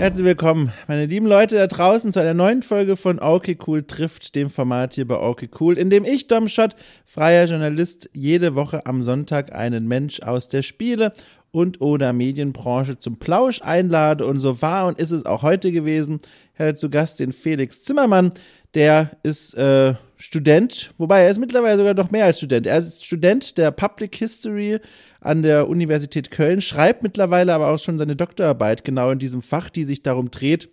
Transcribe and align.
Herzlich 0.00 0.24
willkommen, 0.24 0.72
meine 0.88 1.04
lieben 1.04 1.26
Leute 1.26 1.56
da 1.56 1.66
draußen, 1.66 2.10
zu 2.10 2.20
einer 2.20 2.32
neuen 2.32 2.62
Folge 2.62 2.96
von 2.96 3.20
Okay 3.20 3.58
Cool 3.66 3.82
trifft, 3.82 4.34
dem 4.34 4.48
Format 4.48 4.94
hier 4.94 5.06
bei 5.06 5.20
Okay 5.20 5.50
Cool, 5.60 5.76
in 5.76 5.90
dem 5.90 6.06
ich, 6.06 6.26
Dom 6.26 6.48
Schott, 6.48 6.74
freier 7.04 7.44
Journalist, 7.44 8.08
jede 8.14 8.54
Woche 8.54 8.86
am 8.86 9.02
Sonntag 9.02 9.54
einen 9.54 9.86
Mensch 9.86 10.22
aus 10.22 10.48
der 10.48 10.62
Spiele- 10.62 11.12
und 11.50 11.82
oder 11.82 12.14
Medienbranche 12.14 12.98
zum 12.98 13.18
Plausch 13.18 13.60
einlade 13.60 14.24
und 14.24 14.40
so 14.40 14.62
war 14.62 14.86
und 14.86 14.98
ist 14.98 15.10
es 15.10 15.26
auch 15.26 15.42
heute 15.42 15.70
gewesen. 15.70 16.20
Ich 16.54 16.60
hatte 16.60 16.76
zu 16.76 16.88
Gast 16.88 17.20
den 17.20 17.34
Felix 17.34 17.84
Zimmermann, 17.84 18.32
der 18.72 19.10
ist 19.22 19.52
äh, 19.52 19.96
Student, 20.16 20.94
wobei 20.96 21.24
er 21.24 21.30
ist 21.30 21.40
mittlerweile 21.40 21.76
sogar 21.76 21.92
noch 21.92 22.10
mehr 22.10 22.24
als 22.24 22.38
Student. 22.38 22.66
Er 22.66 22.78
ist 22.78 23.04
Student 23.04 23.58
der 23.58 23.70
Public 23.70 24.16
History 24.16 24.78
an 25.20 25.42
der 25.42 25.68
Universität 25.68 26.30
Köln, 26.30 26.60
schreibt 26.60 27.02
mittlerweile 27.02 27.54
aber 27.54 27.68
auch 27.68 27.78
schon 27.78 27.98
seine 27.98 28.16
Doktorarbeit 28.16 28.84
genau 28.84 29.10
in 29.10 29.18
diesem 29.18 29.42
Fach, 29.42 29.70
die 29.70 29.84
sich 29.84 30.02
darum 30.02 30.30
dreht, 30.30 30.70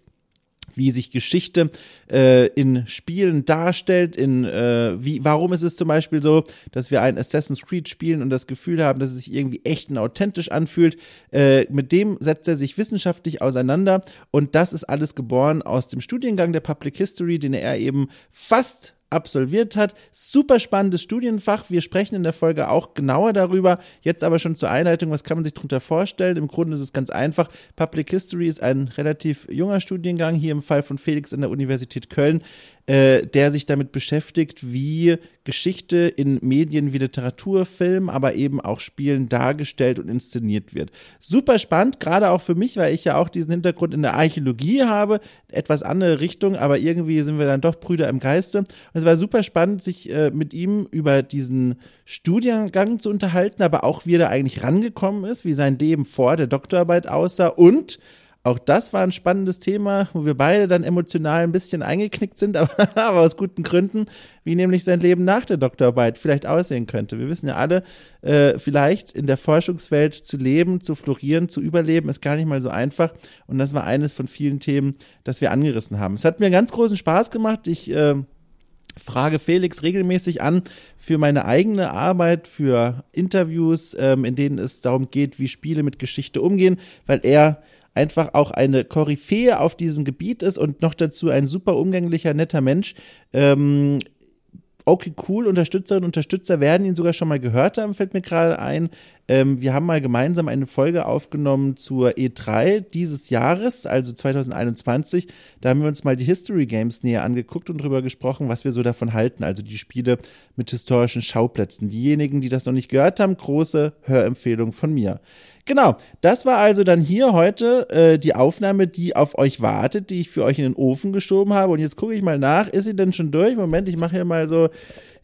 wie 0.78 0.92
sich 0.92 1.12
Geschichte 1.12 1.72
äh, 2.12 2.48
in 2.48 2.86
Spielen 2.88 3.46
darstellt, 3.46 4.16
in 4.16 4.46
äh, 4.46 4.96
wie, 5.04 5.24
warum 5.24 5.52
ist 5.54 5.64
es 5.64 5.76
zum 5.76 5.88
Beispiel 5.88 6.22
so, 6.22 6.44
dass 6.72 6.92
wir 6.92 7.02
ein 7.02 7.18
Assassin's 7.18 7.64
Creed 7.64 7.90
spielen 7.90 8.22
und 8.22 8.30
das 8.30 8.48
Gefühl 8.48 8.84
haben, 8.84 9.00
dass 9.00 9.10
es 9.10 9.18
sich 9.18 9.34
irgendwie 9.34 9.62
echt 9.64 9.90
und 9.90 9.98
authentisch 9.98 10.52
anfühlt. 10.52 10.98
Äh, 11.32 11.66
mit 11.72 11.92
dem 11.92 12.18
setzt 12.20 12.48
er 12.48 12.56
sich 12.56 12.78
wissenschaftlich 12.78 13.42
auseinander 13.42 14.02
und 14.32 14.56
das 14.56 14.72
ist 14.74 14.84
alles 14.84 15.16
geboren 15.16 15.62
aus 15.62 15.88
dem 15.88 16.02
Studiengang 16.02 16.54
der 16.54 16.62
Public 16.62 16.98
History, 16.98 17.40
den 17.40 17.54
er 17.54 17.78
eben 17.78 18.10
fast 18.32 18.97
absolviert 19.10 19.76
hat. 19.76 19.96
Super 20.12 20.60
spannendes 20.60 21.02
Studienfach. 21.02 21.70
Wir 21.70 21.82
sprechen 21.82 22.16
in 22.16 22.24
der 22.24 22.34
Folge 22.34 22.70
auch 22.70 22.94
genauer 22.94 23.34
darüber. 23.34 23.80
Jetzt 24.02 24.24
aber 24.24 24.40
schon 24.40 24.56
zur 24.56 24.70
Einleitung, 24.70 25.12
was 25.12 25.24
kann 25.24 25.38
man 25.38 25.44
sich 25.44 25.54
darunter 25.54 25.80
vorstellen? 25.80 26.38
Im 26.38 26.48
Grunde 26.48 26.76
ist 26.76 26.82
es 26.82 26.94
ganz 26.94 27.10
einfach. 27.10 27.50
Public 27.76 28.10
History 28.10 28.48
ist 28.48 28.62
ein 28.62 28.90
relativ 28.90 29.48
junger 29.50 29.80
Studiengang, 29.80 30.36
hier 30.36 30.52
im 30.52 30.62
Fall 30.62 30.84
von 30.84 30.98
Felix 30.98 31.34
an 31.34 31.42
der 31.42 31.50
Universität 31.50 32.10
Köln, 32.10 32.44
äh, 32.88 33.28
der 33.28 33.52
sich 33.52 33.66
damit 33.66 33.92
beschäftigt, 33.92 34.72
wie 34.72 35.18
Geschichte 35.44 35.98
in 35.98 36.40
Medien 36.42 36.94
wie 36.94 36.98
Literatur, 36.98 37.66
Film, 37.66 38.10
aber 38.10 38.36
eben 38.36 38.62
auch 38.62 38.80
Spielen 38.80 39.28
dargestellt 39.28 40.00
und 40.00 40.08
inszeniert 40.08 40.74
wird. 40.74 40.92
Super 41.20 41.60
spannend, 41.60 42.00
gerade 42.00 42.30
auch 42.30 42.42
für 42.42 42.56
mich, 42.56 42.78
weil 42.78 42.94
ich 42.94 43.04
ja 43.04 43.18
auch 43.18 43.28
diesen 43.28 43.52
Hintergrund 43.52 43.94
in 43.94 44.04
der 44.04 44.14
Archäologie 44.14 44.84
habe, 44.84 45.20
etwas 45.50 45.84
andere 45.84 46.22
Richtung, 46.22 46.56
aber 46.56 46.80
irgendwie 46.80 47.22
sind 47.24 47.40
wir 47.40 47.46
dann 47.46 47.60
doch 47.60 47.76
Brüder 47.76 48.08
im 48.08 48.20
Geiste. 48.20 48.60
Und 48.60 48.68
es 48.94 49.04
war 49.04 49.18
super 49.18 49.44
spannend, 49.44 49.84
sich 49.84 50.10
äh, 50.10 50.32
mit 50.32 50.54
ihm 50.54 50.88
über 50.90 51.24
diesen 51.24 51.76
Studiengang 52.06 53.00
zu 53.00 53.10
unterhalten, 53.10 53.64
aber 53.64 53.84
auch 53.84 54.06
wie 54.06 54.16
er 54.16 54.20
da 54.20 54.28
eigentlich 54.30 54.64
rangekommen 54.64 55.26
ist, 55.26 55.44
wie 55.44 55.54
sein 55.54 55.78
Leben 55.78 56.06
vor 56.06 56.38
der 56.38 56.48
Doktorarbeit 56.48 57.06
aussah 57.06 57.48
und 57.48 58.00
auch 58.48 58.60
das 58.60 58.94
war 58.94 59.04
ein 59.04 59.12
spannendes 59.12 59.60
Thema, 59.60 60.08
wo 60.14 60.26
wir 60.26 60.34
beide 60.34 60.68
dann 60.68 60.86
emotional 60.86 61.44
ein 61.44 61.52
bisschen 61.52 61.84
eingeknickt 61.84 62.38
sind, 62.38 62.56
aber, 62.58 62.72
aber, 62.96 63.20
aus 63.20 63.36
guten 63.36 63.62
Gründen, 63.62 64.06
wie 64.46 64.56
nämlich 64.56 64.86
sein 64.86 65.02
Leben 65.02 65.26
nach 65.26 65.44
der 65.44 65.58
Doktorarbeit 65.58 66.18
vielleicht 66.18 66.46
aussehen 66.46 66.88
könnte. 66.88 67.20
Wir 67.20 67.28
wissen 67.28 67.48
ja 67.48 67.56
alle, 67.56 67.84
äh, 68.22 68.58
vielleicht 68.58 69.12
in 69.12 69.28
der 69.28 69.36
Forschungswelt 69.36 70.14
zu 70.14 70.38
leben, 70.38 70.82
zu 70.82 70.96
florieren, 70.96 71.50
zu 71.50 71.60
überleben, 71.62 72.08
ist 72.08 72.22
gar 72.22 72.38
nicht 72.38 72.46
mal 72.46 72.62
so 72.62 72.70
einfach. 72.70 73.14
Und 73.48 73.58
das 73.58 73.74
war 73.74 73.84
eines 73.84 74.14
von 74.14 74.28
vielen 74.28 74.62
Themen, 74.62 74.96
das 75.26 75.42
wir 75.42 75.52
angerissen 75.52 76.00
haben. 76.00 76.16
Es 76.16 76.24
hat 76.24 76.40
mir 76.40 76.50
ganz 76.50 76.72
großen 76.72 76.96
Spaß 76.96 77.32
gemacht. 77.32 77.68
Ich 77.68 77.92
äh, 77.92 78.16
frage 78.98 79.40
Felix 79.40 79.84
regelmäßig 79.84 80.42
an 80.42 80.62
für 80.96 81.18
meine 81.18 81.44
eigene 81.44 81.92
Arbeit, 81.92 82.48
für 82.48 83.04
Interviews, 83.12 83.94
ähm, 84.00 84.24
in 84.24 84.36
denen 84.36 84.58
es 84.58 84.80
darum 84.80 85.12
geht, 85.12 85.38
wie 85.38 85.50
Spiele 85.50 85.84
mit 85.84 86.00
Geschichte 86.00 86.42
umgehen, 86.42 86.78
weil 87.06 87.20
er 87.24 87.62
einfach 87.98 88.34
auch 88.34 88.52
eine 88.52 88.86
Koryphäe 88.86 89.60
auf 89.60 89.76
diesem 89.76 90.06
Gebiet 90.06 90.44
ist 90.44 90.58
und 90.58 90.82
noch 90.82 90.94
dazu 90.94 91.30
ein 91.30 91.48
super 91.48 91.76
umgänglicher, 91.76 92.34
netter 92.34 92.62
Mensch. 92.62 92.96
Ähm, 93.34 93.98
okay, 94.86 95.14
cool, 95.28 95.48
Unterstützerinnen 95.48 96.06
und 96.06 96.10
Unterstützer 96.10 96.60
werden 96.60 96.86
ihn 96.86 96.96
sogar 96.96 97.14
schon 97.14 97.28
mal 97.28 97.40
gehört 97.40 97.78
haben, 97.78 97.94
fällt 97.94 98.14
mir 98.14 98.22
gerade 98.22 98.60
ein. 98.60 98.90
Ähm, 99.30 99.62
wir 99.62 99.74
haben 99.74 99.86
mal 99.86 100.00
gemeinsam 100.00 100.48
eine 100.48 100.66
Folge 100.68 101.06
aufgenommen 101.06 101.76
zur 101.76 102.12
E3 102.12 102.80
dieses 102.80 103.30
Jahres, 103.30 103.86
also 103.86 104.14
2021. 104.14 105.28
Da 105.60 105.70
haben 105.70 105.82
wir 105.82 105.90
uns 105.90 106.06
mal 106.06 106.16
die 106.16 106.24
History 106.24 106.66
Games 106.66 107.04
näher 107.04 107.24
angeguckt 107.24 107.70
und 107.70 107.80
darüber 107.80 108.02
gesprochen, 108.02 108.48
was 108.48 108.64
wir 108.64 108.72
so 108.72 108.84
davon 108.84 109.14
halten, 109.14 109.44
also 109.44 109.64
die 109.64 109.78
Spiele 109.78 110.18
mit 110.56 110.72
historischen 110.72 111.22
Schauplätzen. 111.22 111.90
Diejenigen, 111.90 112.40
die 112.40 112.50
das 112.50 112.66
noch 112.66 112.74
nicht 112.74 112.90
gehört 112.90 113.20
haben, 113.20 113.36
große 113.36 113.94
Hörempfehlung 114.04 114.72
von 114.72 114.94
mir. 114.94 115.20
Genau, 115.68 115.98
das 116.22 116.46
war 116.46 116.60
also 116.60 116.86
dann 116.86 117.02
hier 117.02 117.34
heute 117.34 117.90
äh, 117.90 118.18
die 118.18 118.34
Aufnahme, 118.34 118.88
die 118.88 119.18
auf 119.18 119.38
euch 119.38 119.62
wartet, 119.62 120.10
die 120.10 120.22
ich 120.22 120.30
für 120.30 120.46
euch 120.46 120.58
in 120.60 120.64
den 120.64 120.76
Ofen 120.76 121.12
geschoben 121.12 121.54
habe. 121.54 121.74
Und 121.74 121.80
jetzt 121.80 121.98
gucke 121.98 122.14
ich 122.14 122.22
mal 122.22 122.40
nach, 122.40 122.70
ist 122.70 122.86
sie 122.86 122.96
denn 122.96 123.12
schon 123.12 123.32
durch? 123.32 123.58
Moment, 123.58 123.90
ich 123.90 123.98
mache 123.98 124.16
hier 124.16 124.24
mal 124.24 124.48
so, 124.48 124.70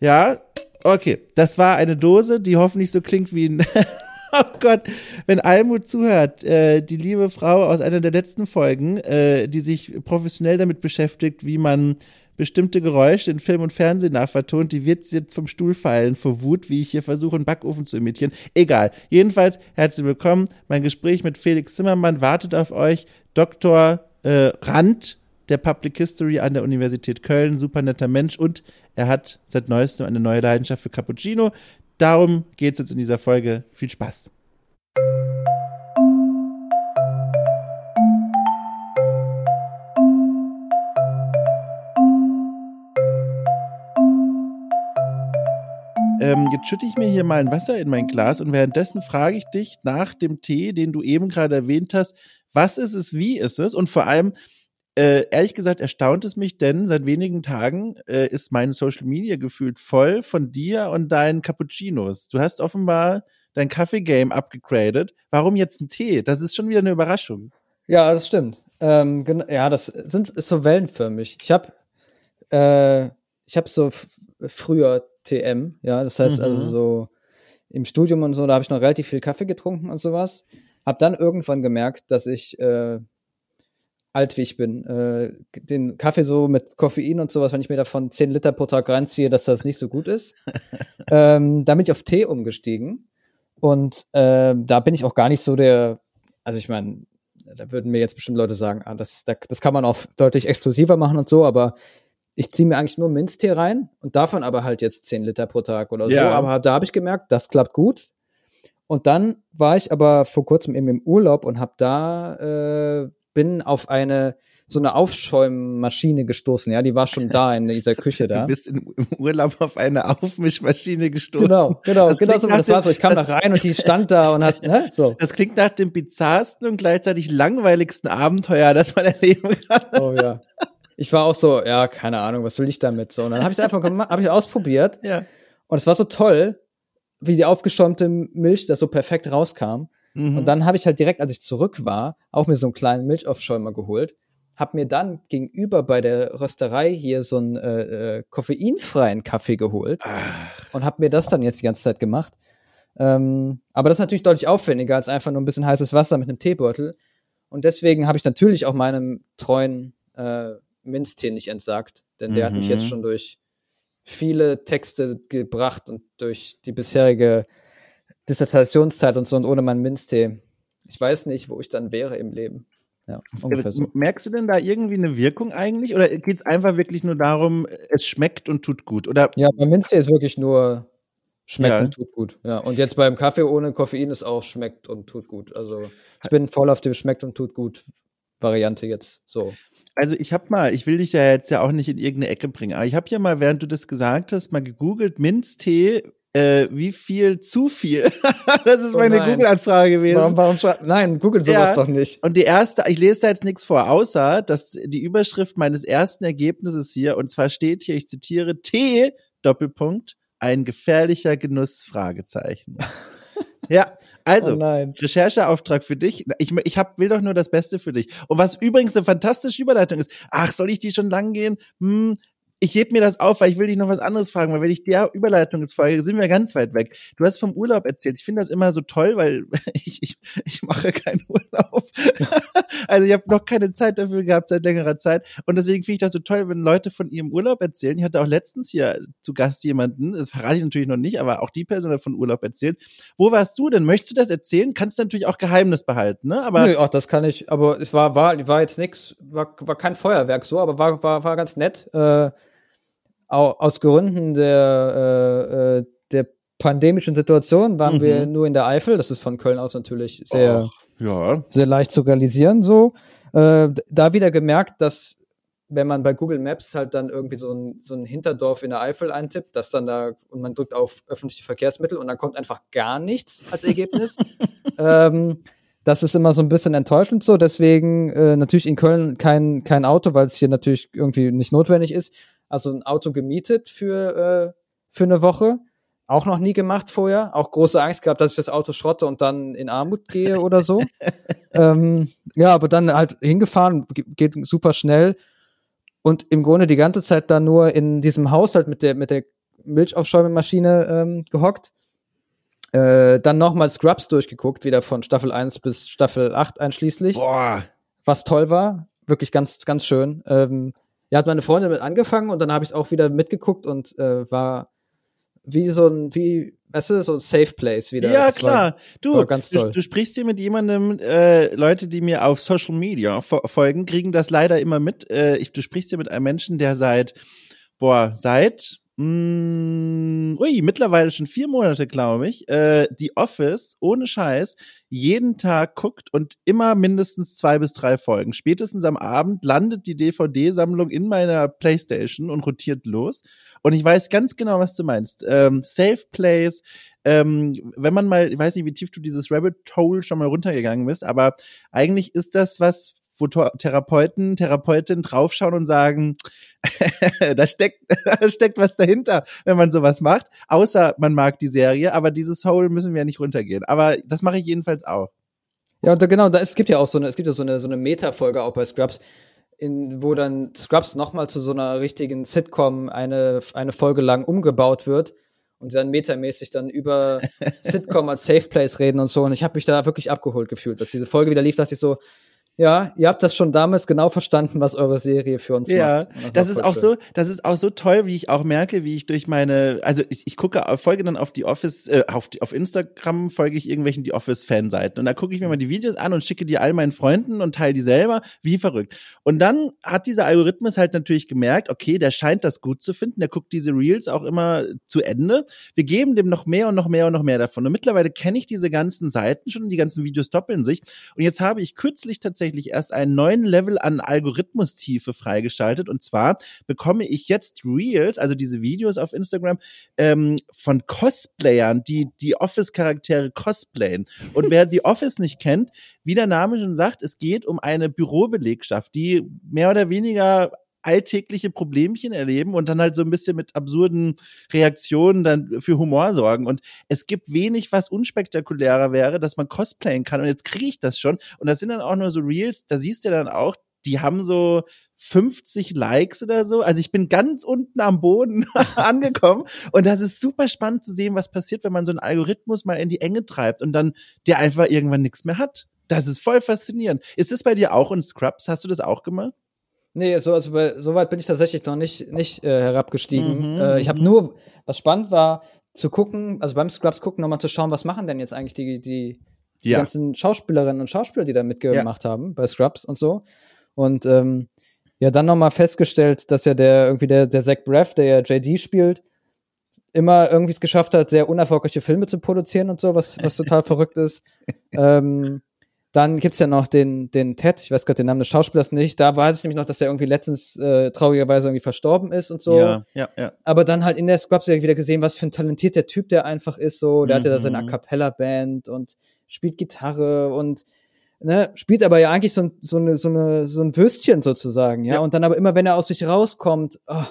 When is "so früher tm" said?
73.70-75.80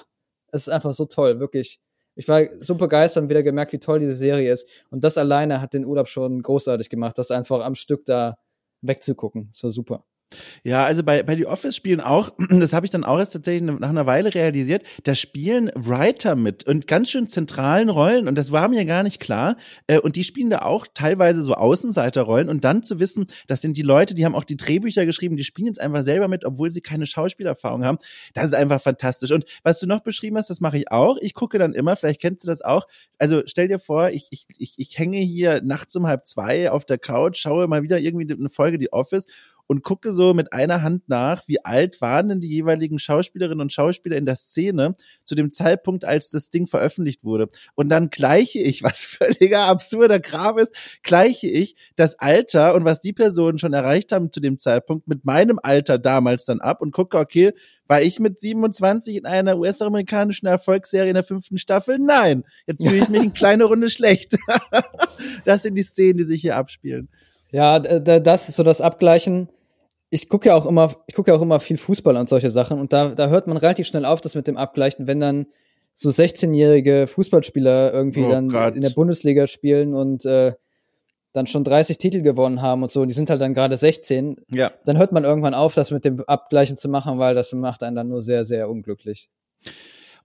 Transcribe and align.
es 0.51 0.67
ist 0.67 0.69
einfach 0.69 0.91
so 0.91 1.05
toll, 1.05 1.39
wirklich. 1.39 1.79
Ich 2.15 2.27
war 2.27 2.43
super 2.59 2.85
begeistert 2.85 3.23
und 3.23 3.29
wieder 3.29 3.43
gemerkt, 3.43 3.71
wie 3.71 3.79
toll 3.79 3.99
diese 3.99 4.13
Serie 4.13 4.51
ist. 4.51 4.67
Und 4.91 5.05
das 5.05 5.17
alleine 5.17 5.61
hat 5.61 5.73
den 5.73 5.85
Urlaub 5.85 6.09
schon 6.09 6.41
großartig 6.41 6.89
gemacht, 6.89 7.17
das 7.17 7.31
einfach 7.31 7.63
am 7.63 7.75
Stück 7.75 8.05
da 8.05 8.35
wegzugucken. 8.83 9.49
Das 9.51 9.63
war 9.63 9.71
super. 9.71 10.05
Ja, 10.63 10.85
also 10.85 11.03
bei, 11.03 11.23
bei 11.23 11.35
The 11.35 11.45
Office 11.45 11.75
spielen 11.75 12.01
auch, 12.01 12.31
das 12.49 12.73
habe 12.73 12.85
ich 12.85 12.91
dann 12.91 13.03
auch 13.03 13.19
erst 13.19 13.33
tatsächlich 13.33 13.63
nach 13.63 13.89
einer 13.89 14.05
Weile 14.05 14.33
realisiert, 14.33 14.83
da 15.03 15.15
spielen 15.15 15.71
Writer 15.75 16.35
mit 16.35 16.65
und 16.65 16.87
ganz 16.87 17.09
schön 17.09 17.27
zentralen 17.27 17.89
Rollen 17.89 18.27
und 18.27 18.35
das 18.37 18.51
war 18.51 18.67
mir 18.67 18.85
gar 18.85 19.03
nicht 19.03 19.19
klar. 19.19 19.57
Äh, 19.87 19.99
und 19.99 20.15
die 20.15 20.23
spielen 20.23 20.49
da 20.49 20.59
auch 20.59 20.87
teilweise 20.93 21.43
so 21.43 21.53
Außenseiterrollen 21.53 22.49
und 22.49 22.63
dann 22.63 22.83
zu 22.83 22.99
wissen, 22.99 23.27
das 23.47 23.61
sind 23.61 23.77
die 23.77 23.81
Leute, 23.81 24.13
die 24.13 24.25
haben 24.25 24.35
auch 24.35 24.43
die 24.43 24.57
Drehbücher 24.57 25.05
geschrieben, 25.05 25.37
die 25.37 25.43
spielen 25.43 25.67
jetzt 25.67 25.81
einfach 25.81 26.03
selber 26.03 26.27
mit, 26.27 26.45
obwohl 26.45 26.71
sie 26.71 26.81
keine 26.81 27.05
Schauspielerfahrung 27.05 27.83
haben. 27.83 27.97
Das 28.33 28.45
ist 28.45 28.55
einfach 28.55 28.81
fantastisch. 28.81 29.31
Und 29.31 29.45
was 29.63 29.79
du 29.79 29.87
noch 29.87 30.01
beschrieben 30.01 30.37
hast, 30.37 30.49
das 30.49 30.61
mache 30.61 30.77
ich 30.77 30.91
auch. 30.91 31.17
Ich 31.21 31.33
gucke 31.33 31.57
dann 31.57 31.73
immer, 31.73 31.95
vielleicht 31.95 32.21
kennst 32.21 32.43
du 32.43 32.47
das 32.47 32.61
auch. 32.61 32.87
Also 33.17 33.41
stell 33.45 33.67
dir 33.67 33.79
vor, 33.79 34.09
ich, 34.09 34.27
ich, 34.31 34.45
ich, 34.57 34.73
ich 34.77 34.97
hänge 34.97 35.17
hier 35.17 35.61
nachts 35.61 35.95
um 35.95 36.07
halb 36.07 36.25
zwei 36.27 36.71
auf 36.71 36.85
der 36.85 36.97
Couch, 36.97 37.37
schaue 37.37 37.67
mal 37.67 37.83
wieder 37.83 37.99
irgendwie 37.99 38.31
eine 38.33 38.49
Folge 38.49 38.77
The 38.79 38.91
Office 38.91 39.25
und 39.67 39.83
gucke 39.83 40.11
so 40.11 40.33
mit 40.33 40.53
einer 40.53 40.81
Hand 40.81 41.09
nach, 41.09 41.47
wie 41.47 41.63
alt 41.63 42.01
waren 42.01 42.29
denn 42.29 42.41
die 42.41 42.49
jeweiligen 42.49 42.99
Schauspielerinnen 42.99 43.61
und 43.61 43.73
Schauspieler 43.73 44.17
in 44.17 44.25
der 44.25 44.35
Szene 44.35 44.95
zu 45.23 45.35
dem 45.35 45.51
Zeitpunkt, 45.51 46.05
als 46.05 46.29
das 46.29 46.49
Ding 46.49 46.67
veröffentlicht 46.67 47.23
wurde. 47.23 47.47
Und 47.75 47.89
dann 47.89 48.09
gleiche 48.09 48.59
ich, 48.59 48.83
was 48.83 49.03
völliger 49.03 49.63
absurder 49.63 50.19
Kram 50.19 50.57
ist, 50.57 50.75
gleiche 51.03 51.47
ich 51.47 51.75
das 51.95 52.19
Alter 52.19 52.75
und 52.75 52.85
was 52.85 53.01
die 53.01 53.13
Personen 53.13 53.57
schon 53.57 53.73
erreicht 53.73 54.11
haben 54.11 54.31
zu 54.31 54.39
dem 54.39 54.57
Zeitpunkt 54.57 55.07
mit 55.07 55.25
meinem 55.25 55.59
Alter 55.61 55.97
damals 55.97 56.45
dann 56.45 56.61
ab 56.61 56.81
und 56.81 56.91
gucke, 56.91 57.17
okay, 57.17 57.53
war 57.87 58.01
ich 58.01 58.19
mit 58.19 58.39
27 58.39 59.17
in 59.17 59.25
einer 59.25 59.57
US-amerikanischen 59.57 60.47
Erfolgsserie 60.47 61.09
in 61.09 61.15
der 61.15 61.23
fünften 61.23 61.57
Staffel? 61.57 61.99
Nein. 61.99 62.43
Jetzt 62.65 62.85
fühle 62.85 62.97
ich 62.97 63.09
mich 63.09 63.21
eine 63.21 63.31
kleine 63.33 63.65
Runde 63.65 63.89
schlecht. 63.89 64.37
das 65.45 65.63
sind 65.63 65.75
die 65.75 65.83
Szenen, 65.83 66.17
die 66.17 66.23
sich 66.23 66.41
hier 66.41 66.55
abspielen. 66.55 67.09
Ja, 67.53 67.79
das 67.79 68.49
ist 68.49 68.55
so 68.55 68.63
das 68.63 68.81
Abgleichen. 68.81 69.47
Ich 70.09 70.27
gucke 70.27 70.49
ja 70.49 70.55
auch 70.55 70.65
immer, 70.65 70.95
ich 71.07 71.13
gucke 71.13 71.31
ja 71.31 71.37
auch 71.37 71.41
immer 71.41 71.59
viel 71.59 71.77
Fußball 71.77 72.17
und 72.17 72.27
solche 72.27 72.51
Sachen 72.51 72.79
und 72.79 72.91
da, 72.91 73.13
da 73.15 73.29
hört 73.29 73.47
man 73.47 73.57
relativ 73.57 73.87
schnell 73.87 74.05
auf, 74.05 74.21
das 74.21 74.35
mit 74.35 74.47
dem 74.47 74.57
Abgleichen, 74.57 75.07
wenn 75.07 75.19
dann 75.19 75.45
so 75.93 76.09
16-jährige 76.09 77.05
Fußballspieler 77.07 77.93
irgendwie 77.93 78.23
oh 78.23 78.29
dann 78.29 78.49
Gott. 78.49 78.75
in 78.75 78.81
der 78.81 78.89
Bundesliga 78.89 79.45
spielen 79.45 79.93
und 79.93 80.25
äh, 80.25 80.53
dann 81.31 81.45
schon 81.45 81.63
30 81.63 81.99
Titel 81.99 82.21
gewonnen 82.21 82.61
haben 82.61 82.81
und 82.81 82.91
so, 82.91 83.01
und 83.01 83.07
die 83.07 83.13
sind 83.13 83.29
halt 83.29 83.41
dann 83.41 83.53
gerade 83.53 83.77
16, 83.77 84.35
ja. 84.49 84.71
dann 84.85 84.97
hört 84.97 85.11
man 85.11 85.23
irgendwann 85.23 85.53
auf, 85.53 85.75
das 85.75 85.91
mit 85.91 86.05
dem 86.05 86.21
Abgleichen 86.21 86.77
zu 86.77 86.89
machen, 86.89 87.19
weil 87.19 87.35
das 87.35 87.53
macht 87.53 87.83
einen 87.83 87.95
dann 87.95 88.07
nur 88.07 88.21
sehr, 88.21 88.45
sehr 88.45 88.69
unglücklich. 88.69 89.29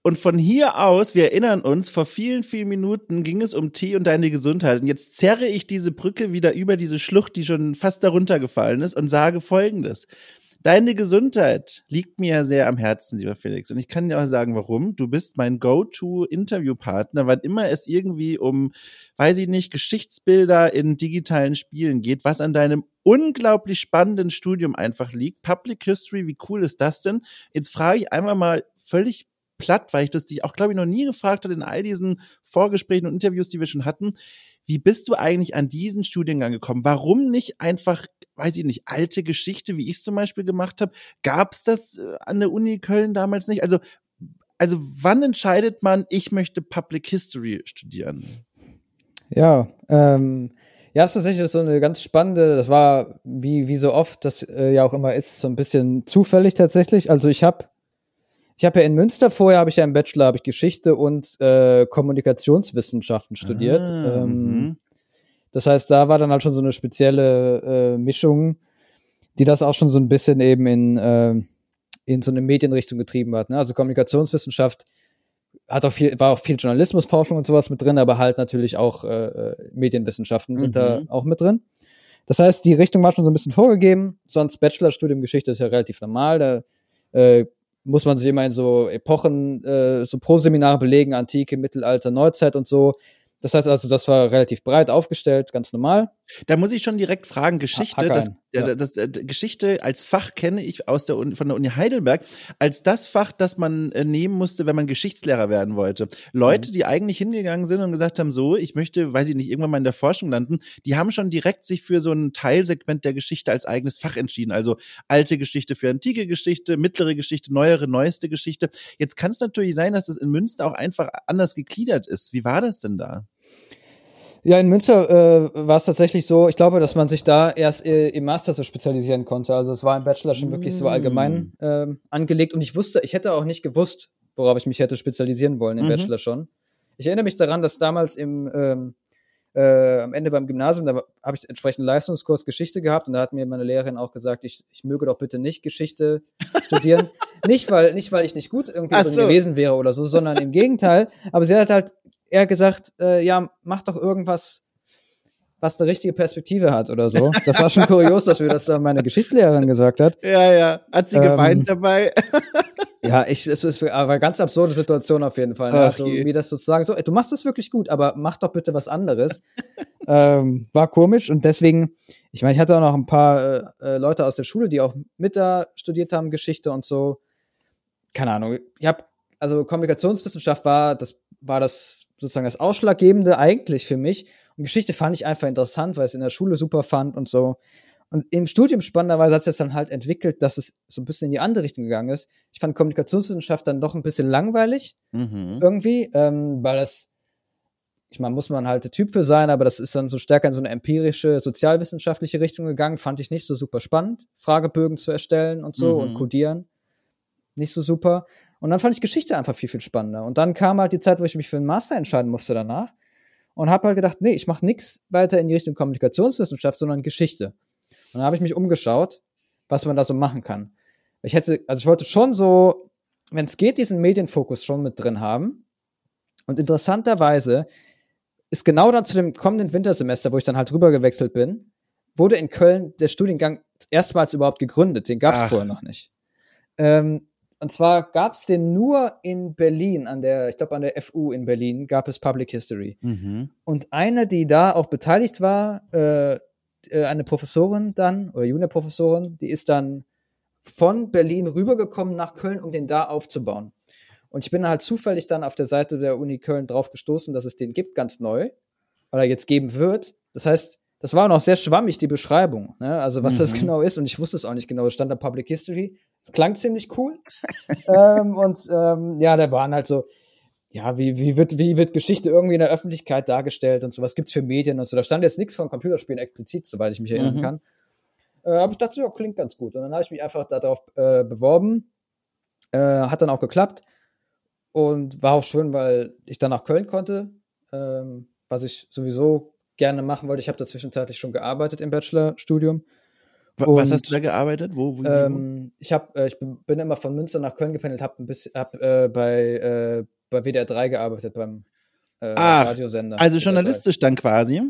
Und 0.01 0.17
von 0.17 0.37
hier 0.37 0.79
aus, 0.79 1.13
wir 1.13 1.25
erinnern 1.25 1.61
uns, 1.61 1.89
vor 1.89 2.05
vielen, 2.05 2.43
vielen 2.43 2.69
Minuten 2.69 3.23
ging 3.23 3.41
es 3.41 3.53
um 3.53 3.73
Tee 3.73 3.95
und 3.95 4.07
deine 4.07 4.31
Gesundheit. 4.31 4.81
Und 4.81 4.87
jetzt 4.87 5.17
zerre 5.17 5.45
ich 5.45 5.67
diese 5.67 5.91
Brücke 5.91 6.31
wieder 6.31 6.53
über 6.53 6.77
diese 6.77 6.99
Schlucht, 6.99 7.35
die 7.35 7.43
schon 7.43 7.75
fast 7.75 8.03
darunter 8.03 8.39
gefallen 8.39 8.81
ist, 8.81 8.95
und 8.95 9.09
sage 9.09 9.41
Folgendes. 9.41 10.07
Deine 10.61 10.93
Gesundheit 10.93 11.85
liegt 11.87 12.19
mir 12.19 12.35
ja 12.35 12.43
sehr 12.43 12.67
am 12.67 12.75
Herzen, 12.75 13.17
lieber 13.17 13.37
Felix. 13.37 13.71
Und 13.71 13.77
ich 13.77 13.87
kann 13.87 14.09
dir 14.09 14.21
auch 14.21 14.25
sagen, 14.25 14.55
warum. 14.55 14.93
Du 14.97 15.07
bist 15.07 15.37
mein 15.37 15.57
Go-To-Interviewpartner, 15.59 17.27
wann 17.27 17.39
immer 17.39 17.69
es 17.69 17.87
irgendwie 17.87 18.37
um, 18.37 18.73
weiß 19.15 19.37
ich 19.37 19.47
nicht, 19.47 19.71
Geschichtsbilder 19.71 20.73
in 20.73 20.97
digitalen 20.97 21.55
Spielen 21.55 22.01
geht, 22.01 22.25
was 22.25 22.41
an 22.41 22.51
deinem 22.51 22.83
unglaublich 23.03 23.79
spannenden 23.79 24.29
Studium 24.29 24.75
einfach 24.75 25.13
liegt. 25.13 25.43
Public 25.43 25.83
History, 25.85 26.27
wie 26.27 26.37
cool 26.49 26.61
ist 26.63 26.81
das 26.81 27.01
denn? 27.01 27.21
Jetzt 27.53 27.69
frage 27.69 27.99
ich 27.99 28.11
einmal 28.11 28.35
mal 28.35 28.65
völlig 28.83 29.27
platt, 29.59 29.93
weil 29.93 30.05
ich 30.05 30.09
das 30.09 30.25
dich 30.25 30.43
auch, 30.43 30.53
glaube 30.53 30.71
ich, 30.71 30.75
noch 30.75 30.87
nie 30.87 31.05
gefragt 31.05 31.43
habe 31.43 31.53
in 31.53 31.61
all 31.61 31.83
diesen 31.83 32.19
Vorgesprächen 32.45 33.05
und 33.05 33.13
Interviews, 33.13 33.49
die 33.49 33.59
wir 33.59 33.67
schon 33.67 33.85
hatten. 33.85 34.15
Wie 34.65 34.79
bist 34.79 35.07
du 35.07 35.13
eigentlich 35.13 35.55
an 35.55 35.69
diesen 35.69 36.03
Studiengang 36.03 36.51
gekommen? 36.51 36.83
Warum 36.83 37.29
nicht 37.29 37.61
einfach, 37.61 38.07
weiß 38.35 38.57
ich 38.57 38.63
nicht, 38.63 38.83
alte 38.85 39.21
Geschichte, 39.21 39.77
wie 39.77 39.89
ich 39.89 39.97
es 39.97 40.03
zum 40.03 40.15
Beispiel 40.15 40.43
gemacht 40.43 40.81
habe? 40.81 40.93
Gab 41.21 41.53
es 41.53 41.63
das 41.63 41.97
äh, 41.99 42.15
an 42.21 42.39
der 42.39 42.51
Uni 42.51 42.79
Köln 42.79 43.13
damals 43.13 43.47
nicht? 43.47 43.61
Also, 43.61 43.79
also 44.57 44.79
wann 44.79 45.21
entscheidet 45.21 45.83
man, 45.83 46.05
ich 46.09 46.31
möchte 46.31 46.61
Public 46.61 47.07
History 47.07 47.61
studieren? 47.65 48.25
Ja, 49.29 49.67
ähm, 49.89 50.51
ja, 50.93 51.03
ist 51.03 51.13
tatsächlich 51.13 51.49
so 51.49 51.59
eine 51.59 51.79
ganz 51.79 52.01
spannende, 52.01 52.55
das 52.55 52.67
war 52.67 53.19
wie, 53.23 53.67
wie 53.67 53.75
so 53.75 53.93
oft, 53.93 54.25
das 54.25 54.43
äh, 54.43 54.71
ja 54.73 54.83
auch 54.83 54.93
immer 54.93 55.13
ist, 55.13 55.39
so 55.39 55.47
ein 55.47 55.55
bisschen 55.55 56.05
zufällig 56.07 56.55
tatsächlich. 56.55 57.11
Also 57.11 57.27
ich 57.27 57.43
habe 57.43 57.65
ich 58.59 58.65
habe 58.65 58.81
ja 58.81 58.85
in 58.85 58.93
Münster 58.93 59.31
vorher 59.31 59.57
habe 59.57 59.69
ich 59.69 59.77
ja 59.77 59.85
im 59.85 59.93
Bachelor 59.93 60.25
habe 60.25 60.35
ich 60.35 60.43
Geschichte 60.43 60.95
und 60.95 61.39
äh, 61.39 61.85
Kommunikationswissenschaften 61.85 63.37
studiert. 63.37 63.87
Ah, 63.87 64.23
ähm, 64.23 64.29
mhm. 64.29 64.77
das 65.53 65.65
heißt, 65.65 65.89
da 65.89 66.09
war 66.09 66.19
dann 66.19 66.29
halt 66.29 66.43
schon 66.43 66.51
so 66.51 66.59
eine 66.59 66.73
spezielle 66.73 67.93
äh, 67.93 67.97
Mischung, 67.97 68.57
die 69.37 69.45
das 69.45 69.61
auch 69.61 69.73
schon 69.73 69.87
so 69.87 69.97
ein 69.97 70.09
bisschen 70.09 70.41
eben 70.41 70.67
in 70.67 70.97
äh, 70.97 71.35
in 72.03 72.21
so 72.21 72.31
eine 72.31 72.41
Medienrichtung 72.41 72.97
getrieben 72.97 73.33
hat. 73.37 73.49
Ne? 73.49 73.57
Also 73.57 73.73
Kommunikationswissenschaft 73.73 74.83
hat 75.69 75.85
auch 75.85 75.93
viel, 75.93 76.19
war 76.19 76.33
auch 76.33 76.39
viel 76.39 76.57
Journalismusforschung 76.57 77.37
und 77.37 77.47
sowas 77.47 77.69
mit 77.69 77.81
drin, 77.81 77.97
aber 77.97 78.17
halt 78.17 78.37
natürlich 78.37 78.75
auch 78.75 79.05
äh, 79.05 79.25
äh 79.27 79.55
Medienwissenschaften 79.73 80.57
sind 80.57 80.75
mhm. 80.75 80.79
da 80.79 81.01
auch 81.07 81.23
mit 81.23 81.39
drin. 81.39 81.61
Das 82.25 82.39
heißt, 82.39 82.65
die 82.65 82.73
Richtung 82.73 83.03
war 83.03 83.13
schon 83.13 83.23
so 83.23 83.31
ein 83.31 83.33
bisschen 83.33 83.53
vorgegeben. 83.53 84.19
Sonst 84.25 84.57
Bachelorstudium 84.57 85.21
Geschichte 85.21 85.51
ist 85.51 85.59
ja 85.59 85.67
relativ 85.67 86.01
normal. 86.01 86.39
Da 86.39 86.61
äh, 87.17 87.45
muss 87.83 88.05
man 88.05 88.17
sich 88.17 88.27
immer 88.27 88.45
in 88.45 88.51
so 88.51 88.89
Epochen, 88.89 89.63
äh, 89.63 90.05
so 90.05 90.17
Pro-Seminare 90.19 90.77
belegen, 90.77 91.13
Antike, 91.13 91.57
Mittelalter, 91.57 92.11
Neuzeit 92.11 92.55
und 92.55 92.67
so. 92.67 92.93
Das 93.41 93.53
heißt 93.53 93.67
also, 93.67 93.87
das 93.87 94.07
war 94.07 94.31
relativ 94.31 94.63
breit 94.63 94.89
aufgestellt, 94.89 95.51
ganz 95.51 95.71
normal. 95.73 96.11
Da 96.47 96.57
muss 96.57 96.71
ich 96.71 96.83
schon 96.83 96.97
direkt 96.97 97.27
fragen, 97.27 97.59
Geschichte, 97.59 98.07
das, 98.07 98.29
ja. 98.53 98.75
das, 98.75 98.93
das, 98.93 99.09
Geschichte 99.23 99.83
als 99.83 100.03
Fach 100.03 100.35
kenne 100.35 100.63
ich 100.63 100.87
aus 100.87 101.05
der 101.05 101.17
Uni, 101.17 101.35
von 101.35 101.47
der 101.47 101.55
Uni 101.55 101.69
Heidelberg 101.69 102.25
als 102.59 102.83
das 102.83 103.07
Fach, 103.07 103.31
das 103.31 103.57
man 103.57 103.91
äh, 103.91 104.05
nehmen 104.05 104.35
musste, 104.35 104.65
wenn 104.65 104.75
man 104.75 104.87
Geschichtslehrer 104.87 105.49
werden 105.49 105.75
wollte. 105.75 106.07
Leute, 106.33 106.69
mhm. 106.69 106.73
die 106.73 106.85
eigentlich 106.85 107.17
hingegangen 107.17 107.67
sind 107.67 107.81
und 107.81 107.91
gesagt 107.91 108.19
haben, 108.19 108.31
so, 108.31 108.55
ich 108.55 108.75
möchte, 108.75 109.13
weiß 109.13 109.29
ich 109.29 109.35
nicht, 109.35 109.49
irgendwann 109.49 109.71
mal 109.71 109.77
in 109.77 109.83
der 109.83 109.93
Forschung 109.93 110.29
landen, 110.29 110.59
die 110.85 110.95
haben 110.95 111.11
schon 111.11 111.29
direkt 111.29 111.65
sich 111.65 111.81
für 111.81 112.01
so 112.01 112.11
ein 112.11 112.33
Teilsegment 112.33 113.05
der 113.05 113.13
Geschichte 113.13 113.51
als 113.51 113.65
eigenes 113.65 113.97
Fach 113.97 114.17
entschieden. 114.17 114.51
Also 114.51 114.77
alte 115.07 115.37
Geschichte 115.37 115.75
für 115.75 115.89
antike 115.89 116.27
Geschichte, 116.27 116.77
mittlere 116.77 117.15
Geschichte, 117.15 117.53
neuere, 117.53 117.87
neueste 117.87 118.29
Geschichte. 118.29 118.69
Jetzt 118.97 119.15
kann 119.15 119.31
es 119.31 119.39
natürlich 119.39 119.75
sein, 119.75 119.93
dass 119.93 120.07
das 120.07 120.17
in 120.17 120.29
Münster 120.29 120.65
auch 120.65 120.73
einfach 120.73 121.09
anders 121.27 121.55
gegliedert 121.55 122.07
ist. 122.07 122.33
Wie 122.33 122.43
war 122.43 122.61
das 122.61 122.79
denn 122.79 122.97
da? 122.97 123.25
Ja, 124.43 124.59
in 124.59 124.67
Münster 124.69 125.09
äh, 125.09 125.67
war 125.67 125.77
es 125.77 125.85
tatsächlich 125.85 126.25
so, 126.25 126.47
ich 126.47 126.55
glaube, 126.55 126.79
dass 126.79 126.95
man 126.95 127.07
sich 127.07 127.23
da 127.23 127.49
erst 127.51 127.85
äh, 127.85 128.09
im 128.09 128.25
Master 128.25 128.53
so 128.53 128.63
spezialisieren 128.63 129.25
konnte. 129.25 129.53
Also 129.53 129.71
es 129.71 129.83
war 129.83 129.97
im 129.97 130.03
Bachelor 130.03 130.35
schon 130.35 130.51
wirklich 130.51 130.75
so 130.77 130.87
allgemein 130.87 131.53
äh, 131.59 131.87
angelegt 132.09 132.53
und 132.53 132.61
ich 132.61 132.75
wusste, 132.75 133.01
ich 133.03 133.13
hätte 133.13 133.33
auch 133.33 133.43
nicht 133.43 133.61
gewusst, 133.63 134.09
worauf 134.35 134.57
ich 134.57 134.65
mich 134.65 134.79
hätte 134.79 134.95
spezialisieren 134.97 135.59
wollen 135.59 135.77
im 135.77 135.85
Mhm. 135.85 135.89
Bachelor 135.89 136.17
schon. 136.17 136.47
Ich 136.97 137.07
erinnere 137.07 137.23
mich 137.23 137.35
daran, 137.35 137.61
dass 137.61 137.77
damals 137.77 138.15
im 138.15 138.49
ähm, 138.53 138.95
äh, 139.55 140.01
am 140.01 140.13
Ende 140.13 140.29
beim 140.31 140.45
Gymnasium, 140.47 140.85
da 140.85 141.01
habe 141.23 141.35
ich 141.37 141.49
entsprechend 141.49 141.83
Leistungskurs 141.85 142.45
Geschichte 142.45 142.81
gehabt 142.81 143.07
und 143.07 143.13
da 143.13 143.21
hat 143.21 143.33
mir 143.33 143.45
meine 143.45 143.63
Lehrerin 143.63 143.97
auch 143.97 144.11
gesagt, 144.11 144.43
ich, 144.45 144.63
ich 144.71 144.83
möge 144.83 145.05
doch 145.07 145.17
bitte 145.17 145.39
nicht 145.39 145.63
Geschichte 145.63 146.21
studieren. 146.67 147.09
nicht, 147.47 147.69
weil, 147.71 147.93
nicht, 147.93 148.11
weil 148.11 148.25
ich 148.25 148.35
nicht 148.35 148.49
gut 148.49 148.69
irgendwie 148.69 149.03
so. 149.03 149.21
gewesen 149.21 149.55
wäre 149.55 149.73
oder 149.73 149.91
so, 149.91 150.03
sondern 150.03 150.37
im 150.37 150.51
Gegenteil. 150.51 151.07
Aber 151.31 151.45
sie 151.45 151.55
hat 151.55 151.69
halt 151.71 151.93
eher 152.29 152.47
gesagt, 152.47 152.93
äh, 152.99 153.23
ja, 153.23 153.49
mach 153.63 153.81
doch 153.81 153.95
irgendwas, 153.95 154.63
was 155.59 155.79
eine 155.79 155.89
richtige 155.89 156.13
Perspektive 156.13 156.71
hat 156.71 156.89
oder 156.89 157.09
so. 157.09 157.31
Das 157.45 157.59
war 157.59 157.69
schon 157.69 157.85
kurios, 157.85 158.25
dass 158.25 158.39
mir 158.39 158.47
das 158.47 158.65
dann 158.65 158.81
meine 158.81 159.03
Geschichtslehrerin 159.03 159.67
gesagt 159.67 159.99
hat. 159.99 160.17
Ja, 160.23 160.53
ja. 160.53 160.81
Hat 160.91 161.09
sie 161.09 161.17
Ähm, 161.17 161.23
geweint 161.23 161.69
dabei? 161.69 162.13
Ja, 163.01 163.25
ich, 163.25 163.47
es 163.47 163.63
ist 163.63 163.81
aber 163.83 164.11
eine 164.11 164.19
ganz 164.19 164.41
absurde 164.41 164.73
Situation 164.73 165.23
auf 165.23 165.37
jeden 165.37 165.55
Fall. 165.55 165.71
Ne? 165.71 165.79
Also, 165.79 166.05
je. 166.05 166.23
mir 166.23 166.33
das 166.33 166.49
sozusagen 166.49 166.83
so, 166.83 166.93
ey, 166.93 167.03
du 167.03 167.13
machst 167.13 167.31
das 167.31 167.45
wirklich 167.45 167.71
gut, 167.71 167.89
aber 167.89 168.13
mach 168.17 168.35
doch 168.37 168.51
bitte 168.51 168.73
was 168.73 168.89
anderes. 168.89 169.41
ähm, 170.07 170.67
war 170.73 170.89
komisch 170.89 171.29
und 171.29 171.45
deswegen, 171.45 171.95
ich 172.31 172.41
meine, 172.41 172.53
ich 172.53 172.59
hatte 172.59 172.75
auch 172.75 172.81
noch 172.81 172.93
ein 172.93 173.05
paar 173.05 173.41
äh, 173.41 173.61
äh, 173.81 173.97
Leute 173.97 174.25
aus 174.25 174.35
der 174.35 174.43
Schule, 174.43 174.67
die 174.67 174.81
auch 174.81 174.95
mit 175.17 175.37
da 175.37 175.65
studiert 175.75 176.11
haben, 176.11 176.29
Geschichte 176.29 176.71
und 176.71 176.83
so. 176.83 177.21
Keine 178.13 178.31
Ahnung. 178.31 178.57
Ich 178.79 178.85
habe, 178.85 179.05
also 179.39 179.63
Kommunikationswissenschaft 179.63 180.65
war 180.65 180.95
das, 180.95 181.15
war 181.39 181.61
das 181.61 182.08
sozusagen 182.19 182.45
das 182.45 182.59
Ausschlaggebende 182.59 183.37
eigentlich 183.37 183.85
für 183.85 183.97
mich. 183.97 184.25
Und 184.57 184.63
Geschichte 184.63 184.93
fand 184.93 185.15
ich 185.15 185.25
einfach 185.25 185.47
interessant, 185.47 185.97
weil 185.97 186.05
ich 186.05 186.11
es 186.11 186.15
in 186.15 186.21
der 186.21 186.29
Schule 186.29 186.55
super 186.55 186.83
fand 186.83 187.15
und 187.15 187.29
so. 187.29 187.57
Und 188.11 188.25
im 188.31 188.47
Studium 188.47 188.81
spannenderweise 188.81 189.35
hat 189.35 189.45
es 189.45 189.57
dann 189.57 189.73
halt 189.75 189.91
entwickelt, 189.91 190.41
dass 190.41 190.57
es 190.57 190.73
so 190.87 190.99
ein 191.01 191.05
bisschen 191.05 191.27
in 191.27 191.31
die 191.31 191.39
andere 191.39 191.63
Richtung 191.63 191.83
gegangen 191.83 192.09
ist. 192.09 192.27
Ich 192.51 192.59
fand 192.59 192.75
Kommunikationswissenschaft 192.75 193.67
dann 193.67 193.79
doch 193.81 193.93
ein 193.95 194.01
bisschen 194.01 194.27
langweilig 194.27 194.95
Mhm. 195.11 195.59
irgendwie, 195.61 196.09
ähm, 196.15 196.63
weil 196.63 196.75
das, 196.77 197.05
ich 198.09 198.19
meine, 198.19 198.33
muss 198.33 198.49
man 198.49 198.67
halt 198.67 198.83
der 198.83 198.89
Typ 198.91 199.13
für 199.13 199.23
sein, 199.23 199.51
aber 199.51 199.63
das 199.63 199.79
ist 199.79 199.93
dann 199.93 200.09
so 200.09 200.17
stärker 200.17 200.47
in 200.47 200.53
so 200.55 200.59
eine 200.59 200.69
empirische, 200.69 201.39
sozialwissenschaftliche 201.39 202.39
Richtung 202.39 202.65
gegangen. 202.65 202.97
Fand 202.97 203.19
ich 203.19 203.29
nicht 203.29 203.45
so 203.45 203.53
super 203.53 203.79
spannend, 203.79 204.25
Fragebögen 204.35 204.97
zu 204.97 205.11
erstellen 205.11 205.63
und 205.63 205.75
so 205.75 205.93
Mhm. 205.95 206.01
und 206.01 206.13
codieren. 206.15 206.67
Nicht 207.55 207.73
so 207.73 207.83
super. 207.83 208.23
Und 208.59 208.69
dann 208.69 208.79
fand 208.79 208.95
ich 208.95 209.01
Geschichte 209.01 209.37
einfach 209.37 209.55
viel, 209.55 209.69
viel 209.69 209.81
spannender. 209.81 210.25
Und 210.25 210.37
dann 210.37 210.53
kam 210.53 210.79
halt 210.81 210.91
die 210.91 210.99
Zeit, 210.99 211.19
wo 211.19 211.23
ich 211.23 211.35
mich 211.35 211.49
für 211.49 211.57
einen 211.57 211.65
Master 211.65 211.95
entscheiden 211.95 212.29
musste 212.29 212.53
danach. 212.53 212.93
Und 213.53 213.69
habe 213.69 213.87
halt 213.87 213.95
gedacht, 213.95 214.17
nee, 214.21 214.33
ich 214.33 214.47
mache 214.47 214.65
nichts 214.65 215.01
weiter 215.09 215.39
in 215.39 215.47
die 215.47 215.53
Richtung 215.53 215.75
Kommunikationswissenschaft, 215.75 216.79
sondern 216.79 217.01
Geschichte. 217.01 217.53
Und 218.13 218.19
dann 218.19 218.23
habe 218.23 218.35
ich 218.35 218.41
mich 218.41 218.55
umgeschaut, 218.55 219.21
was 219.67 219.85
man 219.85 219.95
da 219.95 220.05
so 220.05 220.13
machen 220.13 220.41
kann. 220.41 220.73
Ich 221.21 221.33
hätte, 221.33 221.61
also 221.67 221.81
ich 221.81 221.85
wollte 221.85 222.05
schon 222.05 222.33
so, 222.33 222.89
wenn 223.31 223.45
es 223.45 223.57
geht, 223.57 223.77
diesen 223.77 223.99
Medienfokus 223.99 224.63
schon 224.63 224.81
mit 224.81 225.01
drin 225.01 225.19
haben. 225.19 225.65
Und 226.47 226.59
interessanterweise 226.59 227.67
ist 228.49 228.65
genau 228.65 228.91
dann 228.91 229.05
zu 229.05 229.13
dem 229.15 229.33
kommenden 229.33 229.73
Wintersemester, 229.73 230.31
wo 230.31 230.37
ich 230.37 230.43
dann 230.43 230.57
halt 230.57 230.71
rüber 230.71 230.91
gewechselt 230.91 231.33
bin, 231.33 231.71
wurde 232.15 232.37
in 232.37 232.49
Köln 232.49 232.93
der 232.99 233.07
Studiengang 233.07 233.61
erstmals 233.89 234.33
überhaupt 234.33 234.59
gegründet. 234.59 235.07
Den 235.07 235.19
gab 235.19 235.35
es 235.35 235.49
vorher 235.49 235.67
noch 235.67 235.81
nicht. 235.81 236.11
Ähm, 236.77 237.28
und 237.59 237.71
zwar 237.71 238.11
gab 238.11 238.33
es 238.33 238.45
den 238.45 238.73
nur 238.73 239.13
in 239.21 239.53
Berlin, 239.53 240.07
an 240.07 240.21
der, 240.21 240.49
ich 240.49 240.57
glaube 240.57 240.75
an 240.75 240.81
der 240.81 241.01
FU 241.01 241.31
in 241.31 241.45
Berlin, 241.45 241.87
gab 241.87 242.07
es 242.07 242.19
Public 242.19 242.51
History. 242.51 242.97
Mhm. 243.01 243.49
Und 243.65 243.91
eine, 243.91 244.27
die 244.27 244.47
da 244.47 244.71
auch 244.71 244.85
beteiligt 244.85 245.41
war, 245.41 245.81
äh, 245.93 246.35
äh, 246.89 247.05
eine 247.05 247.25
Professorin 247.25 247.93
dann, 247.95 248.29
oder 248.29 248.45
Juniorprofessorin, 248.45 249.37
die 249.39 249.49
ist 249.49 249.67
dann 249.67 250.05
von 250.63 251.11
Berlin 251.11 251.47
rübergekommen 251.47 252.15
nach 252.15 252.35
Köln, 252.35 252.61
um 252.61 252.71
den 252.71 252.87
da 252.87 253.05
aufzubauen. 253.05 253.73
Und 254.29 254.45
ich 254.45 254.51
bin 254.51 254.67
halt 254.67 254.81
zufällig 254.81 255.27
dann 255.27 255.43
auf 255.43 255.55
der 255.55 255.65
Seite 255.65 255.97
der 255.97 256.17
Uni 256.17 256.39
Köln 256.39 256.67
drauf 256.67 256.91
gestoßen, 256.91 257.33
dass 257.33 257.45
es 257.45 257.55
den 257.55 257.73
gibt, 257.73 257.95
ganz 257.95 258.19
neu, 258.19 258.51
oder 259.11 259.23
jetzt 259.23 259.47
geben 259.47 259.73
wird. 259.73 260.15
Das 260.33 260.45
heißt, 260.45 260.79
das 260.99 261.13
war 261.13 261.27
noch 261.27 261.39
sehr 261.41 261.55
schwammig, 261.55 261.97
die 261.97 262.07
Beschreibung, 262.07 262.75
ne? 262.79 263.01
also 263.01 263.23
was 263.23 263.37
das 263.37 263.53
Mhm. 263.53 263.59
genau 263.59 263.81
ist. 263.81 263.97
Und 263.97 264.05
ich 264.05 264.19
wusste 264.19 264.35
es 264.37 264.45
auch 264.45 264.53
nicht 264.53 264.67
genau. 264.67 264.85
Es 264.85 264.93
stand 264.93 265.09
da 265.11 265.15
Public 265.15 265.47
History. 265.47 265.97
Es 266.21 266.31
klang 266.31 266.55
ziemlich 266.55 266.95
cool. 266.97 267.15
ähm, 267.87 268.35
und 268.37 268.67
ähm, 268.71 269.19
ja, 269.21 269.37
da 269.37 269.49
waren 269.51 269.73
halt 269.73 269.87
so, 269.87 270.05
ja, 270.71 270.97
wie, 270.97 271.17
wie, 271.17 271.37
wird, 271.37 271.57
wie 271.57 271.77
wird 271.77 271.93
Geschichte 271.93 272.29
irgendwie 272.29 272.55
in 272.55 272.59
der 272.59 272.69
Öffentlichkeit 272.69 273.27
dargestellt 273.29 273.83
und 273.83 273.93
so, 273.93 274.01
was 274.01 274.13
gibt's 274.13 274.33
für 274.33 274.41
Medien 274.41 274.79
und 274.79 274.87
so. 274.87 274.95
Da 274.97 275.03
stand 275.03 275.23
jetzt 275.23 275.37
nichts 275.39 275.55
von 275.55 275.69
Computerspielen 275.69 276.19
explizit, 276.19 276.67
soweit 276.67 276.91
ich 276.91 276.99
mich 276.99 277.11
erinnern 277.11 277.35
Mhm. 277.37 277.41
kann. 277.41 277.61
Äh, 278.43 278.51
aber 278.51 278.71
ich 278.73 278.77
dachte, 278.77 278.99
ja, 279.01 279.09
klingt 279.09 279.35
ganz 279.37 279.57
gut. 279.57 279.75
Und 279.75 279.81
dann 279.81 279.91
habe 279.93 280.03
ich 280.03 280.11
mich 280.11 280.21
einfach 280.21 280.45
darauf 280.45 280.79
äh, 280.95 281.23
beworben. 281.23 281.91
Äh, 282.71 282.77
hat 282.79 283.21
dann 283.21 283.29
auch 283.29 283.39
geklappt. 283.39 283.81
Und 284.71 285.23
war 285.23 285.33
auch 285.33 285.43
schön, 285.43 285.73
weil 285.73 286.13
ich 286.25 286.37
dann 286.37 286.51
nach 286.51 286.63
Köln 286.63 286.85
konnte, 286.85 287.31
ähm, 287.73 288.27
was 288.49 288.63
ich 288.63 288.85
sowieso 288.91 289.53
gerne 289.79 290.03
machen 290.03 290.29
wollte. 290.29 290.41
Ich 290.41 290.47
habe 290.47 290.57
da 290.59 290.65
zwischenzeitlich 290.67 291.17
schon 291.17 291.31
gearbeitet 291.31 291.81
im 291.81 291.89
Bachelorstudium. 291.89 292.83
Wa- 293.57 293.65
Was 293.67 293.89
Und, 293.89 293.93
hast 293.95 294.07
du 294.07 294.11
da 294.11 294.19
gearbeitet? 294.19 294.73
Wo? 294.75 294.97
wo 294.99 295.03
Ähm, 295.03 295.71
ich 295.79 295.91
habe, 295.91 296.07
äh, 296.19 296.27
ich 296.27 296.37
bin 296.39 296.79
immer 296.79 296.95
von 296.95 297.15
Münster 297.15 297.39
nach 297.39 297.55
Köln 297.55 297.73
gependelt, 297.73 298.01
habe 298.01 298.21
ein 298.21 298.27
bisschen, 298.27 298.51
hab, 298.53 298.75
äh, 298.75 299.09
bei 299.11 299.41
äh, 299.41 300.05
bei 300.29 300.43
WDR 300.45 300.65
3 300.65 300.89
gearbeitet 300.89 301.33
beim 301.33 301.63
äh, 302.19 302.35
Ach, 302.37 302.67
Radiosender. 302.67 303.19
also 303.19 303.37
WDR 303.37 303.39
3. 303.39 303.43
journalistisch 303.45 303.97
dann 303.97 304.15
quasi? 304.15 304.61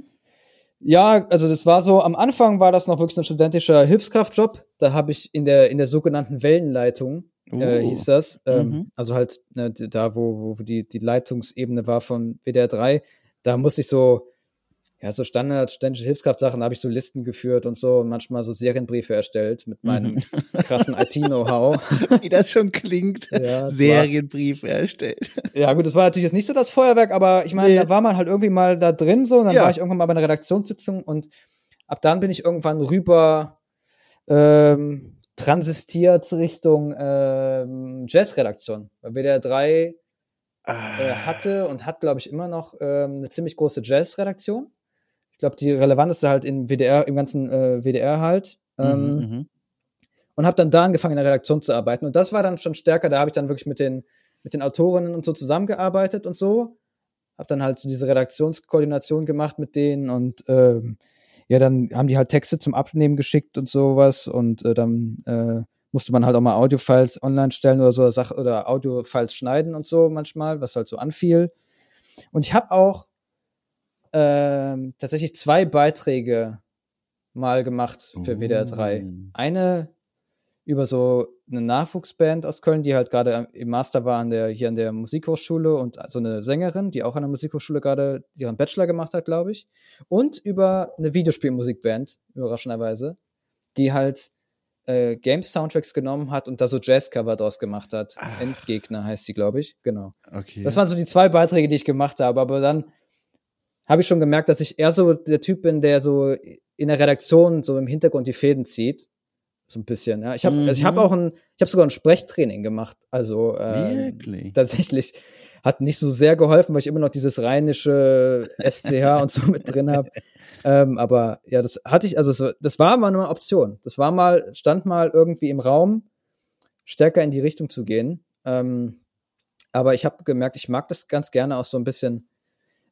Ja, 0.80 1.28
also 1.30 1.50
das 1.50 1.66
war 1.66 1.82
so, 1.82 2.02
am 2.02 2.16
Anfang 2.16 2.60
war 2.62 2.72
das 2.72 2.88
noch 2.88 3.00
wirklich 3.00 3.18
ein 3.18 3.26
studentischer 3.26 3.84
Hilfskraftjob. 3.86 4.64
Da 4.78 4.94
habe 4.94 5.12
ich 5.12 5.30
in 5.34 5.44
der, 5.44 5.70
in 5.72 5.78
der 5.78 5.88
sogenannten 5.88 6.42
Wellenleitung, 6.42 7.26
äh, 7.52 7.82
Oh. 7.84 7.90
hieß 7.90 8.06
das, 8.06 8.40
ähm, 8.46 8.68
Mhm. 8.70 8.92
also 8.96 9.14
halt 9.14 9.42
ne, 9.56 9.72
da, 9.72 10.16
wo, 10.16 10.58
wo 10.58 10.64
die, 10.64 10.88
die 10.88 11.00
Leitungsebene 11.00 11.86
war 11.86 12.00
von 12.00 12.40
WDR 12.46 12.68
3, 12.70 13.02
da 13.44 13.58
musste 13.58 13.82
ich 13.82 13.88
so, 13.88 14.22
ja, 15.02 15.12
so 15.14 15.24
Standard 15.24 15.72
studentische 15.72 16.04
Hilfskraftsachen, 16.06 16.60
da 16.60 16.66
habe 16.66 16.74
ich 16.74 16.82
so 16.82 16.90
Listen 16.90 17.24
geführt 17.24 17.66
und 17.66 17.78
so 17.78 18.00
und 18.00 18.10
manchmal 18.10 18.44
so 18.44 18.52
Serienbriefe 18.54 19.16
erstellt 19.16 19.66
mit 19.68 19.84
meinem 19.84 20.16
Mhm. 20.16 20.22
krassen 20.66 20.94
IT-Know-how. 20.94 21.82
Wie 22.22 22.28
das 22.30 22.52
schon 22.52 22.72
klingt. 22.72 23.30
Ja, 23.32 23.70
Serienbriefe 23.70 24.68
erstellt. 24.68 25.32
Ja, 25.54 25.72
gut, 25.74 25.86
das 25.86 25.96
war 25.96 26.04
natürlich 26.04 26.24
jetzt 26.26 26.34
nicht 26.34 26.48
so 26.48 26.54
das 26.54 26.70
Feuerwerk, 26.70 27.12
aber 27.12 27.46
ich 27.46 27.54
meine, 27.54 27.70
Nee. 27.70 27.80
da 27.80 27.88
war 27.90 28.02
man 28.02 28.18
halt 28.18 28.28
irgendwie 28.28 28.50
mal 28.50 28.78
da 28.78 28.92
drin 28.92 29.26
so 29.26 29.40
und 29.40 29.46
dann 29.46 29.56
Ja. 29.56 29.64
war 29.64 29.72
ich 29.72 29.78
irgendwann 29.78 29.98
mal 30.00 30.06
bei 30.06 30.12
einer 30.12 30.24
Redaktionssitzung 30.24 31.04
und 31.04 31.30
ab 31.88 32.02
dann 32.02 32.20
bin 32.20 32.30
ich 32.30 32.44
irgendwann 32.44 32.82
rüber 32.82 33.60
ähm, 34.28 35.16
transistiert 35.36 36.32
Richtung 36.34 36.94
ähm, 37.00 38.06
Jazzredaktion. 38.08 38.90
Weil 39.02 39.14
WDR 39.16 39.40
3 39.40 39.72
äh, 39.72 39.96
Ah. 40.66 41.26
hatte 41.26 41.68
und 41.68 41.86
hat, 41.86 42.00
glaube 42.02 42.20
ich, 42.20 42.30
immer 42.32 42.48
noch 42.48 42.74
ähm, 42.82 43.18
eine 43.18 43.30
ziemlich 43.30 43.56
große 43.56 43.82
Jazzredaktion. 43.84 44.68
Ich 45.40 45.42
glaube, 45.42 45.56
die 45.56 45.72
relevanteste 45.72 46.28
halt 46.28 46.44
in 46.44 46.68
WDR, 46.68 47.08
im 47.08 47.16
ganzen 47.16 47.50
äh, 47.50 47.82
WDR 47.82 48.20
halt. 48.20 48.60
Ähm, 48.78 49.16
Mhm, 49.16 49.30
mhm. 49.30 49.50
und 50.36 50.46
habe 50.46 50.58
dann 50.58 50.70
da 50.70 50.84
angefangen 50.84 51.14
in 51.14 51.24
der 51.24 51.32
Redaktion 51.32 51.62
zu 51.62 51.74
arbeiten 51.74 52.06
und 52.06 52.14
das 52.18 52.34
war 52.34 52.44
dann 52.44 52.58
schon 52.58 52.74
stärker 52.74 53.08
da 53.08 53.20
habe 53.20 53.30
ich 53.30 53.34
dann 53.34 53.48
wirklich 53.48 53.66
mit 53.66 53.80
den 53.80 54.04
mit 54.44 54.54
den 54.54 54.62
Autorinnen 54.62 55.16
und 55.16 55.24
so 55.24 55.32
zusammengearbeitet 55.32 56.28
und 56.28 56.36
so 56.36 56.78
habe 57.38 57.48
dann 57.48 57.64
halt 57.64 57.80
so 57.80 57.88
diese 57.88 58.06
Redaktionskoordination 58.06 59.26
gemacht 59.26 59.60
mit 59.60 59.76
denen 59.78 60.10
und 60.10 60.44
ähm, 60.50 60.98
ja 61.48 61.58
dann 61.58 61.90
haben 61.94 62.08
die 62.08 62.18
halt 62.18 62.28
Texte 62.28 62.60
zum 62.60 62.74
Abnehmen 62.74 63.16
geschickt 63.16 63.58
und 63.58 63.70
sowas 63.70 64.28
und 64.28 64.66
äh, 64.66 64.74
dann 64.74 65.20
äh, 65.26 65.64
musste 65.94 66.12
man 66.12 66.26
halt 66.26 66.36
auch 66.36 66.42
mal 66.42 66.56
Audiofiles 66.56 67.24
online 67.24 67.52
stellen 67.54 67.80
oder 67.80 67.94
so 67.94 68.10
Sach 68.12 68.32
oder 68.32 68.70
Audiofiles 68.70 69.34
schneiden 69.34 69.74
und 69.74 69.88
so 69.88 70.10
manchmal 70.10 70.60
was 70.60 70.76
halt 70.76 70.90
so 70.90 70.98
anfiel 70.98 71.50
und 72.34 72.46
ich 72.46 72.54
habe 72.54 72.72
auch 72.72 73.09
ähm, 74.14 74.94
tatsächlich 74.98 75.36
zwei 75.36 75.66
Beiträge 75.66 76.60
mal 77.34 77.64
gemacht 77.64 78.14
für 78.24 78.40
WDR 78.40 78.66
3 78.66 79.04
Oh. 79.06 79.12
eine 79.34 79.90
über 80.66 80.86
so 80.86 81.28
eine 81.50 81.62
Nachwuchsband 81.62 82.46
aus 82.46 82.62
Köln, 82.62 82.84
die 82.84 82.94
halt 82.94 83.10
gerade 83.10 83.48
im 83.54 83.70
Master 83.70 84.06
war 84.06 84.20
an 84.20 84.30
der, 84.30 84.50
hier 84.50 84.68
an 84.68 84.76
der 84.76 84.92
Musikhochschule 84.92 85.74
und 85.76 85.98
so 86.10 86.20
eine 86.20 86.44
Sängerin, 86.44 86.92
die 86.92 87.02
auch 87.02 87.16
an 87.16 87.24
der 87.24 87.30
Musikhochschule 87.30 87.82
gerade 87.82 88.24
ihren 88.36 88.56
Bachelor 88.56 88.86
gemacht 88.86 89.14
hat, 89.16 89.26
glaube 89.26 89.52
ich. 89.52 89.68
Und 90.10 90.38
über 90.38 90.94
eine 91.00 91.16
Videospielmusikband, 91.16 92.18
überraschenderweise, 92.36 93.18
die 93.78 93.94
halt 93.94 94.30
äh, 94.86 95.16
Games-Soundtracks 95.18 95.96
genommen 95.96 96.30
hat 96.30 96.48
und 96.48 96.62
da 96.62 96.68
so 96.68 96.78
Jazzcover 96.80 97.36
draus 97.36 97.58
gemacht 97.58 97.92
hat. 97.94 98.14
Ah. 98.18 98.28
Endgegner 98.40 99.04
heißt 99.04 99.26
sie, 99.26 99.34
glaube 99.34 99.62
ich. 99.62 99.76
Genau. 99.82 100.12
Okay. 100.32 100.62
Das 100.62 100.76
waren 100.76 100.88
so 100.88 100.96
die 100.96 101.06
zwei 101.06 101.30
Beiträge, 101.30 101.68
die 101.68 101.78
ich 101.78 101.86
gemacht 101.86 102.20
habe, 102.20 102.40
aber 102.42 102.62
dann 102.62 102.86
habe 103.90 104.02
ich 104.02 104.08
schon 104.08 104.20
gemerkt, 104.22 104.48
dass 104.48 104.62
ich 104.62 104.80
eher 104.80 104.94
so 104.94 105.14
der 105.14 105.42
Typ 105.42 105.62
bin, 105.64 105.82
der 105.82 106.00
so 106.00 106.36
in 106.78 106.88
der 106.88 107.00
Redaktion 107.00 107.64
so 107.64 107.78
im 107.78 107.88
Hintergrund 107.88 108.28
die 108.28 108.34
Fäden 108.34 108.64
zieht. 108.64 109.10
So 109.68 109.80
ein 109.80 109.86
bisschen, 109.86 110.22
ja. 110.24 110.34
Ich 110.36 110.46
habe 110.46 110.56
also 110.60 110.72
ich 110.72 110.82
Mhm. 110.82 110.86
habe 110.88 111.02
auch 111.02 111.12
ein, 111.12 111.34
ich 111.34 111.62
habe 111.62 111.70
sogar 111.70 111.86
ein 111.86 111.90
Sprechtraining 111.92 112.64
gemacht. 112.64 112.98
Also 113.12 113.56
Wirklich? 113.58 114.54
tatsächlich. 114.54 115.14
hat 115.62 115.82
nicht 115.82 116.00
so 116.00 116.10
sehr 116.10 116.38
geholfen, 116.38 116.74
weil 116.74 116.80
ich 116.80 116.88
immer 116.88 117.02
noch 117.02 117.10
dieses 117.10 117.42
rheinische 117.44 118.50
SCH 118.60 119.04
und 119.22 119.30
so 119.30 119.52
mit 119.52 119.68
drin 119.68 119.92
habe. 119.92 120.10
Ähm, 120.64 120.98
aber 120.98 121.42
ja, 121.46 121.62
das 121.62 121.82
hatte 121.84 122.08
ich, 122.08 122.18
also 122.18 122.54
das 122.62 122.80
war 122.80 122.96
mal 122.96 123.10
eine 123.10 123.28
Option. 123.28 123.78
Das 123.84 123.98
war 123.98 124.12
mal, 124.12 124.50
stand 124.54 124.86
mal 124.86 125.10
irgendwie 125.14 125.50
im 125.50 125.60
Raum, 125.60 126.10
stärker 126.86 127.22
in 127.24 127.32
die 127.32 127.42
Richtung 127.42 127.70
zu 127.70 127.84
gehen. 127.84 128.24
Ähm, 128.46 129.02
aber 129.74 129.94
ich 129.96 130.06
habe 130.06 130.24
gemerkt, 130.24 130.56
ich 130.56 130.70
mag 130.70 130.88
das 130.88 131.10
ganz 131.10 131.30
gerne 131.30 131.58
auch 131.58 131.66
so 131.66 131.78
ein 131.78 131.84
bisschen 131.84 132.30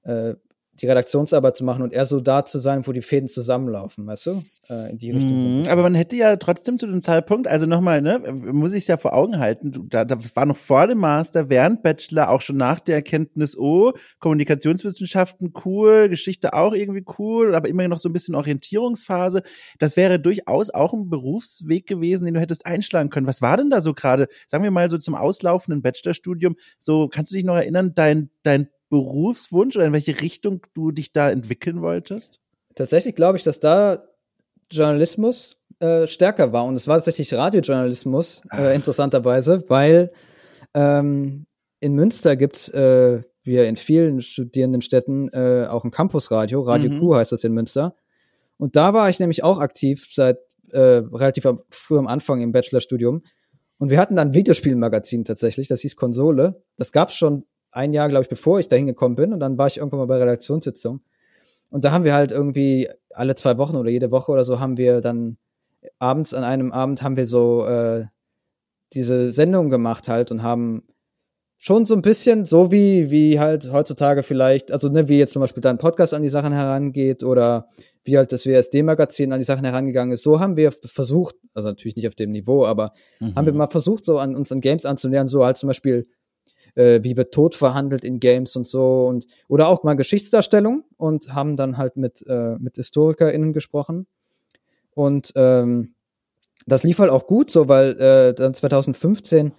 äh, 0.03 0.35
die 0.81 0.87
Redaktionsarbeit 0.87 1.57
zu 1.57 1.65
machen 1.65 1.83
und 1.83 1.93
eher 1.93 2.05
so 2.05 2.19
da 2.19 2.45
zu 2.45 2.59
sein, 2.59 2.85
wo 2.85 2.91
die 2.91 3.01
Fäden 3.01 3.27
zusammenlaufen, 3.27 4.05
weißt 4.05 4.25
du? 4.27 4.43
Äh, 4.69 4.91
in 4.91 4.97
die 4.97 5.11
Richtung. 5.11 5.61
Mhm, 5.61 5.67
aber 5.67 5.81
man 5.83 5.95
hätte 5.95 6.17
ja 6.17 6.35
trotzdem 6.35 6.77
zu 6.77 6.87
dem 6.87 7.01
Zeitpunkt, 7.01 7.47
also 7.47 7.65
nochmal, 7.65 8.01
ne, 8.01 8.19
muss 8.51 8.73
ich 8.73 8.83
es 8.83 8.87
ja 8.87 8.97
vor 8.97 9.13
Augen 9.13 9.39
halten, 9.39 9.87
da, 9.89 10.03
da 10.03 10.17
war 10.35 10.45
noch 10.45 10.57
vor 10.57 10.87
dem 10.87 10.97
Master, 10.97 11.49
während 11.49 11.83
Bachelor, 11.83 12.29
auch 12.29 12.41
schon 12.41 12.57
nach 12.57 12.81
der 12.81 12.95
Erkenntnis, 12.95 13.57
oh, 13.57 13.93
Kommunikationswissenschaften 14.19 15.53
cool, 15.63 16.09
Geschichte 16.09 16.53
auch 16.53 16.73
irgendwie 16.73 17.05
cool, 17.17 17.55
aber 17.55 17.69
immer 17.69 17.87
noch 17.87 17.97
so 17.97 18.09
ein 18.09 18.13
bisschen 18.13 18.35
Orientierungsphase. 18.35 19.41
Das 19.79 19.95
wäre 19.95 20.19
durchaus 20.19 20.69
auch 20.69 20.93
ein 20.93 21.09
Berufsweg 21.09 21.87
gewesen, 21.87 22.25
den 22.25 22.33
du 22.33 22.41
hättest 22.41 22.65
einschlagen 22.65 23.09
können. 23.09 23.27
Was 23.27 23.41
war 23.41 23.55
denn 23.55 23.69
da 23.69 23.79
so 23.79 23.93
gerade, 23.93 24.27
sagen 24.47 24.65
wir 24.65 24.71
mal 24.71 24.89
so 24.89 24.97
zum 24.97 25.15
auslaufenden 25.15 25.81
Bachelorstudium, 25.81 26.57
so, 26.77 27.07
kannst 27.07 27.31
du 27.31 27.35
dich 27.37 27.45
noch 27.45 27.55
erinnern, 27.55 27.93
dein, 27.95 28.31
dein 28.43 28.67
Berufswunsch 28.89 29.75
oder 29.75 29.85
in 29.85 29.93
welche 29.93 30.21
Richtung 30.21 30.61
du 30.73 30.91
dich 30.91 31.11
da 31.11 31.29
entwickeln 31.29 31.81
wolltest? 31.81 32.41
Tatsächlich 32.75 33.15
glaube 33.15 33.37
ich, 33.37 33.43
dass 33.43 33.59
da 33.59 34.03
Journalismus 34.71 35.57
äh, 35.79 36.07
stärker 36.07 36.53
war 36.53 36.65
und 36.65 36.75
es 36.75 36.87
war 36.87 36.97
tatsächlich 36.97 37.33
Radiojournalismus, 37.33 38.41
äh, 38.51 38.75
interessanterweise, 38.75 39.63
weil 39.67 40.11
ähm, 40.73 41.45
in 41.79 41.93
Münster 41.93 42.35
gibt 42.35 42.69
äh, 42.69 43.23
wie 43.43 43.57
in 43.57 43.77
vielen 43.77 44.21
Studierendenstädten 44.21 45.29
äh, 45.31 45.67
auch 45.69 45.85
ein 45.85 45.91
Campusradio, 45.91 46.61
Radio 46.61 46.91
mhm. 46.91 46.99
Q 46.99 47.15
heißt 47.15 47.31
das 47.31 47.43
in 47.43 47.53
Münster. 47.53 47.95
Und 48.57 48.75
da 48.75 48.93
war 48.93 49.09
ich 49.09 49.19
nämlich 49.19 49.43
auch 49.43 49.59
aktiv 49.59 50.07
seit 50.11 50.39
äh, 50.71 50.79
relativ 50.79 51.47
früh 51.69 51.97
am 51.97 52.07
Anfang 52.07 52.41
im 52.41 52.51
Bachelorstudium. 52.51 53.23
Und 53.77 53.89
wir 53.89 53.99
hatten 53.99 54.15
dann 54.15 54.29
ein 54.29 54.33
Videospielmagazin 54.33 55.23
tatsächlich, 55.23 55.67
das 55.67 55.81
hieß 55.81 55.95
Konsole. 55.95 56.63
Das 56.75 56.91
gab 56.91 57.09
es 57.09 57.15
schon 57.15 57.45
ein 57.77 57.93
Jahr, 57.93 58.09
glaube 58.09 58.23
ich, 58.23 58.29
bevor 58.29 58.59
ich 58.59 58.67
da 58.67 58.75
hingekommen 58.75 59.15
bin. 59.15 59.33
Und 59.33 59.39
dann 59.39 59.57
war 59.57 59.67
ich 59.67 59.77
irgendwann 59.77 59.99
mal 59.99 60.07
bei 60.07 60.17
Redaktionssitzung. 60.17 61.01
Und 61.69 61.85
da 61.85 61.91
haben 61.91 62.03
wir 62.03 62.13
halt 62.13 62.31
irgendwie 62.31 62.89
alle 63.11 63.35
zwei 63.35 63.57
Wochen 63.57 63.75
oder 63.75 63.89
jede 63.89 64.11
Woche 64.11 64.31
oder 64.31 64.43
so 64.43 64.59
haben 64.59 64.77
wir 64.77 65.01
dann 65.01 65.37
abends 65.99 66.33
an 66.33 66.43
einem 66.43 66.71
Abend 66.71 67.01
haben 67.01 67.17
wir 67.17 67.25
so 67.25 67.65
äh, 67.65 68.05
diese 68.93 69.31
Sendung 69.31 69.69
gemacht 69.69 70.07
halt 70.07 70.31
und 70.31 70.43
haben 70.43 70.83
schon 71.57 71.85
so 71.85 71.95
ein 71.95 72.01
bisschen 72.01 72.45
so 72.45 72.71
wie 72.71 73.09
wie 73.11 73.39
halt 73.39 73.71
heutzutage 73.71 74.23
vielleicht 74.23 74.71
also 74.71 74.89
ne 74.89 75.09
wie 75.09 75.17
jetzt 75.17 75.33
zum 75.33 75.41
Beispiel 75.41 75.61
dein 75.61 75.77
Podcast 75.77 76.13
an 76.13 76.21
die 76.21 76.29
Sachen 76.29 76.53
herangeht 76.53 77.23
oder 77.23 77.67
wie 78.03 78.17
halt 78.17 78.31
das 78.31 78.45
WSD 78.45 78.83
Magazin 78.83 79.33
an 79.33 79.39
die 79.39 79.43
Sachen 79.43 79.65
herangegangen 79.65 80.13
ist 80.13 80.23
so 80.23 80.39
haben 80.39 80.55
wir 80.55 80.71
versucht 80.71 81.35
also 81.53 81.67
natürlich 81.69 81.95
nicht 81.95 82.07
auf 82.07 82.15
dem 82.15 82.31
Niveau 82.31 82.65
aber 82.65 82.93
mhm. 83.19 83.35
haben 83.35 83.45
wir 83.45 83.53
mal 83.53 83.67
versucht 83.67 84.05
so 84.05 84.19
an 84.19 84.35
uns 84.35 84.51
an 84.51 84.61
Games 84.61 84.85
anzunähern 84.85 85.27
so 85.27 85.43
halt 85.43 85.57
zum 85.57 85.67
Beispiel 85.67 86.05
äh, 86.77 87.03
wie 87.03 87.17
wird 87.17 87.33
Tod 87.33 87.55
verhandelt 87.55 88.03
in 88.03 88.19
Games 88.19 88.55
und 88.55 88.67
so 88.67 89.07
und 89.07 89.25
oder 89.47 89.67
auch 89.67 89.83
mal 89.83 89.95
Geschichtsdarstellung 89.95 90.83
und 90.95 91.33
haben 91.33 91.55
dann 91.55 91.77
halt 91.77 91.97
mit, 91.97 92.23
äh, 92.27 92.55
mit 92.59 92.75
HistorikerInnen 92.75 93.51
gesprochen. 93.51 94.05
Und 94.91 95.33
ähm, 95.35 95.95
das 96.65 96.83
lief 96.83 96.99
halt 96.99 97.11
auch 97.11 97.27
gut 97.27 97.49
so, 97.49 97.67
weil 97.67 97.99
äh, 97.99 98.33
dann 98.33 98.53
2015, 98.53 99.53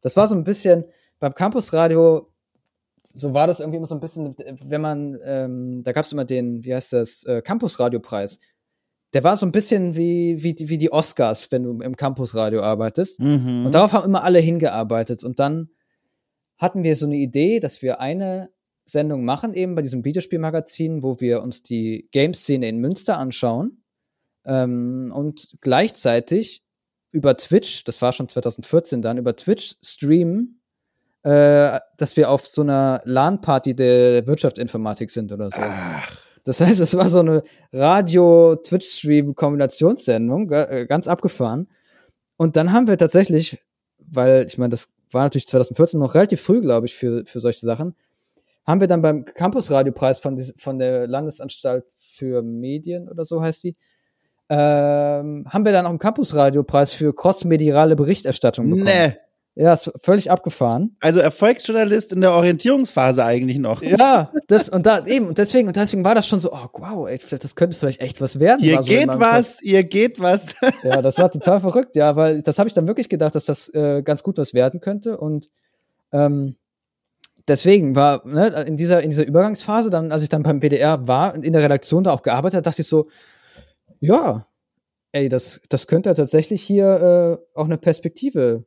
das 0.00 0.16
war 0.16 0.28
so 0.28 0.34
ein 0.34 0.44
bisschen 0.44 0.84
beim 1.18 1.34
Campusradio, 1.34 2.28
so 3.02 3.34
war 3.34 3.46
das 3.46 3.60
irgendwie 3.60 3.78
immer 3.78 3.86
so 3.86 3.96
ein 3.96 4.00
bisschen, 4.00 4.34
wenn 4.64 4.80
man, 4.80 5.18
ähm, 5.24 5.82
da 5.82 5.92
gab 5.92 6.04
es 6.04 6.12
immer 6.12 6.24
den, 6.24 6.64
wie 6.64 6.74
heißt 6.74 6.92
das, 6.92 7.24
äh, 7.24 7.42
Campusradiopreis. 7.42 8.38
Der 9.12 9.24
war 9.24 9.36
so 9.36 9.44
ein 9.44 9.52
bisschen 9.52 9.96
wie, 9.96 10.42
wie, 10.42 10.54
wie 10.58 10.78
die 10.78 10.92
Oscars, 10.92 11.50
wenn 11.50 11.64
du 11.64 11.78
im 11.80 11.96
Campusradio 11.96 12.62
arbeitest. 12.62 13.20
Mhm. 13.20 13.66
Und 13.66 13.74
darauf 13.74 13.92
haben 13.92 14.06
immer 14.06 14.24
alle 14.24 14.38
hingearbeitet. 14.38 15.22
Und 15.22 15.38
dann 15.38 15.68
hatten 16.62 16.82
wir 16.84 16.96
so 16.96 17.04
eine 17.06 17.16
Idee, 17.16 17.58
dass 17.58 17.82
wir 17.82 17.98
eine 18.00 18.50
Sendung 18.84 19.24
machen, 19.24 19.52
eben 19.52 19.74
bei 19.74 19.82
diesem 19.82 20.04
Videospielmagazin, 20.04 21.02
wo 21.02 21.18
wir 21.18 21.42
uns 21.42 21.64
die 21.64 22.08
Game-Szene 22.12 22.68
in 22.68 22.78
Münster 22.78 23.18
anschauen 23.18 23.82
ähm, 24.44 25.12
und 25.14 25.56
gleichzeitig 25.60 26.62
über 27.10 27.36
Twitch, 27.36 27.82
das 27.84 28.00
war 28.00 28.12
schon 28.12 28.28
2014 28.28 29.02
dann, 29.02 29.18
über 29.18 29.34
Twitch 29.34 29.74
streamen, 29.82 30.62
äh, 31.24 31.80
dass 31.96 32.16
wir 32.16 32.30
auf 32.30 32.46
so 32.46 32.62
einer 32.62 33.02
LAN-Party 33.04 33.74
der 33.74 34.28
Wirtschaftsinformatik 34.28 35.10
sind 35.10 35.32
oder 35.32 35.50
so. 35.50 35.60
Ach. 35.60 36.16
Das 36.44 36.60
heißt, 36.60 36.80
es 36.80 36.96
war 36.96 37.08
so 37.08 37.20
eine 37.20 37.42
Radio-Twitch-Stream-Kombinationssendung, 37.72 40.50
äh, 40.50 40.86
ganz 40.88 41.08
abgefahren. 41.08 41.68
Und 42.36 42.56
dann 42.56 42.72
haben 42.72 42.86
wir 42.86 42.98
tatsächlich, 42.98 43.58
weil 43.98 44.46
ich 44.46 44.58
meine, 44.58 44.70
das 44.70 44.88
war 45.12 45.24
natürlich 45.24 45.48
2014 45.48 46.00
noch 46.00 46.14
relativ 46.14 46.40
früh, 46.40 46.60
glaube 46.60 46.86
ich, 46.86 46.94
für, 46.94 47.24
für 47.26 47.40
solche 47.40 47.64
Sachen, 47.66 47.94
haben 48.64 48.80
wir 48.80 48.88
dann 48.88 49.02
beim 49.02 49.24
Campusradiopreis 49.24 50.20
von, 50.20 50.38
von 50.56 50.78
der 50.78 51.06
Landesanstalt 51.06 51.84
für 51.90 52.42
Medien 52.42 53.08
oder 53.08 53.24
so 53.24 53.42
heißt 53.42 53.64
die, 53.64 53.74
ähm, 54.48 55.46
haben 55.48 55.64
wir 55.64 55.72
dann 55.72 55.86
auch 55.86 55.90
einen 55.90 55.98
Campusradiopreis 55.98 56.92
für 56.92 57.14
crossmediale 57.14 57.96
Berichterstattung 57.96 58.68
bekommen. 58.68 58.84
Nee. 58.84 59.16
Ja, 59.54 59.74
ist 59.74 59.92
völlig 60.00 60.30
abgefahren. 60.30 60.96
Also 61.00 61.20
Erfolgsjournalist 61.20 62.14
in 62.14 62.22
der 62.22 62.32
Orientierungsphase 62.32 63.22
eigentlich 63.22 63.58
noch. 63.58 63.82
Ja, 63.82 64.32
das 64.48 64.70
und 64.70 64.86
da 64.86 65.04
eben 65.04 65.28
und 65.28 65.36
deswegen 65.36 65.68
und 65.68 65.76
deswegen 65.76 66.04
war 66.04 66.14
das 66.14 66.26
schon 66.26 66.40
so, 66.40 66.50
oh 66.52 66.68
wow, 66.72 67.06
ey, 67.06 67.18
das 67.18 67.54
könnte 67.54 67.76
vielleicht 67.76 68.00
echt 68.00 68.22
was 68.22 68.40
werden. 68.40 68.62
Ihr 68.62 68.80
geht 68.80 69.10
so 69.10 69.20
was, 69.20 69.56
Kopf. 69.56 69.62
ihr 69.62 69.84
geht 69.84 70.20
was. 70.20 70.54
Ja, 70.82 71.02
das 71.02 71.18
war 71.18 71.30
total 71.30 71.60
verrückt, 71.60 71.96
ja, 71.96 72.16
weil 72.16 72.40
das 72.40 72.58
habe 72.58 72.68
ich 72.68 72.74
dann 72.74 72.86
wirklich 72.86 73.10
gedacht, 73.10 73.34
dass 73.34 73.44
das 73.44 73.68
äh, 73.74 74.02
ganz 74.02 74.22
gut 74.22 74.38
was 74.38 74.54
werden 74.54 74.80
könnte 74.80 75.18
und 75.18 75.50
ähm, 76.12 76.56
deswegen 77.46 77.94
war 77.94 78.26
ne, 78.26 78.64
in 78.66 78.78
dieser 78.78 79.02
in 79.02 79.10
dieser 79.10 79.26
Übergangsphase 79.26 79.90
dann, 79.90 80.12
als 80.12 80.22
ich 80.22 80.30
dann 80.30 80.42
beim 80.42 80.60
BDR 80.60 81.06
war 81.06 81.34
und 81.34 81.44
in 81.44 81.52
der 81.52 81.62
Redaktion 81.62 82.04
da 82.04 82.12
auch 82.12 82.22
gearbeitet 82.22 82.56
habe, 82.56 82.64
dachte 82.64 82.80
ich 82.80 82.88
so, 82.88 83.08
ja, 84.00 84.46
ey, 85.12 85.28
das 85.28 85.60
das 85.68 85.86
könnte 85.86 86.14
tatsächlich 86.14 86.62
hier 86.62 87.38
äh, 87.54 87.58
auch 87.58 87.66
eine 87.66 87.76
Perspektive 87.76 88.64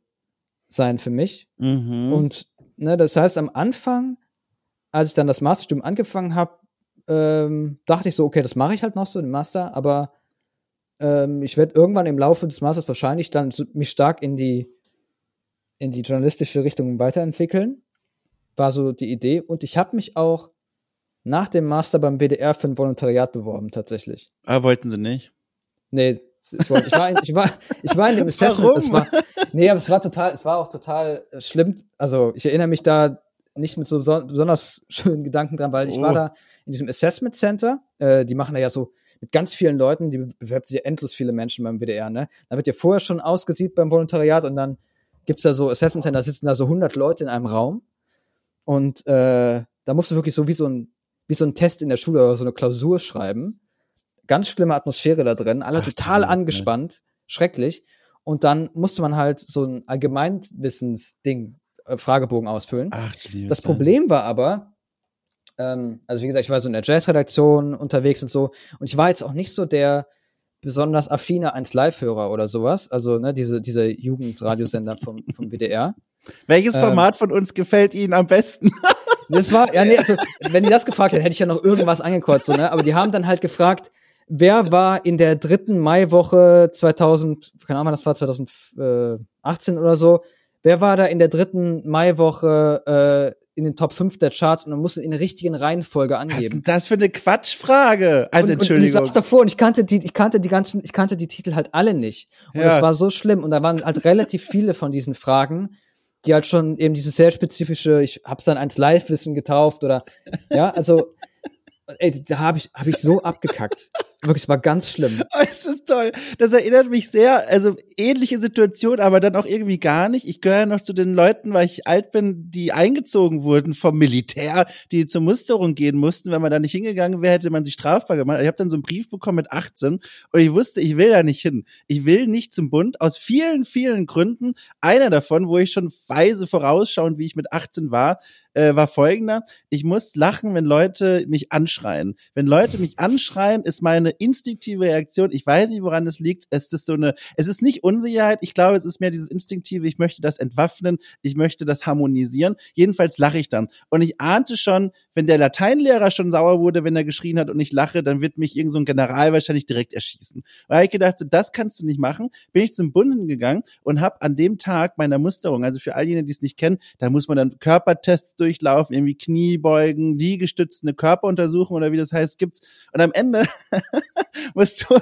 sein 0.68 0.98
für 0.98 1.10
mich. 1.10 1.48
Mhm. 1.58 2.12
Und 2.12 2.46
ne, 2.76 2.96
das 2.96 3.16
heißt, 3.16 3.38
am 3.38 3.50
Anfang, 3.52 4.18
als 4.92 5.08
ich 5.08 5.14
dann 5.14 5.26
das 5.26 5.40
Masterstudium 5.40 5.84
angefangen 5.84 6.34
habe, 6.34 6.58
ähm, 7.08 7.78
dachte 7.86 8.08
ich 8.08 8.16
so, 8.16 8.24
okay, 8.24 8.42
das 8.42 8.56
mache 8.56 8.74
ich 8.74 8.82
halt 8.82 8.96
noch 8.96 9.06
so, 9.06 9.20
den 9.20 9.30
Master, 9.30 9.76
aber 9.76 10.12
ähm, 10.98 11.42
ich 11.42 11.56
werde 11.56 11.74
irgendwann 11.74 12.06
im 12.06 12.18
Laufe 12.18 12.46
des 12.46 12.60
Masters 12.60 12.88
wahrscheinlich 12.88 13.30
dann 13.30 13.52
mich 13.74 13.90
stark 13.90 14.22
in 14.22 14.36
die 14.36 14.68
in 15.78 15.90
die 15.90 16.00
journalistische 16.00 16.64
Richtung 16.64 16.98
weiterentwickeln. 16.98 17.82
War 18.56 18.72
so 18.72 18.92
die 18.92 19.10
Idee. 19.12 19.40
Und 19.40 19.62
ich 19.62 19.76
habe 19.76 19.94
mich 19.94 20.16
auch 20.16 20.50
nach 21.24 21.48
dem 21.48 21.66
Master 21.66 21.98
beim 21.98 22.18
WDR 22.18 22.54
für 22.54 22.68
ein 22.68 22.78
Volontariat 22.78 23.32
beworben, 23.32 23.70
tatsächlich. 23.70 24.28
Ah, 24.46 24.62
wollten 24.62 24.88
sie 24.88 24.96
nicht? 24.96 25.32
Nee, 25.90 26.18
ich 26.52 26.70
war, 26.70 26.86
ich 26.86 26.92
war, 26.92 27.10
in, 27.10 27.18
ich 27.22 27.34
war, 27.34 27.50
ich 27.82 27.96
war 27.96 28.10
in 28.10 28.16
dem 28.16 28.26
Assessment. 28.28 28.76
Es 28.76 28.92
war, 28.92 29.06
nee, 29.52 29.68
aber 29.68 29.78
es 29.78 29.90
war 29.90 30.00
total, 30.00 30.32
es 30.32 30.44
war 30.44 30.58
auch 30.58 30.68
total 30.68 31.24
äh, 31.30 31.40
schlimm. 31.40 31.84
Also 31.98 32.32
ich 32.34 32.46
erinnere 32.46 32.68
mich 32.68 32.82
da 32.82 33.20
nicht 33.54 33.78
mit 33.78 33.86
so 33.86 33.98
besonders 33.98 34.82
schönen 34.88 35.24
Gedanken 35.24 35.56
dran, 35.56 35.72
weil 35.72 35.88
ich 35.88 35.98
oh. 35.98 36.02
war 36.02 36.12
da 36.12 36.34
in 36.66 36.72
diesem 36.72 36.88
Assessment 36.88 37.34
Center. 37.34 37.80
Äh, 37.98 38.24
die 38.24 38.34
machen 38.34 38.54
da 38.54 38.60
ja 38.60 38.70
so 38.70 38.92
mit 39.20 39.32
ganz 39.32 39.54
vielen 39.54 39.78
Leuten, 39.78 40.10
die 40.10 40.18
bewerben 40.18 40.66
sich 40.66 40.78
ja 40.78 40.84
endlos 40.84 41.14
viele 41.14 41.32
Menschen 41.32 41.64
beim 41.64 41.80
WDR, 41.80 42.10
ne? 42.10 42.28
Da 42.50 42.56
wird 42.56 42.66
ja 42.66 42.74
vorher 42.74 43.00
schon 43.00 43.20
ausgesiebt 43.20 43.74
beim 43.74 43.90
Volontariat 43.90 44.44
und 44.44 44.56
dann 44.56 44.76
gibt's 45.24 45.42
da 45.42 45.54
so 45.54 45.70
Assessment 45.70 46.04
Center, 46.04 46.18
da 46.18 46.22
sitzen 46.22 46.46
da 46.46 46.54
so 46.54 46.64
100 46.64 46.96
Leute 46.96 47.24
in 47.24 47.30
einem 47.30 47.46
Raum 47.46 47.82
und 48.64 49.06
äh, 49.06 49.62
da 49.84 49.94
musst 49.94 50.10
du 50.10 50.16
wirklich 50.16 50.34
so 50.34 50.46
wie 50.48 50.52
so 50.52 50.66
ein 50.68 50.92
wie 51.28 51.34
so 51.34 51.44
ein 51.44 51.54
Test 51.54 51.82
in 51.82 51.88
der 51.88 51.96
Schule 51.96 52.24
oder 52.24 52.36
so 52.36 52.44
eine 52.44 52.52
Klausur 52.52 53.00
schreiben 53.00 53.60
ganz 54.26 54.48
schlimme 54.48 54.74
Atmosphäre 54.74 55.24
da 55.24 55.34
drin, 55.34 55.62
alle 55.62 55.80
Ach, 55.80 55.84
total 55.84 56.24
angespannt, 56.24 56.92
ne? 56.92 57.12
schrecklich. 57.26 57.84
Und 58.24 58.44
dann 58.44 58.70
musste 58.74 59.02
man 59.02 59.16
halt 59.16 59.38
so 59.38 59.64
ein 59.64 59.84
Allgemeinwissensding, 59.86 61.60
äh, 61.84 61.96
Fragebogen 61.96 62.48
ausfüllen. 62.48 62.90
Ach, 62.92 63.14
das 63.48 63.62
Problem 63.62 64.10
war 64.10 64.24
aber, 64.24 64.74
ähm, 65.58 66.00
also 66.06 66.22
wie 66.22 66.26
gesagt, 66.26 66.44
ich 66.44 66.50
war 66.50 66.60
so 66.60 66.68
in 66.68 66.72
der 66.72 66.82
Jazz-Redaktion 66.82 67.74
unterwegs 67.74 68.22
und 68.22 68.28
so, 68.28 68.50
und 68.80 68.88
ich 68.88 68.96
war 68.96 69.08
jetzt 69.08 69.22
auch 69.22 69.32
nicht 69.32 69.54
so 69.54 69.64
der 69.64 70.06
besonders 70.60 71.08
affine 71.08 71.54
1 71.54 71.74
Live-Hörer 71.74 72.30
oder 72.30 72.48
sowas, 72.48 72.90
also 72.90 73.18
ne, 73.18 73.32
diese, 73.32 73.60
diese 73.60 73.86
Jugendradiosender 73.86 74.96
vom, 74.96 75.22
vom 75.34 75.50
WDR. 75.52 75.94
Welches 76.48 76.74
ähm, 76.74 76.80
Format 76.80 77.14
von 77.14 77.30
uns 77.30 77.54
gefällt 77.54 77.94
Ihnen 77.94 78.12
am 78.12 78.26
besten? 78.26 78.70
das 79.28 79.52
war, 79.52 79.72
ja, 79.72 79.84
nee, 79.84 79.96
also, 79.96 80.16
wenn 80.40 80.64
die 80.64 80.70
das 80.70 80.84
gefragt 80.84 81.12
hätten, 81.12 81.22
hätte 81.22 81.34
ich 81.34 81.38
ja 81.38 81.46
noch 81.46 81.62
irgendwas 81.62 82.00
angekreuzt, 82.00 82.46
so, 82.46 82.54
ne? 82.54 82.72
Aber 82.72 82.82
die 82.82 82.94
haben 82.94 83.12
dann 83.12 83.28
halt 83.28 83.40
gefragt, 83.40 83.92
wer 84.28 84.70
war 84.72 85.04
in 85.04 85.16
der 85.18 85.36
dritten 85.36 85.78
Maiwoche 85.78 86.70
2000, 86.72 87.52
keine 87.66 87.78
Ahnung, 87.80 87.92
das 87.92 88.04
war 88.06 88.14
2018 88.14 89.78
oder 89.78 89.96
so, 89.96 90.22
wer 90.62 90.80
war 90.80 90.96
da 90.96 91.04
in 91.06 91.18
der 91.18 91.28
dritten 91.28 91.88
Maiwoche 91.88 93.34
äh, 93.36 93.46
in 93.58 93.64
den 93.64 93.74
Top 93.74 93.94
5 93.94 94.18
der 94.18 94.30
Charts 94.30 94.64
und 94.64 94.70
man 94.72 94.80
muss 94.80 94.98
in 94.98 95.10
der 95.10 95.20
richtigen 95.20 95.54
Reihenfolge 95.54 96.14
Was 96.14 96.20
angeben. 96.20 96.58
ist 96.58 96.68
das 96.68 96.86
für 96.88 96.94
eine 96.94 97.08
Quatschfrage? 97.08 98.28
Also 98.30 98.48
und, 98.52 98.58
und 98.58 98.62
ich 98.64 98.70
Entschuldigung. 98.70 99.04
saß 99.06 99.12
davor 99.14 99.40
und 99.40 99.48
ich 99.50 99.56
kannte 99.56 99.84
die, 99.84 100.04
ich 100.04 100.12
kannte 100.12 100.40
die 100.40 100.50
ganzen, 100.50 100.82
ich 100.84 100.92
kannte 100.92 101.16
die 101.16 101.26
Titel 101.26 101.54
halt 101.54 101.70
alle 101.72 101.94
nicht. 101.94 102.28
Und 102.52 102.60
Ja. 102.60 102.66
das 102.66 102.82
war 102.82 102.94
so 102.94 103.08
schlimm. 103.08 103.42
Und 103.42 103.50
da 103.52 103.62
waren 103.62 103.82
halt 103.82 104.04
relativ 104.04 104.44
viele 104.44 104.74
von 104.74 104.92
diesen 104.92 105.14
Fragen, 105.14 105.70
die 106.26 106.34
halt 106.34 106.44
schon 106.44 106.76
eben 106.76 106.92
dieses 106.94 107.16
sehr 107.16 107.30
spezifische, 107.30 108.02
ich 108.02 108.20
hab's 108.26 108.44
dann 108.44 108.58
eins 108.58 108.76
Live-Wissen 108.76 109.34
getauft 109.34 109.84
oder, 109.84 110.04
ja, 110.50 110.70
also, 110.70 111.14
ey, 111.98 112.22
da 112.22 112.38
habe 112.38 112.58
ich, 112.58 112.70
hab 112.74 112.86
ich 112.86 112.96
so 112.96 113.20
abgekackt. 113.22 113.90
Wirklich, 114.22 114.44
es 114.44 114.48
war 114.48 114.58
ganz 114.58 114.90
schlimm. 114.90 115.22
Oh, 115.34 115.42
es 115.42 115.64
ist 115.66 115.86
toll. 115.86 116.10
Das 116.38 116.52
erinnert 116.52 116.90
mich 116.90 117.10
sehr, 117.10 117.46
also 117.48 117.76
ähnliche 117.96 118.40
Situation, 118.40 118.98
aber 118.98 119.20
dann 119.20 119.36
auch 119.36 119.44
irgendwie 119.44 119.78
gar 119.78 120.08
nicht. 120.08 120.26
Ich 120.26 120.40
gehöre 120.40 120.66
noch 120.66 120.80
zu 120.80 120.92
den 120.92 121.14
Leuten, 121.14 121.52
weil 121.52 121.66
ich 121.66 121.86
alt 121.86 122.10
bin, 122.10 122.50
die 122.50 122.72
eingezogen 122.72 123.44
wurden 123.44 123.74
vom 123.74 123.96
Militär, 123.98 124.66
die 124.90 125.06
zur 125.06 125.20
Musterung 125.20 125.74
gehen 125.74 125.96
mussten. 125.96 126.32
Wenn 126.32 126.42
man 126.42 126.50
da 126.50 126.58
nicht 126.58 126.72
hingegangen 126.72 127.22
wäre, 127.22 127.34
hätte 127.34 127.50
man 127.50 127.64
sich 127.64 127.74
strafbar 127.74 128.16
gemacht. 128.16 128.40
Ich 128.40 128.46
habe 128.46 128.56
dann 128.56 128.70
so 128.70 128.76
einen 128.76 128.82
Brief 128.82 129.08
bekommen 129.10 129.36
mit 129.36 129.52
18 129.52 130.00
und 130.32 130.40
ich 130.40 130.52
wusste, 130.52 130.80
ich 130.80 130.96
will 130.96 131.10
da 131.10 131.22
nicht 131.22 131.42
hin. 131.42 131.64
Ich 131.86 132.04
will 132.04 132.26
nicht 132.26 132.52
zum 132.52 132.68
Bund 132.68 133.00
aus 133.00 133.18
vielen, 133.18 133.64
vielen 133.64 134.06
Gründen. 134.06 134.54
Einer 134.80 135.10
davon, 135.10 135.46
wo 135.46 135.58
ich 135.58 135.72
schon 135.72 135.92
weise 136.08 136.46
vorausschauend, 136.46 137.18
wie 137.18 137.26
ich 137.26 137.36
mit 137.36 137.52
18 137.52 137.90
war, 137.92 138.18
äh, 138.56 138.74
war 138.74 138.88
folgender. 138.88 139.42
Ich 139.68 139.84
muss 139.84 140.16
lachen, 140.16 140.54
wenn 140.54 140.64
Leute 140.64 141.26
mich 141.28 141.52
anschreien. 141.52 142.14
Wenn 142.34 142.46
Leute 142.46 142.78
mich 142.78 142.98
anschreien, 142.98 143.62
ist 143.62 143.82
meine 143.82 144.10
instinktive 144.10 144.84
Reaktion, 144.84 145.30
ich 145.30 145.46
weiß 145.46 145.70
nicht, 145.70 145.82
woran 145.82 146.06
es 146.06 146.18
liegt, 146.18 146.44
es 146.50 146.72
ist 146.72 146.86
so 146.86 146.94
eine, 146.94 147.14
es 147.36 147.48
ist 147.48 147.60
nicht 147.60 147.84
Unsicherheit, 147.84 148.38
ich 148.40 148.54
glaube, 148.54 148.76
es 148.76 148.84
ist 148.84 149.00
mehr 149.00 149.10
dieses 149.10 149.30
instinktive, 149.30 149.86
ich 149.86 149.98
möchte 149.98 150.22
das 150.22 150.38
entwaffnen, 150.38 150.98
ich 151.20 151.36
möchte 151.36 151.66
das 151.66 151.86
harmonisieren. 151.86 152.56
Jedenfalls 152.74 153.18
lache 153.18 153.38
ich 153.38 153.48
dann. 153.48 153.68
Und 153.90 154.00
ich 154.00 154.20
ahnte 154.20 154.56
schon, 154.56 154.90
wenn 155.14 155.26
der 155.26 155.38
Lateinlehrer 155.38 156.10
schon 156.10 156.30
sauer 156.30 156.58
wurde, 156.60 156.82
wenn 156.82 156.96
er 156.96 157.04
geschrien 157.04 157.38
hat 157.38 157.50
und 157.50 157.60
ich 157.60 157.72
lache, 157.72 158.02
dann 158.02 158.22
wird 158.22 158.38
mich 158.38 158.56
irgend 158.56 158.72
so 158.72 158.78
ein 158.78 158.86
General 158.86 159.32
wahrscheinlich 159.34 159.66
direkt 159.66 159.92
erschießen. 159.92 160.42
Habe 160.68 160.84
ich 160.84 160.90
gedacht, 160.90 161.16
das 161.28 161.52
kannst 161.52 161.80
du 161.80 161.86
nicht 161.86 162.00
machen. 162.00 162.30
Bin 162.52 162.62
ich 162.62 162.72
zum 162.72 162.92
Bund 162.92 163.28
gegangen 163.28 163.62
und 163.82 164.00
habe 164.00 164.22
an 164.22 164.34
dem 164.34 164.56
Tag 164.56 164.96
meiner 164.96 165.18
Musterung, 165.18 165.64
also 165.64 165.78
für 165.78 165.94
all 165.94 166.06
jene, 166.06 166.24
die 166.24 166.32
es 166.32 166.40
nicht 166.40 166.56
kennen, 166.56 166.78
da 166.98 167.10
muss 167.10 167.28
man 167.28 167.36
dann 167.36 167.58
Körpertests 167.58 168.36
durchlaufen, 168.46 168.94
irgendwie 168.94 169.16
Kniebeugen, 169.16 170.18
Liegestützen, 170.18 170.88
eine 170.88 170.94
Körperuntersuchung 170.94 171.76
oder 171.76 171.92
wie 171.92 171.96
das 171.96 172.12
heißt, 172.12 172.38
gibt's. 172.38 172.60
Und 172.92 173.00
am 173.00 173.12
Ende 173.12 173.46
musst 174.54 174.86
du, 174.88 174.98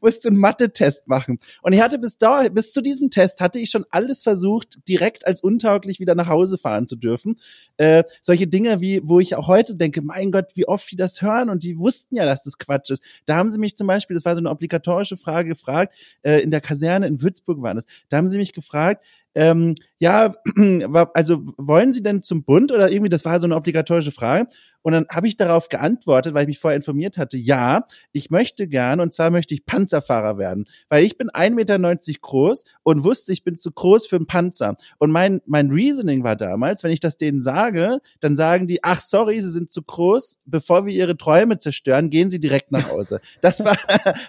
musst 0.00 0.24
du 0.24 0.28
einen 0.28 0.38
Mathe-Test 0.38 1.08
machen. 1.08 1.38
Und 1.62 1.72
ich 1.72 1.80
hatte 1.80 1.98
bis 1.98 2.18
da, 2.18 2.48
bis 2.48 2.72
zu 2.72 2.80
diesem 2.80 3.10
Test 3.10 3.40
hatte 3.40 3.58
ich 3.58 3.70
schon 3.70 3.84
alles 3.90 4.22
versucht, 4.22 4.78
direkt 4.88 5.26
als 5.26 5.40
untauglich 5.42 6.00
wieder 6.00 6.14
nach 6.14 6.28
Hause 6.28 6.58
fahren 6.58 6.86
zu 6.86 6.96
dürfen. 6.96 7.36
Äh, 7.76 8.04
solche 8.22 8.46
Dinge 8.46 8.80
wie, 8.80 9.00
wo 9.04 9.20
ich 9.20 9.34
auch 9.34 9.48
heute 9.48 9.74
denke, 9.74 10.02
mein 10.02 10.32
Gott, 10.32 10.50
wie 10.54 10.68
oft 10.68 10.90
die 10.90 10.96
das 10.96 11.22
hören 11.22 11.50
und 11.50 11.62
die 11.62 11.78
wussten 11.78 12.16
ja, 12.16 12.24
dass 12.24 12.42
das 12.42 12.58
Quatsch 12.58 12.90
ist. 12.90 13.02
Da 13.24 13.36
haben 13.36 13.50
sie 13.50 13.58
mich 13.58 13.76
zum 13.76 13.86
Beispiel, 13.86 14.16
das 14.16 14.24
war 14.24 14.34
so 14.34 14.40
eine 14.40 14.50
obligatorische 14.50 15.16
Frage 15.16 15.48
gefragt, 15.48 15.94
äh, 16.22 16.40
in 16.40 16.50
der 16.50 16.60
Kaserne 16.60 17.06
in 17.06 17.22
Würzburg 17.22 17.62
war 17.62 17.74
das. 17.74 17.86
Da 18.08 18.18
haben 18.18 18.28
sie 18.28 18.38
mich 18.38 18.52
gefragt, 18.52 19.04
ähm, 19.36 19.74
ja, 19.98 20.34
also 21.14 21.42
wollen 21.58 21.92
Sie 21.92 22.02
denn 22.02 22.22
zum 22.22 22.42
Bund 22.42 22.72
oder 22.72 22.90
irgendwie, 22.90 23.10
das 23.10 23.26
war 23.26 23.38
so 23.38 23.46
eine 23.46 23.54
obligatorische 23.54 24.10
Frage. 24.10 24.48
Und 24.86 24.92
dann 24.92 25.06
habe 25.10 25.26
ich 25.26 25.36
darauf 25.36 25.68
geantwortet, 25.68 26.32
weil 26.32 26.42
ich 26.42 26.46
mich 26.46 26.58
vorher 26.60 26.76
informiert 26.76 27.18
hatte, 27.18 27.36
ja, 27.36 27.84
ich 28.12 28.30
möchte 28.30 28.68
gern 28.68 29.00
und 29.00 29.12
zwar 29.12 29.30
möchte 29.30 29.52
ich 29.52 29.66
Panzerfahrer 29.66 30.38
werden, 30.38 30.64
weil 30.88 31.02
ich 31.02 31.18
bin 31.18 31.28
1,90 31.28 31.54
Meter 31.56 31.78
groß 32.20 32.62
und 32.84 33.02
wusste, 33.02 33.32
ich 33.32 33.42
bin 33.42 33.58
zu 33.58 33.72
groß 33.72 34.06
für 34.06 34.14
einen 34.14 34.28
Panzer. 34.28 34.76
Und 34.98 35.10
mein, 35.10 35.40
mein 35.44 35.72
Reasoning 35.72 36.22
war 36.22 36.36
damals, 36.36 36.84
wenn 36.84 36.92
ich 36.92 37.00
das 37.00 37.16
denen 37.16 37.42
sage, 37.42 38.00
dann 38.20 38.36
sagen 38.36 38.68
die, 38.68 38.84
ach 38.84 39.00
sorry, 39.00 39.40
sie 39.40 39.50
sind 39.50 39.72
zu 39.72 39.82
groß, 39.82 40.38
bevor 40.44 40.86
wir 40.86 40.94
ihre 40.94 41.16
Träume 41.16 41.58
zerstören, 41.58 42.08
gehen 42.08 42.30
sie 42.30 42.38
direkt 42.38 42.70
nach 42.70 42.88
Hause. 42.88 43.20
Das 43.40 43.64
war, 43.64 43.76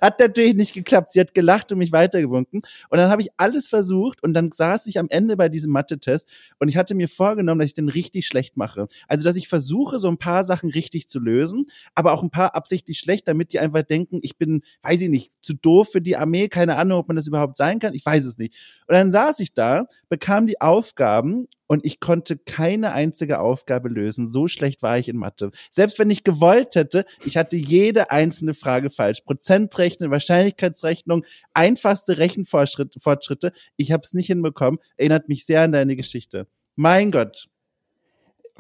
hat 0.02 0.20
natürlich 0.20 0.56
nicht 0.56 0.74
geklappt. 0.74 1.12
Sie 1.12 1.20
hat 1.20 1.36
gelacht 1.36 1.72
und 1.72 1.78
mich 1.78 1.92
weitergewunken. 1.92 2.62
Und 2.90 2.98
dann 2.98 3.12
habe 3.12 3.22
ich 3.22 3.30
alles 3.38 3.68
versucht 3.68 4.24
und 4.24 4.34
dann 4.34 4.52
saß 4.52 4.88
ich 4.88 4.98
am 4.98 5.08
Ende 5.10 5.38
bei 5.38 5.50
diesem 5.50 5.72
Mathe-Test 5.72 6.28
und 6.58 6.68
ich 6.68 6.78
hatte 6.78 6.96
mir 6.96 7.10
vorgenommen, 7.10 7.60
dass 7.60 7.70
ich 7.70 7.74
den 7.76 7.90
richtig 7.90 8.26
schlecht 8.26 8.58
mache. 8.58 8.88
Also, 9.08 9.24
dass 9.24 9.36
ich 9.36 9.48
versuche, 9.48 10.00
so 10.00 10.08
ein 10.08 10.18
paar 10.18 10.47
Sachen 10.48 10.72
richtig 10.72 11.08
zu 11.08 11.20
lösen, 11.20 11.66
aber 11.94 12.14
auch 12.14 12.24
ein 12.24 12.32
paar 12.32 12.56
absichtlich 12.56 12.98
schlecht, 12.98 13.28
damit 13.28 13.54
die 13.54 13.60
einfach 13.60 13.84
denken, 13.84 14.20
ich 14.24 14.38
bin, 14.38 14.64
weiß 14.82 15.02
ich 15.02 15.10
nicht, 15.10 15.32
zu 15.42 15.54
doof 15.54 15.90
für 15.92 16.02
die 16.02 16.18
Armee, 16.18 16.48
keine 16.48 16.78
Ahnung, 16.78 17.00
ob 17.00 17.08
man 17.08 17.16
das 17.16 17.28
überhaupt 17.28 17.58
sein 17.58 17.80
kann, 17.80 17.94
ich 17.94 18.06
weiß 18.06 18.26
es 18.26 18.40
nicht. 18.40 18.56
Und 18.88 18.94
dann 18.94 19.12
saß 19.12 19.40
ich 19.42 19.54
da, 19.54 19.86
bekam 20.10 20.48
die 20.48 20.60
Aufgaben 20.62 21.48
und 21.68 21.86
ich 21.86 22.00
konnte 22.00 22.38
keine 22.38 22.94
einzige 22.94 23.40
Aufgabe 23.40 23.90
lösen. 23.90 24.28
So 24.28 24.48
schlecht 24.48 24.82
war 24.82 24.98
ich 24.98 25.10
in 25.10 25.18
Mathe. 25.18 25.52
Selbst 25.70 26.00
wenn 26.00 26.10
ich 26.10 26.24
gewollt 26.24 26.76
hätte, 26.76 27.06
ich 27.26 27.38
hatte 27.38 27.58
jede 27.58 28.10
einzelne 28.10 28.54
Frage 28.54 28.90
falsch. 28.90 29.22
Prozentrechnen, 29.22 30.10
Wahrscheinlichkeitsrechnung, 30.10 31.26
einfachste 31.54 32.18
Rechenfortschritte. 32.18 33.00
Fortschritte. 33.00 33.52
Ich 33.76 33.92
habe 33.92 34.04
es 34.04 34.14
nicht 34.14 34.28
hinbekommen. 34.28 34.80
Erinnert 34.96 35.28
mich 35.28 35.46
sehr 35.46 35.62
an 35.62 35.74
deine 35.74 35.96
Geschichte. 35.96 36.48
Mein 36.76 37.12
Gott. 37.12 37.50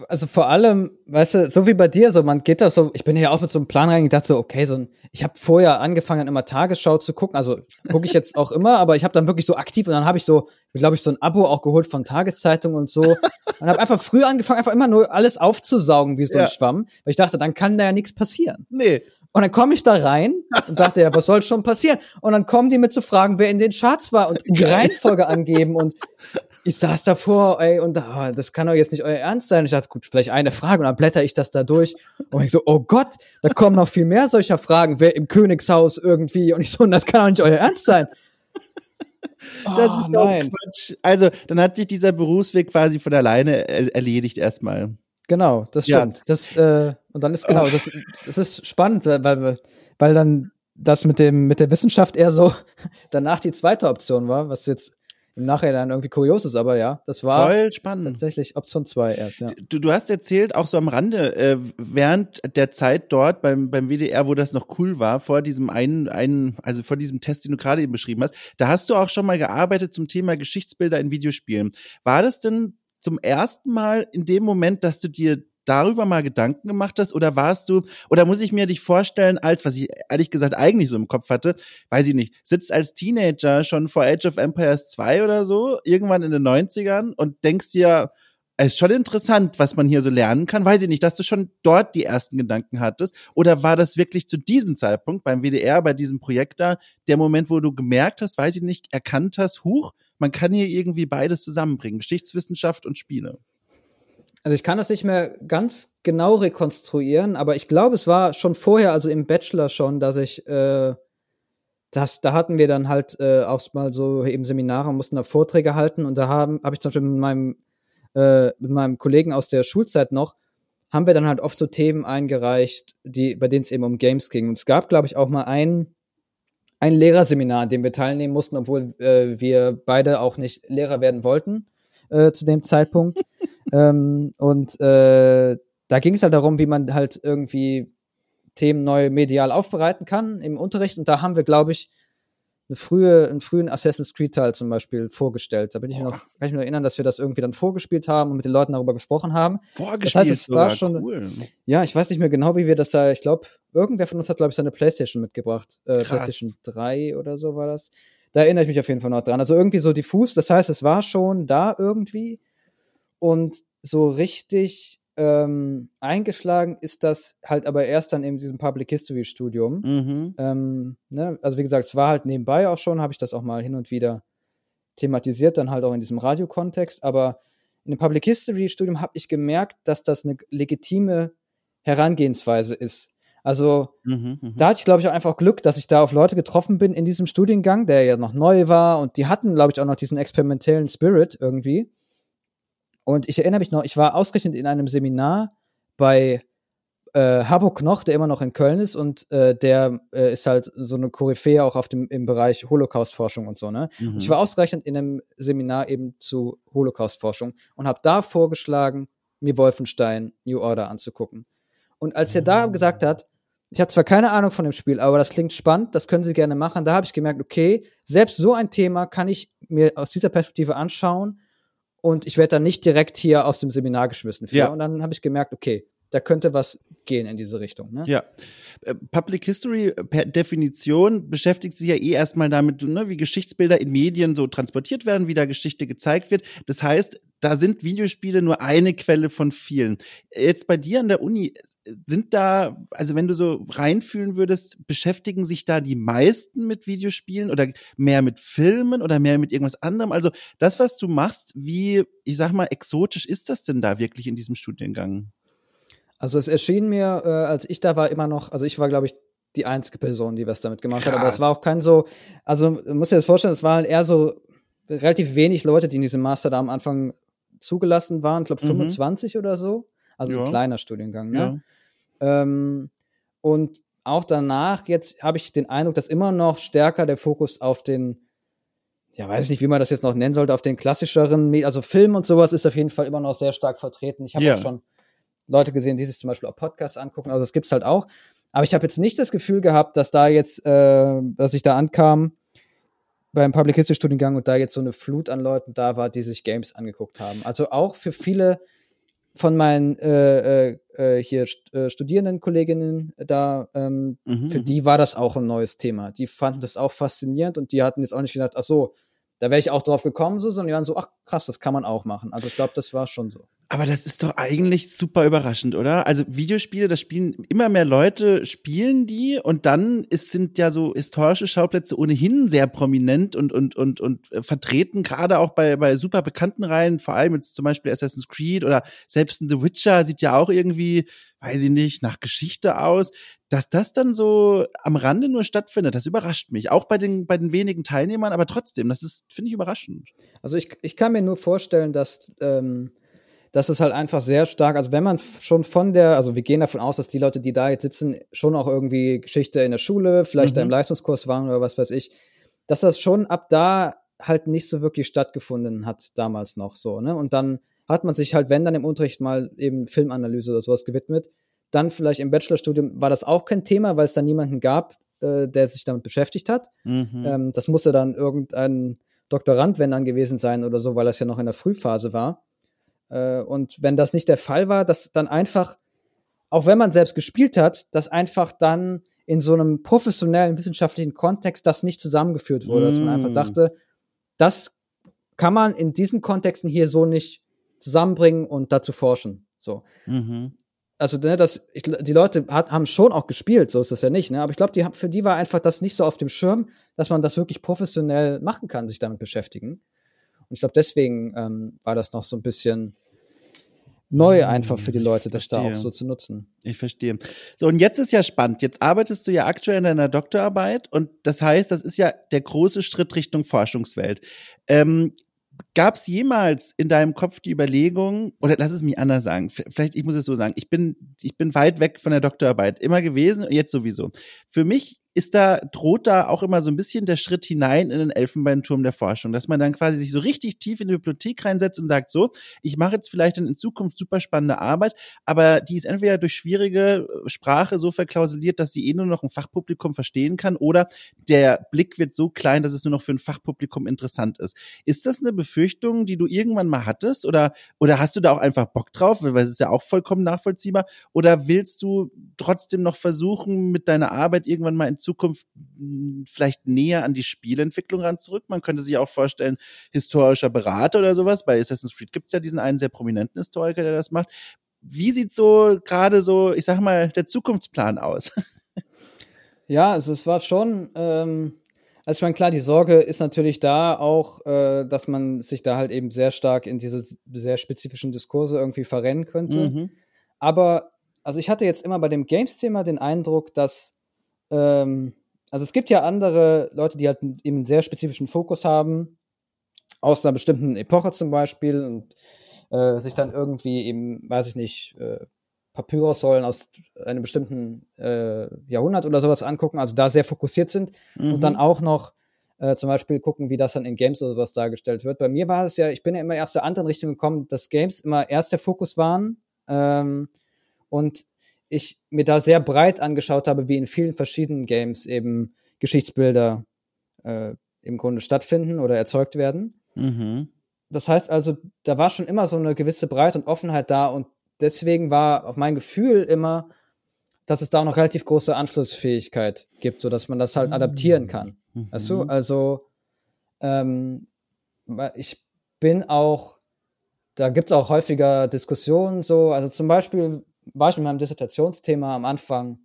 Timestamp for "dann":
9.13-9.27, 9.93-10.05, 17.37-17.53, 19.41-19.51, 22.31-22.47, 30.85-30.95, 41.47-41.59, 47.23-47.33, 50.13-50.51, 112.69-112.87, 121.13-121.27, 147.41-147.53, 168.13-168.21, 175.57-175.71, 222.51-222.63, 224.79-225.01, 319.65-320.05, 333.91-334.13, 357.33-357.59, 358.65-358.75, 361.71-361.91, 367.91-368.13, 369.91-370.05, 375.11-375.27, 378.51-379.01, 429.59-429.73, 493.13-493.31, 501.43-501.55, 503.73-503.85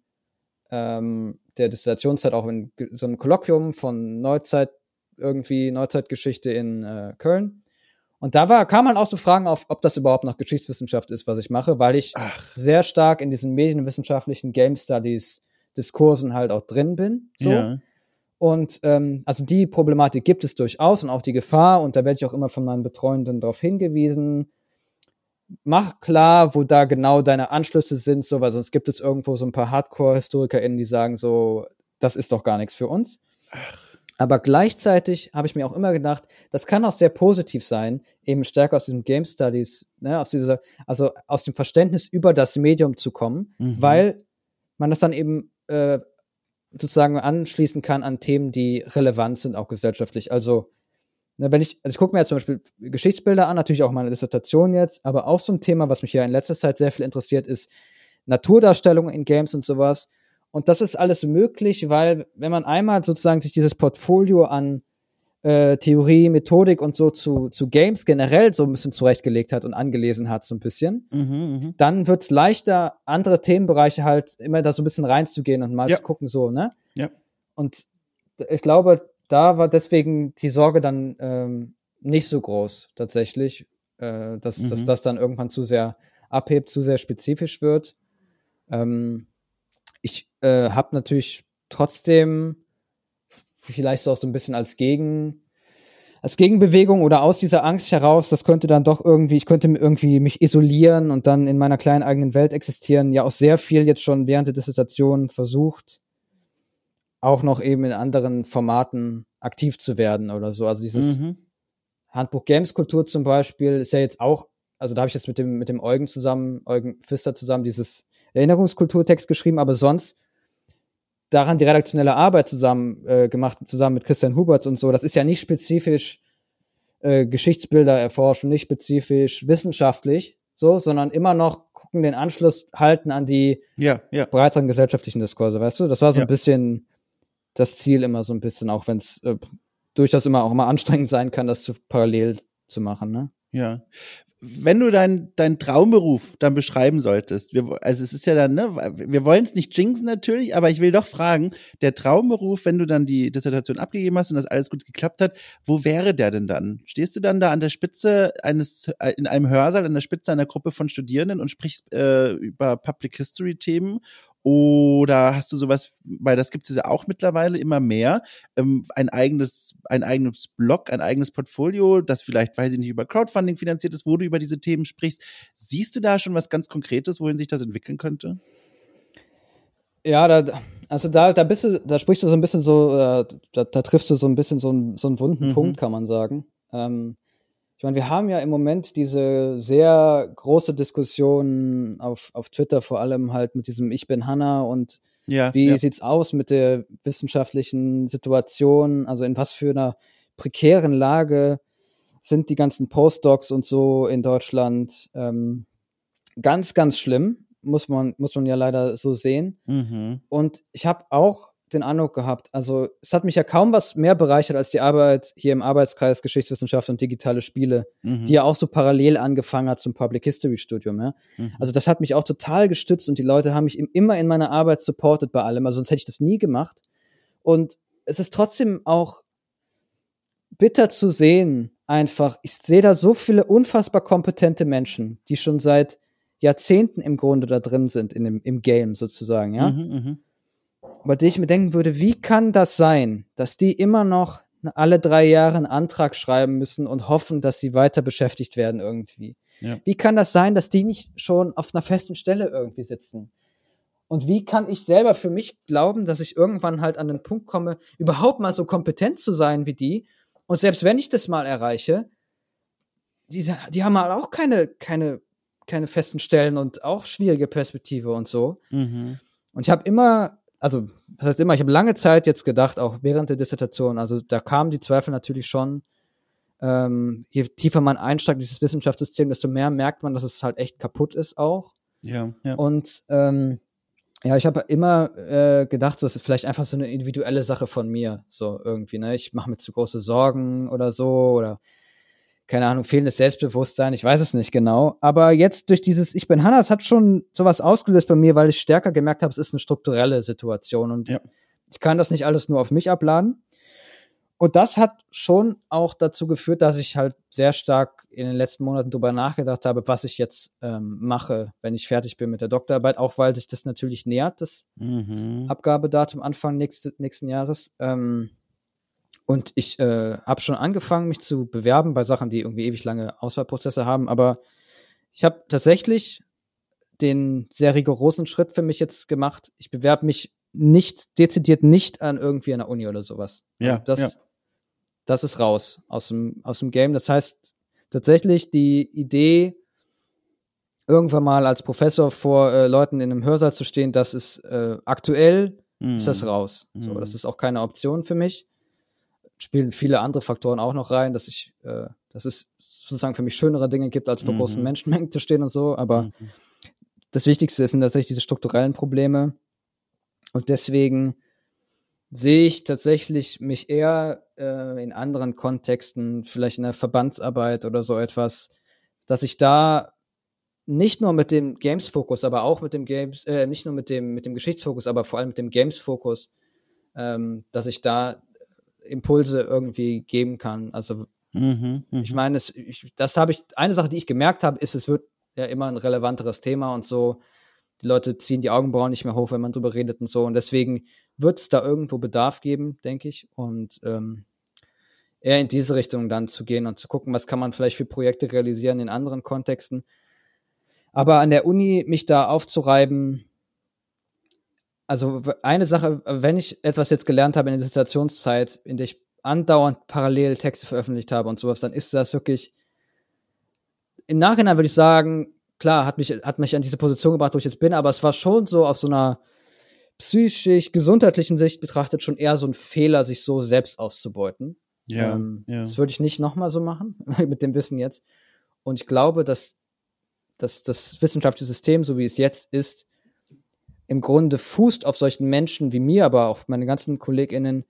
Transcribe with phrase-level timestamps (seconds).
[0.71, 4.71] ähm, der Dissertationszeit auch in so einem Kolloquium von Neuzeit,
[5.17, 7.63] irgendwie Neuzeitgeschichte in äh, Köln.
[8.19, 11.27] Und da war, kam man auch so Fragen auf, ob das überhaupt noch Geschichtswissenschaft ist,
[11.27, 12.57] was ich mache, weil ich Ach.
[12.57, 15.41] sehr stark in diesen medienwissenschaftlichen Game Studies
[15.77, 17.31] Diskursen halt auch drin bin.
[17.37, 17.51] So.
[17.51, 17.79] Ja.
[18.39, 22.19] Und ähm, also die Problematik gibt es durchaus und auch die Gefahr, und da werde
[22.19, 24.53] ich auch immer von meinen Betreuenden darauf hingewiesen.
[25.65, 29.45] Mach klar, wo da genau deine Anschlüsse sind, so, weil sonst gibt es irgendwo so
[29.45, 31.67] ein paar Hardcore-HistorikerInnen, die sagen so,
[31.99, 33.21] das ist doch gar nichts für uns.
[34.19, 38.45] Aber gleichzeitig habe ich mir auch immer gedacht, das kann auch sehr positiv sein, eben
[38.45, 42.97] stärker aus diesem Game Studies, ne, aus dieser, also aus dem Verständnis über das Medium
[42.97, 43.77] zu kommen, mhm.
[43.81, 44.19] weil
[44.79, 45.99] man das dann eben äh,
[46.71, 50.33] sozusagen anschließen kann an Themen, die relevant sind, auch gesellschaftlich.
[50.33, 50.71] Also,
[51.51, 54.75] wenn ich, also ich gucke mir jetzt zum Beispiel Geschichtsbilder an, natürlich auch meine Dissertation
[54.75, 57.47] jetzt, aber auch so ein Thema, was mich ja in letzter Zeit sehr viel interessiert,
[57.47, 57.71] ist
[58.27, 60.09] Naturdarstellung in Games und sowas.
[60.51, 64.83] Und das ist alles möglich, weil wenn man einmal sozusagen sich dieses Portfolio an
[65.43, 69.75] äh, Theorie, Methodik und so zu, zu Games generell so ein bisschen zurechtgelegt hat und
[69.75, 71.75] angelesen hat, so ein bisschen, mhm, mh.
[71.79, 75.97] dann wird's leichter, andere Themenbereiche halt immer da so ein bisschen reinzugehen und mal ja.
[75.97, 76.71] zu gucken, so, ne?
[76.97, 77.11] Ja.
[77.55, 77.87] Und
[78.49, 83.67] ich glaube, da war deswegen die Sorge dann ähm, nicht so groß, tatsächlich,
[83.99, 84.71] äh, dass, mhm.
[84.71, 85.97] dass das dann irgendwann zu sehr
[86.29, 87.97] abhebt, zu sehr spezifisch wird.
[88.71, 89.27] Ähm,
[90.03, 92.57] ich äh, habe natürlich trotzdem
[93.29, 95.43] vielleicht so auch so ein bisschen als Gegen
[96.21, 100.21] als Gegenbewegung oder aus dieser Angst heraus, das könnte dann doch irgendwie, ich könnte irgendwie
[100.21, 104.03] mich isolieren und dann in meiner kleinen eigenen Welt existieren, ja auch sehr viel jetzt
[104.03, 106.02] schon während der Dissertation versucht,
[107.23, 110.67] auch noch eben in anderen Formaten aktiv zu werden oder so.
[110.67, 111.39] Also dieses mhm.
[112.09, 114.49] Handbuch Games Kultur zum Beispiel ist ja jetzt auch,
[114.79, 118.05] also da habe ich jetzt mit dem, mit dem Eugen zusammen, Eugen Pfister zusammen dieses
[118.35, 120.19] Erinnerungskulturtext geschrieben, aber sonst
[121.31, 124.91] daran die redaktionelle Arbeit zusammen äh, gemacht, zusammen mit Christian Huberts und so.
[124.91, 126.21] Das ist ja nicht spezifisch
[127.01, 133.27] äh, Geschichtsbilder erforschen, nicht spezifisch wissenschaftlich, so, sondern immer noch gucken, den Anschluss halten an
[133.27, 134.27] die ja, ja.
[134.27, 135.89] breiteren gesellschaftlichen Diskurse, weißt du?
[135.89, 136.25] Das war so ja.
[136.25, 136.89] ein bisschen
[137.55, 139.37] das Ziel immer so ein bisschen, auch wenn es äh,
[139.95, 142.39] durchaus immer auch immer anstrengend sein kann, das zu parallel
[142.69, 143.31] zu machen, ne?
[143.53, 143.83] Ja
[144.45, 148.75] wenn du deinen dein Traumberuf dann beschreiben solltest, wir, also es ist ja dann, ne,
[148.97, 152.85] wir wollen es nicht jinxen natürlich, aber ich will doch fragen, der Traumberuf, wenn du
[152.85, 156.49] dann die Dissertation abgegeben hast und das alles gut geklappt hat, wo wäre der denn
[156.49, 156.81] dann?
[156.87, 160.33] Stehst du dann da an der Spitze eines, äh, in einem Hörsaal, an der Spitze
[160.33, 164.01] einer Gruppe von Studierenden und sprichst äh, über Public History Themen
[164.43, 168.23] oder hast du sowas, weil das gibt es ja auch mittlerweile immer mehr,
[168.57, 173.05] ähm, ein eigenes, ein eigenes Blog, ein eigenes Portfolio, das vielleicht, weiß ich nicht, über
[173.05, 175.23] Crowdfunding finanziert ist, wo du über diese Themen sprichst.
[175.57, 178.39] Siehst du da schon was ganz Konkretes, wohin sich das entwickeln könnte?
[180.05, 183.25] Ja, da, Also da, da bist du, da sprichst du so ein bisschen so, äh,
[183.53, 185.55] da, da triffst du so ein bisschen so, ein, so einen wunden Mhm.
[185.55, 186.45] Punkt, kann man sagen.
[186.73, 187.17] Ähm,
[187.83, 193.01] ich meine, wir haben ja im Moment diese sehr große Diskussion auf, auf Twitter, vor
[193.01, 195.77] allem halt mit diesem Ich bin Hanna und Ja, wie ja.
[195.77, 199.09] sieht's aus mit der wissenschaftlichen Situation?
[199.09, 199.97] Also in was für einer
[200.37, 201.59] prekären Lage
[202.21, 205.11] sind die ganzen Postdocs und so in Deutschland?
[205.13, 205.67] Ähm,
[206.41, 209.59] ganz, ganz schlimm, muss man, muss man ja leider so sehen.
[209.67, 210.21] Mhm.
[210.29, 214.15] Und ich habe auch den Eindruck gehabt, also es hat mich ja kaum was mehr
[214.15, 218.25] bereichert als die Arbeit hier im Arbeitskreis Geschichtswissenschaft und digitale Spiele, Mhm.
[218.25, 221.01] die ja auch so parallel angefangen hat zum Public History Studium.
[221.01, 221.15] Ja?
[221.37, 221.53] Mhm.
[221.61, 224.27] Also das hat mich auch total gestützt und die Leute haben mich im- immer in
[224.27, 226.83] meiner Arbeit supportet bei allem, also sonst hätte ich das nie gemacht.
[227.43, 229.23] Und es ist trotzdem auch
[230.59, 232.39] bitter zu sehen, einfach.
[232.43, 235.99] Ich sehe da so viele unfassbar kompetente Menschen, die schon seit
[236.41, 239.71] Jahrzehnten im Grunde da drin sind, in dem, im Game sozusagen, ja.
[239.71, 240.19] Mhm, mhm.
[241.05, 244.41] Bei der ich mir denken würde, wie kann das sein, dass die immer noch
[244.75, 249.37] alle drei Jahre einen Antrag schreiben müssen und hoffen, dass sie weiter beschäftigt werden irgendwie?
[249.61, 249.79] Ja.
[249.85, 253.31] Wie kann das sein, dass die nicht schon auf einer festen Stelle irgendwie sitzen?
[254.09, 257.47] Und wie kann ich selber für mich glauben, dass ich irgendwann halt an den Punkt
[257.47, 260.07] komme, überhaupt mal so kompetent zu sein wie die?
[260.47, 262.11] Und selbst wenn ich das mal erreiche,
[263.29, 265.23] diese, die haben halt auch keine, keine,
[265.67, 268.57] keine festen Stellen und auch schwierige Perspektive und so.
[268.71, 269.19] Mhm.
[269.55, 272.99] Und ich habe immer, also das heißt immer, ich habe lange Zeit jetzt gedacht, auch
[273.03, 275.83] während der Dissertation, also da kamen die Zweifel natürlich schon.
[276.61, 280.59] Ähm, je tiefer man einsteigt in dieses Wissenschaftssystem, desto mehr merkt man, dass es halt
[280.59, 281.75] echt kaputt ist auch.
[282.03, 282.55] Ja, ja.
[282.55, 283.59] Und ähm,
[284.23, 287.67] ja, ich habe immer äh, gedacht, so, es ist vielleicht einfach so eine individuelle Sache
[287.67, 288.99] von mir, so irgendwie.
[288.99, 289.17] Ne?
[289.17, 291.61] Ich mache mir zu große Sorgen oder so oder
[292.47, 294.99] keine Ahnung, fehlendes Selbstbewusstsein, ich weiß es nicht genau.
[295.01, 298.49] Aber jetzt durch dieses Ich bin Hanna, es hat schon sowas ausgelöst bei mir, weil
[298.51, 301.21] ich stärker gemerkt habe, es ist eine strukturelle Situation und Ja.
[301.71, 303.43] ich kann das nicht alles nur auf mich abladen.
[304.39, 308.65] Und das hat schon auch dazu geführt, dass ich halt sehr stark in den letzten
[308.65, 312.49] Monaten drüber nachgedacht habe, was ich jetzt ähm, mache, wenn ich fertig bin mit der
[312.49, 315.47] Doktorarbeit, auch weil sich das natürlich nähert, das Mhm.
[315.49, 317.71] Abgabedatum Anfang nächste, nächsten Jahres.
[317.79, 318.31] Ähm,
[319.33, 323.21] und ich äh, habe schon angefangen, mich zu bewerben bei Sachen, die irgendwie ewig lange
[323.23, 324.09] Auswahlprozesse haben.
[324.09, 324.35] Aber
[325.13, 326.23] ich habe tatsächlich
[327.01, 329.53] den sehr rigorosen Schritt für mich jetzt gemacht.
[329.59, 333.43] Ich bewerbe mich nicht, dezidiert nicht an irgendwie einer Uni oder sowas.
[333.59, 334.09] Ja, Und das, ja.
[335.07, 336.93] das ist raus aus dem, aus dem Game.
[336.93, 337.39] Das heißt,
[337.91, 339.55] tatsächlich die Idee,
[340.89, 344.77] irgendwann mal als Professor vor äh, Leuten in einem Hörsaal zu stehen, das ist äh,
[344.85, 346.29] aktuell, ist das Mhm.
[346.29, 346.69] raus.
[346.79, 347.01] So, Mhm.
[347.01, 348.47] das ist auch keine Option für mich.
[349.43, 353.35] Spielen viele andere Faktoren auch noch rein, dass ich, äh, dass es sozusagen für mich
[353.35, 354.39] schönere Dinge gibt, als vor Mhm.
[354.39, 355.77] großen Menschenmengen zu stehen und so.
[355.77, 356.31] Aber Mhm.
[357.11, 359.35] das Wichtigste sind tatsächlich diese strukturellen Probleme.
[360.33, 361.17] Und deswegen
[362.11, 367.99] sehe ich tatsächlich mich eher äh, in anderen Kontexten, vielleicht in der Verbandsarbeit oder so
[367.99, 368.51] etwas,
[369.07, 369.93] dass ich da
[370.67, 374.15] nicht nur mit dem Games-Fokus, aber auch mit dem Games, äh, nicht nur mit dem,
[374.15, 376.33] mit dem Geschichtsfokus, aber vor allem mit dem Games-Fokus,
[376.95, 378.23] ähm, dass ich da
[378.85, 380.73] Impulse irgendwie geben kann.
[380.73, 381.85] Also Mhm.
[381.91, 382.03] Mhm.
[382.03, 384.89] ich meine, es, ich, das habe ich, eine Sache, die ich gemerkt habe, ist, es
[384.89, 385.05] wird
[385.37, 387.21] ja immer ein relevanteres Thema und so.
[387.81, 390.25] Die Leute ziehen die Augenbrauen nicht mehr hoch, wenn man drüber redet und so.
[390.25, 390.83] Und deswegen
[391.17, 393.29] wird es da irgendwo Bedarf geben, denke ich.
[393.35, 394.25] Und ähm,
[395.21, 397.85] eher in diese Richtung dann zu gehen und zu gucken, was kann man vielleicht für
[397.85, 399.85] Projekte realisieren in anderen Kontexten.
[400.93, 403.25] Aber an der Uni mich da aufzureiben,
[404.93, 409.01] also eine Sache, wenn ich etwas jetzt gelernt habe in der Dissertationszeit, in der ich
[409.23, 412.53] andauernd parallel Texte veröffentlicht habe und sowas, dann ist das wirklich
[414.07, 417.39] im Nachhinein würde ich sagen, klar, hat mich, hat mich an diese Position gebracht, wo
[417.39, 419.19] ich jetzt bin, aber es war schon so aus so einer
[419.97, 424.57] psychisch-gesundheitlichen Sicht betrachtet schon eher so ein Fehler, sich so selbst auszubeuten.
[424.89, 425.63] Ja, ähm, ja.
[425.63, 428.05] Das würde ich nicht nochmal so machen, mit dem Wissen jetzt.
[428.63, 429.57] Und ich glaube, dass,
[430.37, 432.87] dass das wissenschaftliche System, so wie es jetzt ist,
[433.87, 437.65] im Grunde fußt auf solchen Menschen wie mir, aber auch meine ganzen KollegInnen,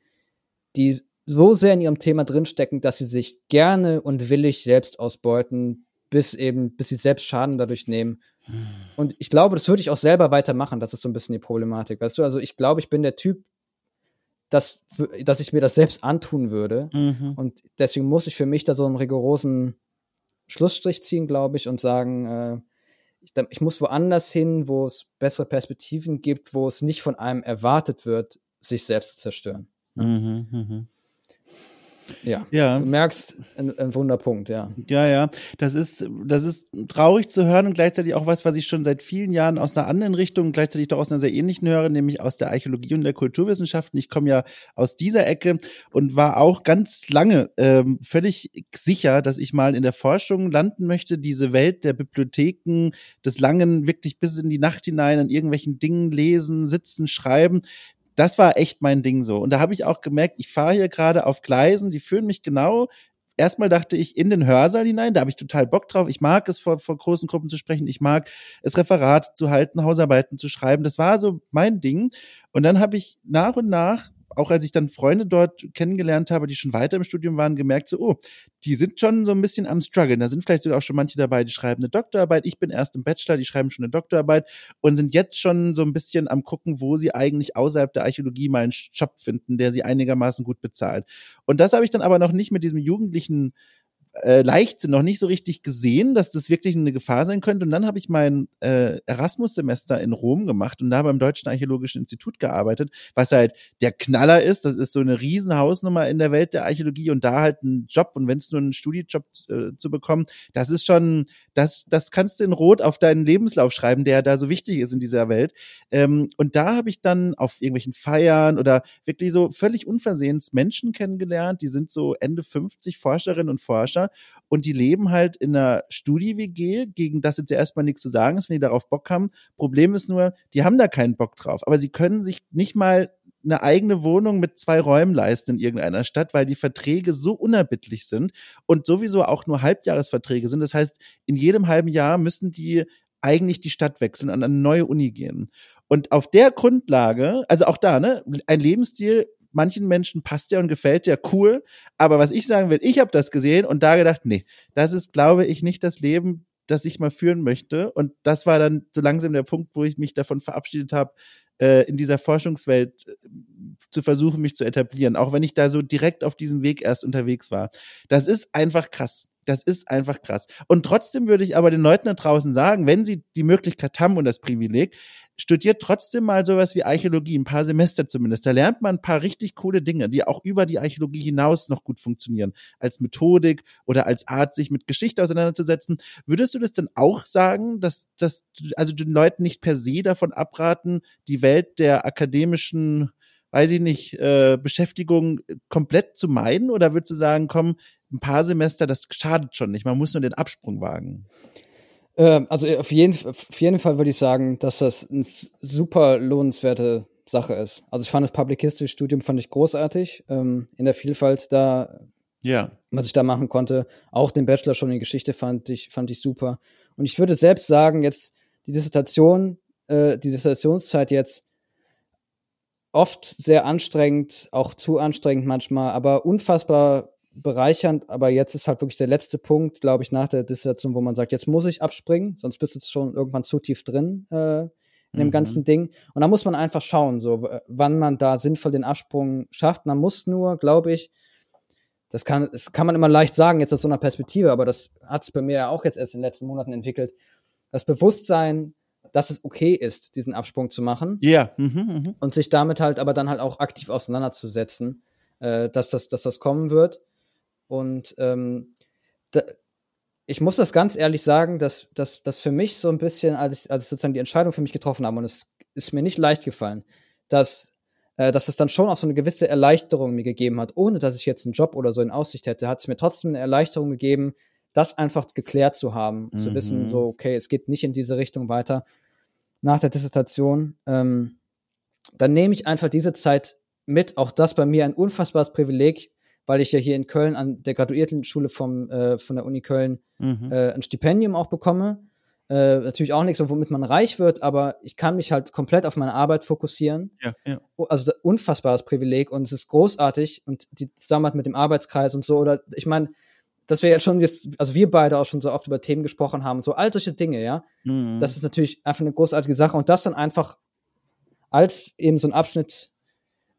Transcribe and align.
die 0.76 1.00
so 1.26 1.54
sehr 1.54 1.74
in 1.74 1.80
ihrem 1.80 1.98
Thema 1.98 2.24
drinstecken, 2.24 2.80
dass 2.80 2.98
sie 2.98 3.06
sich 3.06 3.46
gerne 3.48 4.00
und 4.00 4.28
willig 4.28 4.64
selbst 4.64 4.98
ausbeuten, 4.98 5.86
bis 6.10 6.34
eben, 6.34 6.76
bis 6.76 6.88
sie 6.88 6.96
selbst 6.96 7.26
Schaden 7.26 7.58
dadurch 7.58 7.86
nehmen. 7.86 8.22
Und 8.96 9.14
ich 9.18 9.30
glaube, 9.30 9.56
das 9.56 9.68
würde 9.68 9.80
ich 9.80 9.90
auch 9.90 9.96
selber 9.96 10.30
weitermachen. 10.30 10.80
Das 10.80 10.92
ist 10.92 11.00
so 11.00 11.08
ein 11.08 11.12
bisschen 11.12 11.32
die 11.32 11.38
Problematik. 11.38 12.00
Weißt 12.00 12.18
du, 12.18 12.24
also 12.24 12.38
ich 12.38 12.56
glaube, 12.56 12.80
ich 12.80 12.90
bin 12.90 13.02
der 13.02 13.16
Typ, 13.16 13.44
dass, 14.50 14.80
dass 15.22 15.40
ich 15.40 15.52
mir 15.52 15.60
das 15.60 15.74
selbst 15.74 16.04
antun 16.04 16.50
würde. 16.50 16.90
Mhm. 16.92 17.34
Und 17.36 17.62
deswegen 17.78 18.06
muss 18.06 18.26
ich 18.26 18.36
für 18.36 18.46
mich 18.46 18.64
da 18.64 18.74
so 18.74 18.84
einen 18.84 18.96
rigorosen 18.96 19.80
Schlussstrich 20.46 21.02
ziehen, 21.02 21.26
glaube 21.26 21.56
ich, 21.56 21.68
und 21.68 21.80
sagen, 21.80 22.26
äh, 22.26 22.60
ich, 23.22 23.32
ich 23.50 23.60
muss 23.60 23.80
woanders 23.80 24.32
hin, 24.32 24.68
wo 24.68 24.86
es 24.86 25.06
bessere 25.18 25.46
Perspektiven 25.46 26.22
gibt, 26.22 26.54
wo 26.54 26.66
es 26.68 26.82
nicht 26.82 27.02
von 27.02 27.16
einem 27.16 27.42
erwartet 27.42 28.04
wird, 28.04 28.40
sich 28.60 28.84
selbst 28.84 29.16
zu 29.16 29.22
zerstören. 29.22 29.68
Mhm. 29.94 30.48
Mhm. 30.50 30.88
Ja. 32.22 32.46
Ja. 32.50 32.78
Du 32.78 32.86
merkst 32.86 33.36
ein, 33.56 33.78
ein 33.78 33.94
Wunderpunkt, 33.94 34.48
ja. 34.48 34.70
Ja, 34.88 35.06
ja. 35.06 35.30
Das 35.58 35.74
ist, 35.74 36.06
das 36.24 36.44
ist 36.44 36.68
traurig 36.88 37.28
zu 37.28 37.44
hören 37.44 37.66
und 37.66 37.74
gleichzeitig 37.74 38.14
auch 38.14 38.26
was, 38.26 38.44
was 38.44 38.56
ich 38.56 38.66
schon 38.66 38.84
seit 38.84 39.02
vielen 39.02 39.32
Jahren 39.32 39.58
aus 39.58 39.76
einer 39.76 39.86
anderen 39.86 40.14
Richtung, 40.14 40.52
gleichzeitig 40.52 40.88
doch 40.88 40.98
aus 40.98 41.10
einer 41.10 41.20
sehr 41.20 41.32
ähnlichen 41.32 41.68
höre, 41.68 41.88
nämlich 41.88 42.20
aus 42.20 42.36
der 42.36 42.50
Archäologie 42.50 42.94
und 42.94 43.02
der 43.02 43.12
Kulturwissenschaften. 43.12 43.98
Ich 43.98 44.08
komme 44.08 44.28
ja 44.28 44.44
aus 44.74 44.96
dieser 44.96 45.26
Ecke 45.26 45.58
und 45.90 46.16
war 46.16 46.36
auch 46.38 46.62
ganz 46.62 47.08
lange 47.10 47.50
ähm, 47.56 47.98
völlig 48.02 48.50
sicher, 48.74 49.22
dass 49.22 49.38
ich 49.38 49.52
mal 49.52 49.74
in 49.74 49.82
der 49.82 49.92
Forschung 49.92 50.50
landen 50.50 50.86
möchte, 50.86 51.18
diese 51.18 51.52
Welt 51.52 51.84
der 51.84 51.92
Bibliotheken, 51.92 52.90
des 53.24 53.38
langen, 53.38 53.86
wirklich 53.86 54.18
bis 54.18 54.38
in 54.38 54.50
die 54.50 54.58
Nacht 54.58 54.84
hinein 54.84 55.18
an 55.18 55.28
irgendwelchen 55.28 55.78
Dingen 55.78 56.10
lesen, 56.10 56.68
sitzen, 56.68 57.06
schreiben 57.06 57.62
das 58.16 58.38
war 58.38 58.56
echt 58.56 58.82
mein 58.82 59.02
Ding 59.02 59.22
so. 59.22 59.38
Und 59.38 59.50
da 59.50 59.60
habe 59.60 59.74
ich 59.74 59.84
auch 59.84 60.00
gemerkt, 60.00 60.34
ich 60.38 60.52
fahre 60.52 60.74
hier 60.74 60.88
gerade 60.88 61.26
auf 61.26 61.42
Gleisen, 61.42 61.90
die 61.90 62.00
führen 62.00 62.26
mich 62.26 62.42
genau. 62.42 62.88
Erstmal 63.36 63.70
dachte 63.70 63.96
ich 63.96 64.16
in 64.16 64.28
den 64.28 64.46
Hörsaal 64.46 64.84
hinein, 64.84 65.14
da 65.14 65.20
habe 65.20 65.30
ich 65.30 65.36
total 65.36 65.66
Bock 65.66 65.88
drauf. 65.88 66.08
Ich 66.08 66.20
mag 66.20 66.48
es, 66.48 66.60
vor, 66.60 66.78
vor 66.78 66.96
großen 66.98 67.26
Gruppen 67.26 67.48
zu 67.48 67.56
sprechen. 67.56 67.86
Ich 67.86 68.00
mag 68.00 68.28
es, 68.62 68.76
Referat 68.76 69.36
zu 69.36 69.50
halten, 69.50 69.82
Hausarbeiten 69.84 70.36
zu 70.38 70.48
schreiben. 70.48 70.84
Das 70.84 70.98
war 70.98 71.18
so 71.18 71.40
mein 71.50 71.80
Ding. 71.80 72.10
Und 72.52 72.62
dann 72.62 72.78
habe 72.78 72.96
ich 72.96 73.18
nach 73.24 73.56
und 73.56 73.68
nach 73.68 74.10
auch 74.36 74.50
als 74.50 74.64
ich 74.64 74.72
dann 74.72 74.88
Freunde 74.88 75.26
dort 75.26 75.64
kennengelernt 75.74 76.30
habe, 76.30 76.46
die 76.46 76.54
schon 76.54 76.72
weiter 76.72 76.96
im 76.96 77.04
Studium 77.04 77.36
waren, 77.36 77.56
gemerkt 77.56 77.88
so, 77.88 77.98
oh, 77.98 78.16
die 78.64 78.74
sind 78.74 78.98
schon 79.00 79.24
so 79.24 79.32
ein 79.32 79.42
bisschen 79.42 79.66
am 79.66 79.80
struggeln. 79.80 80.20
Da 80.20 80.28
sind 80.28 80.44
vielleicht 80.44 80.62
sogar 80.62 80.78
auch 80.78 80.82
schon 80.82 80.96
manche 80.96 81.16
dabei, 81.16 81.44
die 81.44 81.52
schreiben 81.52 81.82
eine 81.82 81.88
Doktorarbeit. 81.88 82.46
Ich 82.46 82.58
bin 82.58 82.70
erst 82.70 82.96
im 82.96 83.04
Bachelor, 83.04 83.36
die 83.36 83.44
schreiben 83.44 83.70
schon 83.70 83.84
eine 83.84 83.90
Doktorarbeit 83.90 84.48
und 84.80 84.96
sind 84.96 85.12
jetzt 85.12 85.38
schon 85.38 85.74
so 85.74 85.82
ein 85.82 85.92
bisschen 85.92 86.28
am 86.28 86.42
gucken, 86.42 86.80
wo 86.80 86.96
sie 86.96 87.14
eigentlich 87.14 87.56
außerhalb 87.56 87.92
der 87.92 88.04
Archäologie 88.04 88.48
mal 88.48 88.62
einen 88.62 88.72
Job 88.92 89.18
finden, 89.18 89.58
der 89.58 89.72
sie 89.72 89.82
einigermaßen 89.82 90.44
gut 90.44 90.60
bezahlt. 90.60 91.04
Und 91.44 91.60
das 91.60 91.72
habe 91.72 91.84
ich 91.84 91.90
dann 91.90 92.02
aber 92.02 92.18
noch 92.18 92.32
nicht 92.32 92.52
mit 92.52 92.62
diesem 92.62 92.78
jugendlichen 92.78 93.52
äh, 94.14 94.42
Leichtsinn 94.42 94.90
noch 94.90 95.02
nicht 95.02 95.18
so 95.18 95.26
richtig 95.26 95.62
gesehen, 95.62 96.14
dass 96.14 96.30
das 96.30 96.50
wirklich 96.50 96.76
eine 96.76 96.92
Gefahr 96.92 97.24
sein 97.24 97.40
könnte. 97.40 97.64
Und 97.64 97.70
dann 97.70 97.86
habe 97.86 97.98
ich 97.98 98.08
mein 98.08 98.48
äh, 98.60 98.98
Erasmus-Semester 99.06 100.00
in 100.00 100.12
Rom 100.12 100.46
gemacht 100.46 100.82
und 100.82 100.90
da 100.90 101.02
beim 101.02 101.18
Deutschen 101.18 101.48
Archäologischen 101.48 102.02
Institut 102.02 102.38
gearbeitet, 102.38 102.90
was 103.14 103.32
halt 103.32 103.54
der 103.80 103.92
Knaller 103.92 104.42
ist. 104.42 104.66
Das 104.66 104.76
ist 104.76 104.92
so 104.92 105.00
eine 105.00 105.20
riesen 105.20 105.56
Hausnummer 105.56 106.08
in 106.08 106.18
der 106.18 106.30
Welt 106.30 106.52
der 106.52 106.66
Archäologie 106.66 107.10
und 107.10 107.24
da 107.24 107.40
halt 107.40 107.62
einen 107.62 107.86
Job 107.88 108.12
und 108.14 108.26
wenn 108.26 108.38
es 108.38 108.52
nur 108.52 108.60
ein 108.60 108.74
Studienjob 108.74 109.24
äh, 109.48 109.76
zu 109.78 109.90
bekommen, 109.90 110.26
das 110.52 110.68
ist 110.68 110.84
schon, 110.84 111.24
das, 111.54 111.86
das 111.88 112.10
kannst 112.10 112.40
du 112.40 112.44
in 112.44 112.52
Rot 112.52 112.82
auf 112.82 112.98
deinen 112.98 113.24
Lebenslauf 113.24 113.72
schreiben, 113.72 114.04
der 114.04 114.22
da 114.22 114.36
so 114.36 114.50
wichtig 114.50 114.78
ist 114.78 114.92
in 114.92 115.00
dieser 115.00 115.30
Welt. 115.30 115.54
Ähm, 115.90 116.28
und 116.36 116.54
da 116.54 116.76
habe 116.76 116.90
ich 116.90 117.00
dann 117.00 117.34
auf 117.34 117.62
irgendwelchen 117.62 117.94
Feiern 117.94 118.58
oder 118.58 118.82
wirklich 119.06 119.32
so 119.32 119.50
völlig 119.50 119.86
unversehens 119.86 120.52
Menschen 120.52 120.92
kennengelernt, 120.92 121.62
die 121.62 121.68
sind 121.68 121.90
so 121.90 122.14
Ende 122.20 122.42
50 122.42 122.98
Forscherinnen 122.98 123.48
und 123.48 123.60
Forscher 123.60 124.01
und 124.48 124.64
die 124.64 124.72
leben 124.72 125.10
halt 125.10 125.36
in 125.36 125.56
einer 125.56 125.82
Studi-WG, 125.88 126.86
gegen 126.86 127.20
das 127.20 127.38
jetzt 127.38 127.50
erstmal 127.50 127.84
nichts 127.84 128.02
zu 128.02 128.08
sagen 128.08 128.38
ist, 128.38 128.48
wenn 128.48 128.56
die 128.56 128.60
darauf 128.60 128.88
Bock 128.88 129.08
haben. 129.10 129.30
Problem 129.56 129.94
ist 129.94 130.08
nur, 130.08 130.34
die 130.54 130.64
haben 130.64 130.78
da 130.78 130.88
keinen 130.88 131.16
Bock 131.16 131.36
drauf, 131.36 131.66
aber 131.66 131.78
sie 131.78 131.88
können 131.88 132.22
sich 132.22 132.42
nicht 132.50 132.76
mal 132.76 133.10
eine 133.44 133.62
eigene 133.62 134.02
Wohnung 134.02 134.40
mit 134.40 134.58
zwei 134.58 134.80
Räumen 134.80 135.14
leisten 135.14 135.52
in 135.52 135.58
irgendeiner 135.58 136.04
Stadt, 136.04 136.32
weil 136.34 136.46
die 136.46 136.54
Verträge 136.54 137.12
so 137.12 137.32
unerbittlich 137.32 138.06
sind 138.06 138.32
und 138.66 138.86
sowieso 138.86 139.24
auch 139.24 139.46
nur 139.46 139.62
Halbjahresverträge 139.62 140.48
sind. 140.48 140.60
Das 140.60 140.74
heißt, 140.74 140.98
in 141.26 141.36
jedem 141.36 141.66
halben 141.66 141.88
Jahr 141.88 142.18
müssen 142.18 142.50
die 142.50 142.84
eigentlich 143.20 143.60
die 143.60 143.70
Stadt 143.70 144.00
wechseln, 144.00 144.30
an 144.30 144.42
eine 144.42 144.54
neue 144.54 144.86
Uni 144.86 145.12
gehen. 145.12 145.48
Und 145.88 146.12
auf 146.12 146.30
der 146.30 146.50
Grundlage, 146.50 147.44
also 147.48 147.66
auch 147.66 147.76
da, 147.76 148.00
ne, 148.00 148.24
ein 148.46 148.60
Lebensstil, 148.60 149.26
manchen 149.52 149.86
Menschen 149.88 150.22
passt 150.22 150.52
der 150.52 150.60
und 150.60 150.68
gefällt 150.68 151.06
der 151.06 151.20
cool. 151.32 151.64
Aber 151.98 152.18
was 152.18 152.30
ich 152.30 152.46
sagen 152.46 152.70
will, 152.70 152.78
ich 152.82 152.98
habe 152.98 153.10
das 153.10 153.30
gesehen 153.30 153.64
und 153.64 153.82
da 153.82 153.96
gedacht, 153.96 154.22
nee, 154.24 154.44
das 154.74 154.92
ist, 154.92 155.12
glaube 155.12 155.46
ich, 155.46 155.62
nicht 155.62 155.82
das 155.84 156.00
Leben, 156.00 156.46
das 156.66 156.84
ich 156.84 157.00
mal 157.00 157.10
führen 157.10 157.42
möchte. 157.42 157.92
Und 157.92 158.12
das 158.22 158.46
war 158.46 158.58
dann 158.58 158.86
so 158.94 159.00
langsam 159.00 159.32
der 159.32 159.42
Punkt, 159.42 159.70
wo 159.74 159.84
ich 159.84 159.98
mich 159.98 160.14
davon 160.14 160.40
verabschiedet 160.40 160.92
habe, 160.92 161.12
äh, 161.60 161.84
in 161.84 161.96
dieser 161.96 162.18
Forschungswelt 162.18 163.06
äh, 163.06 163.12
zu 163.90 164.02
versuchen, 164.02 164.40
mich 164.40 164.56
zu 164.56 164.64
etablieren, 164.64 165.16
auch 165.16 165.32
wenn 165.32 165.42
ich 165.42 165.54
da 165.54 165.68
so 165.68 165.82
direkt 165.82 166.24
auf 166.24 166.34
diesem 166.34 166.62
Weg 166.62 166.82
erst 166.82 167.04
unterwegs 167.04 167.50
war. 167.50 167.70
Das 168.08 168.26
ist 168.26 168.54
einfach 168.54 168.90
krass. 168.90 169.28
Das 169.44 169.62
ist 169.62 169.88
einfach 169.90 170.22
krass. 170.22 170.46
Und 170.68 170.84
trotzdem 170.84 171.26
würde 171.26 171.42
ich 171.42 171.56
aber 171.56 171.70
den 171.70 171.80
Leuten 171.80 172.06
da 172.06 172.14
draußen 172.14 172.52
sagen, 172.52 172.86
wenn 172.86 173.04
sie 173.04 173.24
die 173.34 173.42
Möglichkeit 173.42 173.98
haben 173.98 174.16
und 174.16 174.24
das 174.24 174.40
Privileg, 174.40 174.94
studiert 175.42 175.82
trotzdem 175.82 176.22
mal 176.24 176.46
sowas 176.46 176.76
wie 176.76 176.84
Archäologie, 176.84 177.36
ein 177.36 177.44
paar 177.44 177.64
Semester 177.64 178.06
zumindest. 178.06 178.46
Da 178.46 178.52
lernt 178.52 178.80
man 178.80 178.96
ein 178.96 179.02
paar 179.02 179.22
richtig 179.22 179.56
coole 179.56 179.82
Dinge, 179.82 180.08
die 180.08 180.24
auch 180.24 180.40
über 180.44 180.66
die 180.66 180.78
Archäologie 180.78 181.20
hinaus 181.20 181.68
noch 181.68 181.82
gut 181.82 181.98
funktionieren, 181.98 182.52
als 182.78 183.00
Methodik 183.00 183.64
oder 183.84 184.06
als 184.06 184.28
Art, 184.28 184.54
sich 184.54 184.70
mit 184.70 184.86
Geschichte 184.86 185.20
auseinanderzusetzen. 185.20 185.98
Würdest 186.26 186.54
du 186.54 186.60
das 186.60 186.72
denn 186.72 186.88
auch 186.94 187.26
sagen, 187.26 187.80
dass, 187.80 188.08
dass 188.18 188.44
also 188.76 188.92
den 188.92 189.10
Leuten 189.10 189.42
nicht 189.42 189.60
per 189.60 189.74
se 189.74 190.02
davon 190.02 190.32
abraten, 190.32 191.00
die 191.26 191.42
Welt 191.42 191.80
der 191.80 192.06
akademischen 192.06 193.10
weiß 193.54 193.70
ich 193.72 193.80
nicht, 193.80 194.14
äh, 194.14 194.56
Beschäftigung 194.56 195.40
komplett 195.68 196.16
zu 196.16 196.26
meiden? 196.26 196.70
Oder 196.70 196.94
würdest 196.94 197.10
du 197.10 197.14
sagen, 197.14 197.48
komm, 197.48 197.76
ein 198.10 198.18
paar 198.18 198.44
Semester, 198.44 198.86
das 198.86 199.06
schadet 199.10 199.54
schon 199.56 199.72
nicht, 199.72 199.84
man 199.84 199.98
muss 199.98 200.14
nur 200.14 200.22
den 200.22 200.32
Absprung 200.32 200.80
wagen? 200.80 201.26
Ähm, 202.16 202.46
also 202.50 202.66
auf 202.78 202.92
jeden, 202.92 203.14
auf 203.26 203.60
jeden 203.60 203.78
Fall 203.78 203.98
würde 203.98 204.10
ich 204.10 204.16
sagen, 204.16 204.58
dass 204.58 204.78
das 204.78 205.08
eine 205.10 205.24
super 205.60 206.18
lohnenswerte 206.18 207.06
Sache 207.26 207.54
ist. 207.54 207.82
Also 207.90 208.02
ich 208.02 208.10
fand 208.10 208.24
das 208.24 208.32
Public 208.32 208.60
History 208.60 208.88
Studium 208.88 209.20
fand 209.20 209.38
ich 209.40 209.50
großartig 209.50 210.24
ähm, 210.28 210.66
in 210.76 210.84
der 210.84 210.94
Vielfalt 210.94 211.50
da, 211.50 212.00
ja. 212.42 212.72
was 212.90 213.06
ich 213.06 213.12
da 213.12 213.22
machen 213.22 213.48
konnte. 213.48 213.86
Auch 214.10 214.30
den 214.30 214.46
Bachelor 214.46 214.74
schon 214.74 214.90
in 214.90 214.98
Geschichte 214.98 215.32
fand 215.32 215.68
ich 215.68 215.88
fand 215.88 216.10
ich 216.10 216.20
super. 216.20 216.58
Und 216.96 217.06
ich 217.06 217.18
würde 217.18 217.34
selbst 217.34 217.66
sagen, 217.66 218.02
jetzt 218.02 218.34
die 218.66 218.72
Dissertation, 218.72 219.58
äh, 219.88 220.18
die 220.18 220.30
Dissertationszeit 220.30 221.10
jetzt 221.10 221.44
oft 222.92 223.24
sehr 223.24 223.64
anstrengend, 223.64 224.48
auch 224.52 224.74
zu 224.74 224.98
anstrengend 224.98 225.46
manchmal, 225.46 225.92
aber 225.92 226.26
unfassbar 226.26 227.14
bereichernd, 227.34 228.08
aber 228.10 228.28
jetzt 228.28 228.54
ist 228.54 228.68
halt 228.68 228.80
wirklich 228.80 228.96
der 228.96 229.06
letzte 229.06 229.38
Punkt, 229.38 229.80
glaube 229.80 230.02
ich, 230.02 230.12
nach 230.12 230.28
der 230.28 230.44
Dissertation, 230.44 230.94
wo 230.94 231.00
man 231.00 231.14
sagt, 231.14 231.32
jetzt 231.32 231.46
muss 231.46 231.66
ich 231.66 231.82
abspringen, 231.82 232.36
sonst 232.36 232.58
bist 232.58 232.74
du 232.74 232.80
schon 232.80 233.14
irgendwann 233.14 233.44
zu 233.44 233.58
tief 233.58 233.84
drin 233.84 234.26
äh, 234.30 234.62
in 235.12 235.18
dem 235.18 235.26
mhm. 235.28 235.30
ganzen 235.32 235.64
Ding. 235.64 235.90
Und 236.14 236.20
da 236.20 236.28
muss 236.28 236.44
man 236.44 236.54
einfach 236.54 236.82
schauen, 236.82 237.20
so 237.20 237.48
wann 237.68 237.98
man 237.98 238.18
da 238.18 238.38
sinnvoll 238.38 238.72
den 238.72 238.84
Absprung 238.84 239.46
schafft. 239.50 239.86
Man 239.86 239.98
muss 239.98 240.26
nur, 240.26 240.56
glaube 240.58 240.92
ich, 240.92 241.10
das 242.08 242.24
kann, 242.24 242.48
das 242.52 242.72
kann 242.72 242.86
man 242.86 242.94
immer 242.94 243.08
leicht 243.08 243.34
sagen, 243.34 243.60
jetzt 243.60 243.72
aus 243.72 243.82
so 243.82 243.88
einer 243.88 243.98
Perspektive, 243.98 244.52
aber 244.52 244.66
das 244.66 244.90
hat 245.06 245.24
sich 245.24 245.32
bei 245.32 245.40
mir 245.40 245.54
ja 245.54 245.68
auch 245.68 245.84
jetzt 245.84 245.96
erst 245.96 246.14
in 246.14 246.18
den 246.18 246.26
letzten 246.26 246.46
Monaten 246.46 246.72
entwickelt. 246.72 247.12
Das 247.70 247.86
Bewusstsein, 247.86 248.74
dass 249.12 249.30
es 249.30 249.44
okay 249.44 249.72
ist, 249.72 250.16
diesen 250.16 250.34
Absprung 250.34 250.68
zu 250.68 250.82
machen. 250.82 251.18
Ja. 251.22 251.30
Yeah. 251.30 251.52
Mhm, 251.56 252.02
mh. 252.04 252.14
Und 252.20 252.34
sich 252.34 252.50
damit 252.50 252.80
halt 252.80 252.98
aber 252.98 253.14
dann 253.14 253.30
halt 253.30 253.40
auch 253.40 253.60
aktiv 253.60 253.88
auseinanderzusetzen, 253.88 255.02
äh, 255.40 255.70
dass, 255.70 255.90
das, 255.90 256.08
dass 256.08 256.22
das 256.22 256.38
kommen 256.38 256.70
wird. 256.70 257.00
Und 257.72 258.14
ähm, 258.18 258.74
da, 259.30 259.40
ich 260.26 260.42
muss 260.42 260.56
das 260.56 260.74
ganz 260.74 260.94
ehrlich 260.94 261.22
sagen, 261.22 261.58
dass 261.58 261.88
das 261.94 262.38
für 262.38 262.52
mich 262.52 262.76
so 262.76 262.90
ein 262.90 262.98
bisschen, 262.98 263.34
als 263.34 263.64
ich, 263.64 263.70
als 263.70 263.84
ich 263.84 263.88
sozusagen 263.88 264.12
die 264.12 264.20
Entscheidung 264.20 264.52
für 264.52 264.60
mich 264.60 264.74
getroffen 264.74 265.06
habe, 265.06 265.16
und 265.16 265.24
es 265.24 265.46
ist 265.72 265.94
mir 265.94 266.02
nicht 266.02 266.18
leicht 266.18 266.44
gefallen, 266.44 266.84
dass, 267.28 267.72
äh, 268.18 268.30
dass 268.30 268.48
es 268.48 268.56
dann 268.56 268.68
schon 268.68 268.90
auch 268.90 268.98
so 268.98 269.06
eine 269.06 269.14
gewisse 269.14 269.48
Erleichterung 269.48 270.14
mir 270.14 270.22
gegeben 270.22 270.60
hat, 270.60 270.72
ohne 270.74 270.98
dass 270.98 271.16
ich 271.16 271.24
jetzt 271.24 271.46
einen 271.46 271.54
Job 271.54 271.74
oder 271.74 271.92
so 271.92 272.02
in 272.02 272.10
Aussicht 272.10 272.46
hätte, 272.46 272.68
hat 272.68 272.80
es 272.80 272.88
mir 272.88 272.96
trotzdem 272.96 273.30
eine 273.30 273.38
Erleichterung 273.38 273.88
gegeben, 273.88 274.34
das 274.74 274.98
einfach 274.98 275.24
geklärt 275.32 275.74
zu 275.74 275.94
haben, 275.94 276.28
mhm. 276.30 276.36
zu 276.36 276.54
wissen, 276.54 276.88
so, 276.88 277.06
okay, 277.06 277.34
es 277.34 277.48
geht 277.48 277.68
nicht 277.68 277.84
in 277.84 277.94
diese 277.94 278.18
Richtung 278.18 278.50
weiter 278.50 278.84
nach 279.62 279.80
der 279.80 279.88
Dissertation. 279.88 280.76
Ähm, 280.84 281.38
dann 282.18 282.34
nehme 282.34 282.52
ich 282.52 282.66
einfach 282.66 282.90
diese 282.90 283.14
Zeit 283.14 283.56
mit, 283.86 284.18
auch 284.18 284.30
das 284.30 284.52
bei 284.52 284.66
mir 284.66 284.84
ein 284.84 284.92
unfassbares 284.92 285.54
Privileg, 285.54 286.12
weil 286.46 286.60
ich 286.60 286.72
ja 286.72 286.78
hier 286.78 286.96
in 286.96 287.06
Köln 287.06 287.36
an 287.36 287.62
der 287.62 287.74
Graduiertenschule 287.74 288.48
vom, 288.48 288.90
äh, 288.90 289.18
von 289.18 289.36
der 289.36 289.44
Uni 289.44 289.60
Köln 289.60 290.00
mhm. 290.18 290.50
äh, 290.50 290.72
ein 290.72 290.82
Stipendium 290.82 291.34
auch 291.34 291.46
bekomme. 291.46 292.04
Äh, 292.48 292.80
natürlich 292.80 293.12
auch 293.12 293.24
nichts, 293.24 293.40
womit 293.48 293.70
man 293.70 293.82
reich 293.82 294.18
wird, 294.18 294.42
aber 294.42 294.76
ich 294.82 294.96
kann 294.96 295.16
mich 295.16 295.32
halt 295.32 295.52
komplett 295.52 295.86
auf 295.86 295.96
meine 295.96 296.12
Arbeit 296.12 296.44
fokussieren. 296.44 297.16
Ja, 297.22 297.32
ja. 297.46 297.60
Also 297.88 298.12
unfassbares 298.22 298.84
Privileg 298.84 299.30
und 299.30 299.44
es 299.44 299.52
ist 299.52 299.68
großartig 299.68 300.42
und 300.44 300.66
die 300.72 300.92
Zusammenarbeit 300.94 301.36
mit 301.36 301.46
dem 301.46 301.54
Arbeitskreis 301.54 302.14
und 302.14 302.24
so. 302.24 302.36
Oder 302.36 302.60
ich 302.74 302.84
meine, 302.84 303.08
dass 303.66 303.82
wir 303.82 303.90
jetzt 303.90 304.02
schon, 304.02 304.20
also 304.58 304.74
wir 304.74 304.90
beide 304.90 305.18
auch 305.18 305.24
schon 305.24 305.40
so 305.40 305.50
oft 305.50 305.66
über 305.66 305.80
Themen 305.80 306.02
gesprochen 306.02 306.44
haben, 306.44 306.62
so 306.62 306.72
all 306.72 306.92
solche 306.92 307.14
Dinge, 307.14 307.42
ja. 307.42 307.64
Mhm. 307.84 308.18
Das 308.18 308.36
ist 308.36 308.42
natürlich 308.42 308.84
einfach 308.84 309.02
eine 309.02 309.12
großartige 309.12 309.54
Sache 309.54 309.76
und 309.76 309.88
das 309.88 310.02
dann 310.02 310.14
einfach 310.14 310.58
als 311.48 311.94
eben 311.96 312.18
so 312.18 312.28
ein 312.28 312.34
Abschnitt 312.34 312.92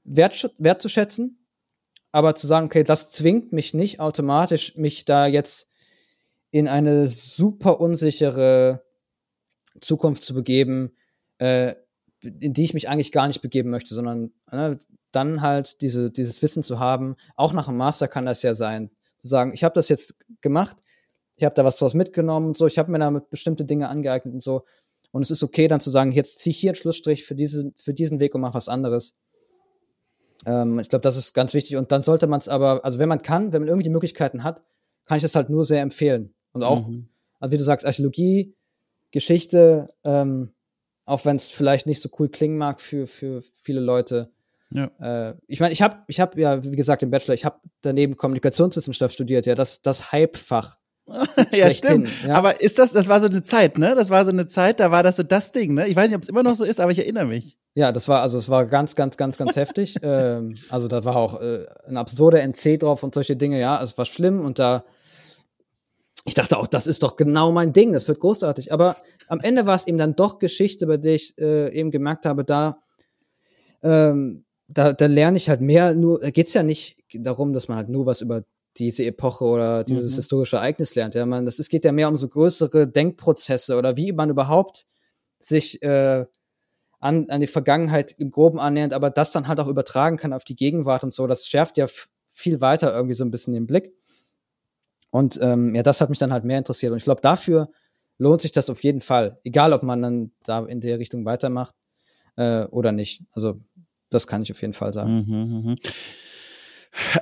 wert, 0.04 0.54
wertzuschätzen 0.58 1.43
aber 2.14 2.36
zu 2.36 2.48
sagen, 2.48 2.68
okay, 2.68 2.84
das 2.84 3.10
zwingt 3.10 3.52
mich 3.52 3.74
nicht 3.74 4.00
automatisch, 4.00 4.78
mich 4.78 5.04
da 5.04 5.26
jetzt 5.26 5.68
in 6.52 6.68
eine 6.68 7.08
super 7.08 7.82
unsichere 7.82 8.86
Zukunft 9.82 10.24
zu 10.24 10.36
begeben, 10.36 10.96
äh, 11.40 11.74
in 12.22 12.54
die 12.54 12.64
ich 12.64 12.76
mich 12.76 12.88
eigentlich 12.88 13.12
gar 13.12 13.28
nicht 13.28 13.42
begeben 13.42 13.72
möchte, 13.72 13.96
sondern 13.96 14.32
äh, 14.52 14.76
dann 15.12 15.42
halt 15.42 15.82
diese, 15.82 16.12
dieses 16.12 16.42
Wissen 16.44 16.62
zu 16.62 16.80
haben, 16.80 17.16
auch 17.36 17.52
nach 17.52 17.66
dem 17.66 17.78
Master 17.78 18.08
kann 18.08 18.28
das 18.28 18.44
ja 18.44 18.54
sein, 18.54 18.92
zu 19.20 19.28
sagen, 19.28 19.52
ich 19.54 19.64
habe 19.64 19.74
das 19.74 19.90
jetzt 19.90 20.16
gemacht, 20.42 20.78
ich 21.38 21.44
habe 21.44 21.56
da 21.56 21.66
was 21.66 21.78
draus 21.78 21.96
mitgenommen 21.96 22.48
und 22.50 22.58
so, 22.58 22.68
ich 22.68 22.78
habe 22.78 22.92
mir 22.92 23.00
damit 23.00 23.32
bestimmte 23.32 23.66
Dinge 23.66 23.90
angeeignet 23.90 24.36
und 24.36 24.44
so. 24.44 24.66
Und 25.12 25.24
es 25.24 25.32
ist 25.32 25.44
okay, 25.44 25.68
dann 25.68 25.80
zu 25.80 25.90
sagen, 25.90 26.12
jetzt 26.12 26.42
ziehe 26.42 26.52
ich 26.52 26.60
hier 26.60 26.72
einen 26.72 26.76
Schlussstrich 26.76 27.24
für, 27.24 27.36
diese, 27.36 27.72
für 27.76 27.94
diesen 27.94 28.20
Weg 28.20 28.36
und 28.36 28.42
mache 28.42 28.54
was 28.54 28.70
anderes. 28.70 29.14
Ähm, 30.46 30.80
ich 30.80 30.90
glaube, 30.90 31.02
das 31.02 31.18
ist 31.18 31.34
ganz 31.34 31.54
wichtig. 31.54 31.78
Und 31.78 31.92
dann 31.92 32.02
sollte 32.02 32.28
man 32.28 32.40
es 32.40 32.48
aber, 32.48 32.84
also 32.86 33.00
wenn 33.00 33.10
man 33.10 33.22
kann, 33.22 33.54
wenn 33.54 33.62
man 33.62 33.68
irgendwie 33.68 33.84
die 33.84 33.90
Möglichkeiten 33.90 34.44
hat, 34.44 34.62
kann 35.06 35.18
ich 35.18 35.24
das 35.24 35.36
halt 35.36 35.50
nur 35.50 35.66
sehr 35.66 35.82
empfehlen. 35.82 36.34
Und 36.54 36.64
auch, 36.64 36.88
mhm. 36.88 37.10
also 37.40 37.52
wie 37.52 37.58
du 37.58 37.64
sagst, 37.64 37.86
Archäologie, 37.86 38.56
Geschichte, 39.12 39.94
ähm, 40.04 40.54
auch 41.06 41.26
wenn 41.26 41.36
es 41.36 41.50
vielleicht 41.50 41.86
nicht 41.86 42.02
so 42.02 42.10
cool 42.20 42.30
klingen 42.30 42.58
mag 42.58 42.80
für, 42.80 43.08
für 43.08 43.42
viele 43.42 43.80
Leute. 43.80 44.32
Ja. 44.72 44.92
Äh, 45.00 45.36
ich 45.48 45.60
meine, 45.60 45.72
ich 45.72 45.82
habe 45.82 46.00
ich 46.08 46.20
hab 46.20 46.38
ja, 46.38 46.64
wie 46.64 46.76
gesagt, 46.76 47.04
im 47.04 47.12
Bachelor, 47.12 47.36
ich 47.36 47.46
habe 47.46 47.60
daneben 47.82 48.18
Kommunikationswissenschaft 48.18 49.14
studiert, 49.14 49.46
ja, 49.46 49.56
das, 49.56 49.82
das 49.82 50.12
Hype-Fach. 50.12 50.78
ja, 51.52 51.70
stimmt. 51.72 52.10
Ja. 52.26 52.36
Aber 52.36 52.62
ist 52.62 52.80
das, 52.80 52.94
das 52.94 53.08
war 53.08 53.20
so 53.20 53.28
eine 53.28 53.44
Zeit, 53.44 53.78
ne? 53.78 53.94
Das 53.96 54.10
war 54.10 54.24
so 54.24 54.32
eine 54.32 54.48
Zeit, 54.48 54.80
da 54.80 54.92
war 54.92 55.04
das 55.04 55.18
so 55.18 55.24
das 55.24 55.52
Ding, 55.52 55.74
ne? 55.74 55.88
Ich 55.88 55.96
weiß 55.96 56.08
nicht, 56.08 56.16
ob 56.16 56.24
es 56.24 56.30
immer 56.30 56.44
noch 56.44 56.56
so 56.56 56.64
ist, 56.64 56.80
aber 56.80 56.92
ich 56.92 57.00
erinnere 57.00 57.26
mich. 57.26 57.58
Ja, 57.76 57.92
das 57.92 58.08
war, 58.08 58.22
also 58.22 58.38
es 58.38 58.50
war 58.50 58.66
ganz, 58.66 58.96
ganz, 58.96 59.18
ganz, 59.18 59.38
ganz 59.38 59.56
heftig. 59.56 59.96
Ähm, 60.04 60.56
also 60.70 60.88
da 60.88 61.06
war 61.06 61.16
auch 61.16 61.42
äh, 61.42 61.66
ein 61.88 61.98
absurder 61.98 62.42
NC 62.42 62.80
drauf 62.80 63.04
und 63.04 63.14
solche 63.14 63.36
Dinge, 63.36 63.60
ja. 63.60 63.82
Es 63.82 63.98
war 63.98 64.06
schlimm 64.06 64.42
und 64.42 64.60
da, 64.60 64.86
ich 66.26 66.34
dachte 66.34 66.58
auch, 66.58 66.68
das 66.68 66.88
ist 66.88 67.04
doch 67.04 67.16
genau 67.16 67.52
mein 67.52 67.74
Ding, 67.74 67.94
das 67.94 68.08
wird 68.08 68.20
großartig. 68.20 68.72
Aber 68.72 68.98
am 69.28 69.40
Ende 69.42 69.66
war 69.66 69.76
es 69.76 69.88
eben 69.88 69.98
dann 69.98 70.16
doch 70.16 70.40
Geschichte, 70.40 70.88
bei 70.88 70.98
der 70.98 71.16
ich 71.16 71.38
äh, 71.38 71.74
eben 71.74 71.92
gemerkt 71.92 72.26
habe, 72.26 72.44
da, 72.44 72.80
ähm, 73.82 74.46
da, 74.68 74.94
da 74.94 75.06
lerne 75.06 75.38
ich 75.38 75.50
halt 75.50 75.62
mehr, 75.62 75.96
nur, 75.96 76.20
da 76.20 76.32
geht's 76.32 76.54
ja 76.54 76.64
nicht 76.64 76.98
darum, 77.14 77.54
dass 77.54 77.68
man 77.68 77.78
halt 77.78 77.90
nur 77.90 78.06
was 78.06 78.22
über 78.22 78.44
diese 78.78 79.06
Epoche 79.06 79.46
oder 79.46 79.84
dieses 79.84 80.14
mhm. 80.14 80.16
historische 80.18 80.56
Ereignis 80.58 80.96
lernt. 80.96 81.16
Ja, 81.16 81.26
man, 81.26 81.46
das, 81.46 81.60
es 81.60 81.70
geht 81.70 81.86
ja 81.86 81.92
mehr 81.92 82.10
um 82.10 82.18
so 82.18 82.28
größere 82.28 82.88
Denkprozesse 82.88 83.78
oder 83.78 83.98
wie 83.98 84.12
man 84.12 84.30
überhaupt 84.30 84.88
sich 85.40 85.82
äh, 85.84 86.26
an, 87.00 87.30
an 87.30 87.42
die 87.42 87.48
Vergangenheit 87.48 88.16
im 88.18 88.32
Groben 88.32 88.60
annähernd, 88.60 88.94
aber 88.94 89.10
das 89.10 89.32
dann 89.32 89.48
halt 89.48 89.60
auch 89.60 89.68
übertragen 89.68 90.18
kann 90.18 90.34
auf 90.34 90.44
die 90.44 90.56
Gegenwart 90.56 91.04
und 91.04 91.14
so. 91.14 91.28
Das 91.28 91.48
schärft 91.48 91.78
ja 91.78 91.88
viel 92.28 92.62
weiter 92.62 92.94
irgendwie 92.94 93.14
so 93.14 93.24
ein 93.24 93.32
bisschen 93.32 93.54
den 93.54 93.68
Blick. 93.68 93.94
Und 95.12 95.38
ähm, 95.42 95.76
ja, 95.76 95.84
das 95.84 96.02
hat 96.02 96.10
mich 96.10 96.18
dann 96.18 96.34
halt 96.34 96.44
mehr 96.44 96.58
interessiert. 96.58 96.92
Und 96.92 96.98
ich 96.98 97.04
glaube, 97.04 97.22
dafür 97.22 97.70
lohnt 98.18 98.42
sich 98.42 98.52
das 98.52 98.70
auf 98.70 98.84
jeden 98.84 99.02
Fall. 99.02 99.40
Egal, 99.44 99.74
ob 99.74 99.84
man 99.84 100.02
dann 100.02 100.32
da 100.44 100.66
in 100.66 100.82
der 100.82 100.98
Richtung 100.98 101.26
weitermacht 101.26 101.76
äh, 102.36 102.64
oder 102.66 102.92
nicht. 102.92 103.22
Also 103.34 103.60
das 104.10 104.26
kann 104.26 104.42
ich 104.42 104.52
auf 104.52 104.62
jeden 104.62 104.74
Fall 104.74 104.94
sagen. 104.94 105.26
Mhm, 105.28 105.70
mh. 105.70 105.76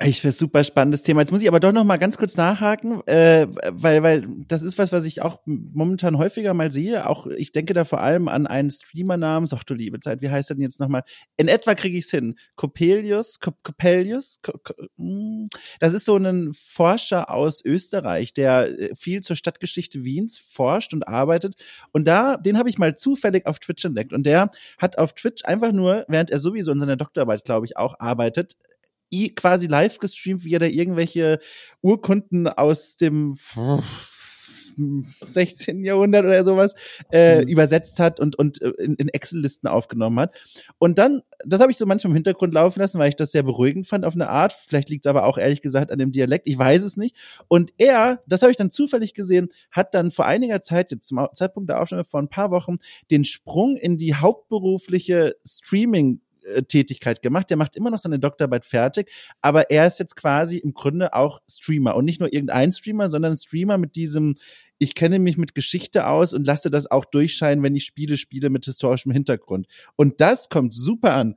Ich 0.04 0.20
finde 0.20 0.36
super 0.36 0.66
spannendes 0.66 1.02
Thema. 1.02 1.22
Jetzt 1.22 1.32
muss 1.32 1.42
ich 1.42 1.48
aber 1.48 1.62
doch 1.62 1.72
noch 1.72 1.86
mal 1.86 1.98
ganz 1.98 2.18
kurz 2.18 2.36
nachhaken, 2.36 3.06
äh, 3.08 3.48
weil 3.70 4.04
weil 4.04 4.28
das 4.48 4.64
ist 4.64 4.78
was, 4.78 4.92
was 4.92 5.06
ich 5.06 5.22
auch 5.22 5.40
momentan 5.46 6.18
häufiger 6.18 6.54
mal 6.54 6.72
sehe. 6.72 7.08
Auch 7.08 7.26
ich 7.28 7.54
denke 7.54 7.74
da 7.74 7.86
vor 7.86 8.02
allem 8.02 8.28
an 8.28 8.48
einen 8.48 8.70
Streamer 8.70 9.16
namens, 9.16 9.54
ach 9.54 9.64
du 9.64 9.74
liebe 9.74 10.02
Zeit, 10.02 10.22
wie 10.22 10.30
heißt 10.30 10.50
der 10.50 10.56
denn 10.56 10.64
jetzt 10.64 10.82
noch 10.82 10.90
mal? 10.90 11.04
In 11.38 11.48
etwa 11.48 11.74
kriege 11.74 11.98
ich 11.98 12.06
es 12.06 12.12
hin. 12.12 12.36
Coppelius, 12.56 13.40
Coppelius. 13.40 14.42
Hm. 14.98 15.48
Das 15.80 15.94
ist 15.94 16.06
so 16.06 16.18
ein 16.18 16.52
Forscher 16.54 17.30
aus 17.30 17.64
Österreich, 17.64 18.34
der 18.34 18.78
äh, 18.78 18.96
viel 18.96 19.22
zur 19.22 19.38
Stadtgeschichte 19.38 20.04
Wiens 20.04 20.38
forscht 20.38 20.94
und 20.94 21.08
arbeitet. 21.08 21.56
Und 21.94 22.08
da, 22.08 22.36
den 22.36 22.58
habe 22.58 22.70
ich 22.70 22.78
mal 22.78 22.96
zufällig 22.96 23.46
auf 23.46 23.60
Twitch 23.60 23.86
entdeckt. 23.86 24.12
Und 24.12 24.24
der 24.24 24.50
hat 24.78 24.98
auf 24.98 25.14
Twitch 25.14 25.46
einfach 25.46 25.72
nur, 25.72 26.04
während 26.10 26.30
er 26.30 26.40
sowieso 26.40 26.74
in 26.74 26.80
seiner 26.82 26.98
Doktorarbeit, 26.98 27.46
glaube 27.46 27.66
ich, 27.66 27.78
auch 27.78 27.96
arbeitet, 28.00 28.58
quasi 29.36 29.68
live 29.68 30.00
gestreamt, 30.00 30.44
wie 30.44 30.56
er 30.56 30.60
da 30.60 30.66
irgendwelche 30.66 31.40
Urkunden 31.82 32.48
aus 32.48 32.96
dem 32.96 33.38
16. 35.26 35.84
Jahrhundert 35.84 36.26
oder 36.26 36.44
sowas 36.44 36.74
äh, 37.12 37.42
mhm. 37.42 37.48
übersetzt 37.48 38.00
hat 38.00 38.20
und, 38.20 38.38
und 38.38 38.62
äh, 38.62 38.70
in, 38.80 38.96
in 38.96 39.10
Excel-Listen 39.10 39.68
aufgenommen 39.68 40.20
hat. 40.20 40.36
Und 40.78 40.98
dann, 40.98 41.22
das 41.46 41.60
habe 41.60 41.72
ich 41.72 41.78
so 41.78 41.86
manchmal 41.86 42.12
im 42.12 42.16
Hintergrund 42.16 42.54
laufen 42.54 42.80
lassen, 42.80 43.00
weil 43.00 43.10
ich 43.10 43.16
das 43.16 43.32
sehr 43.32 43.44
beruhigend 43.44 43.88
fand 43.88 44.06
auf 44.06 44.16
eine 44.16 44.30
Art. 44.30 44.54
Vielleicht 44.54 44.90
liegt 44.90 45.06
es 45.06 45.10
aber 45.10 45.26
auch 45.26 45.38
ehrlich 45.38 45.62
gesagt 45.62 45.92
an 45.92 46.00
dem 46.00 46.12
Dialekt, 46.12 46.48
ich 46.48 46.58
weiß 46.58 46.84
es 46.84 46.98
nicht. 46.98 47.16
Und 47.48 47.74
er, 47.78 48.22
das 48.28 48.42
habe 48.42 48.52
ich 48.52 48.58
dann 48.58 48.72
zufällig 48.72 49.14
gesehen, 49.14 49.50
hat 49.72 49.94
dann 49.94 50.12
vor 50.12 50.26
einiger 50.26 50.62
Zeit, 50.62 50.92
jetzt 50.92 51.08
zum 51.08 51.28
Zeitpunkt 51.36 51.70
der 51.70 51.82
Aufnahme 51.82 52.04
vor 52.04 52.22
ein 52.22 52.30
paar 52.30 52.52
Wochen, 52.52 52.78
den 53.10 53.24
Sprung 53.24 53.78
in 53.78 53.98
die 53.98 54.16
hauptberufliche 54.16 55.36
Streaming 55.46 56.22
Tätigkeit 56.68 57.22
gemacht. 57.22 57.50
Der 57.50 57.58
macht 57.58 57.76
immer 57.76 57.90
noch 57.90 58.00
seine 58.00 58.20
Doktorarbeit 58.20 58.66
fertig, 58.66 59.12
aber 59.42 59.70
er 59.70 59.88
ist 59.88 60.00
jetzt 60.00 60.16
quasi 60.16 60.58
im 60.58 60.74
Grunde 60.74 61.14
auch 61.14 61.40
Streamer 61.50 61.96
und 61.96 62.06
nicht 62.06 62.20
nur 62.20 62.34
irgendein 62.34 62.72
Streamer, 62.72 63.10
sondern 63.10 63.36
Streamer 63.36 63.78
mit 63.78 63.96
diesem 63.96 64.36
ich 64.82 64.96
kenne 64.96 65.20
mich 65.20 65.38
mit 65.38 65.54
Geschichte 65.54 66.08
aus 66.08 66.34
und 66.34 66.48
lasse 66.48 66.72
das 66.72 66.90
auch 66.90 67.06
durchscheinen, 67.06 67.64
wenn 67.64 67.76
ich 67.76 67.86
Spiele 67.86 68.18
spiele 68.18 68.50
mit 68.50 68.66
historischem 68.66 69.12
Hintergrund. 69.12 69.68
Und 69.96 70.20
das 70.22 70.50
kommt 70.50 70.74
super 70.74 71.14
an. 71.14 71.36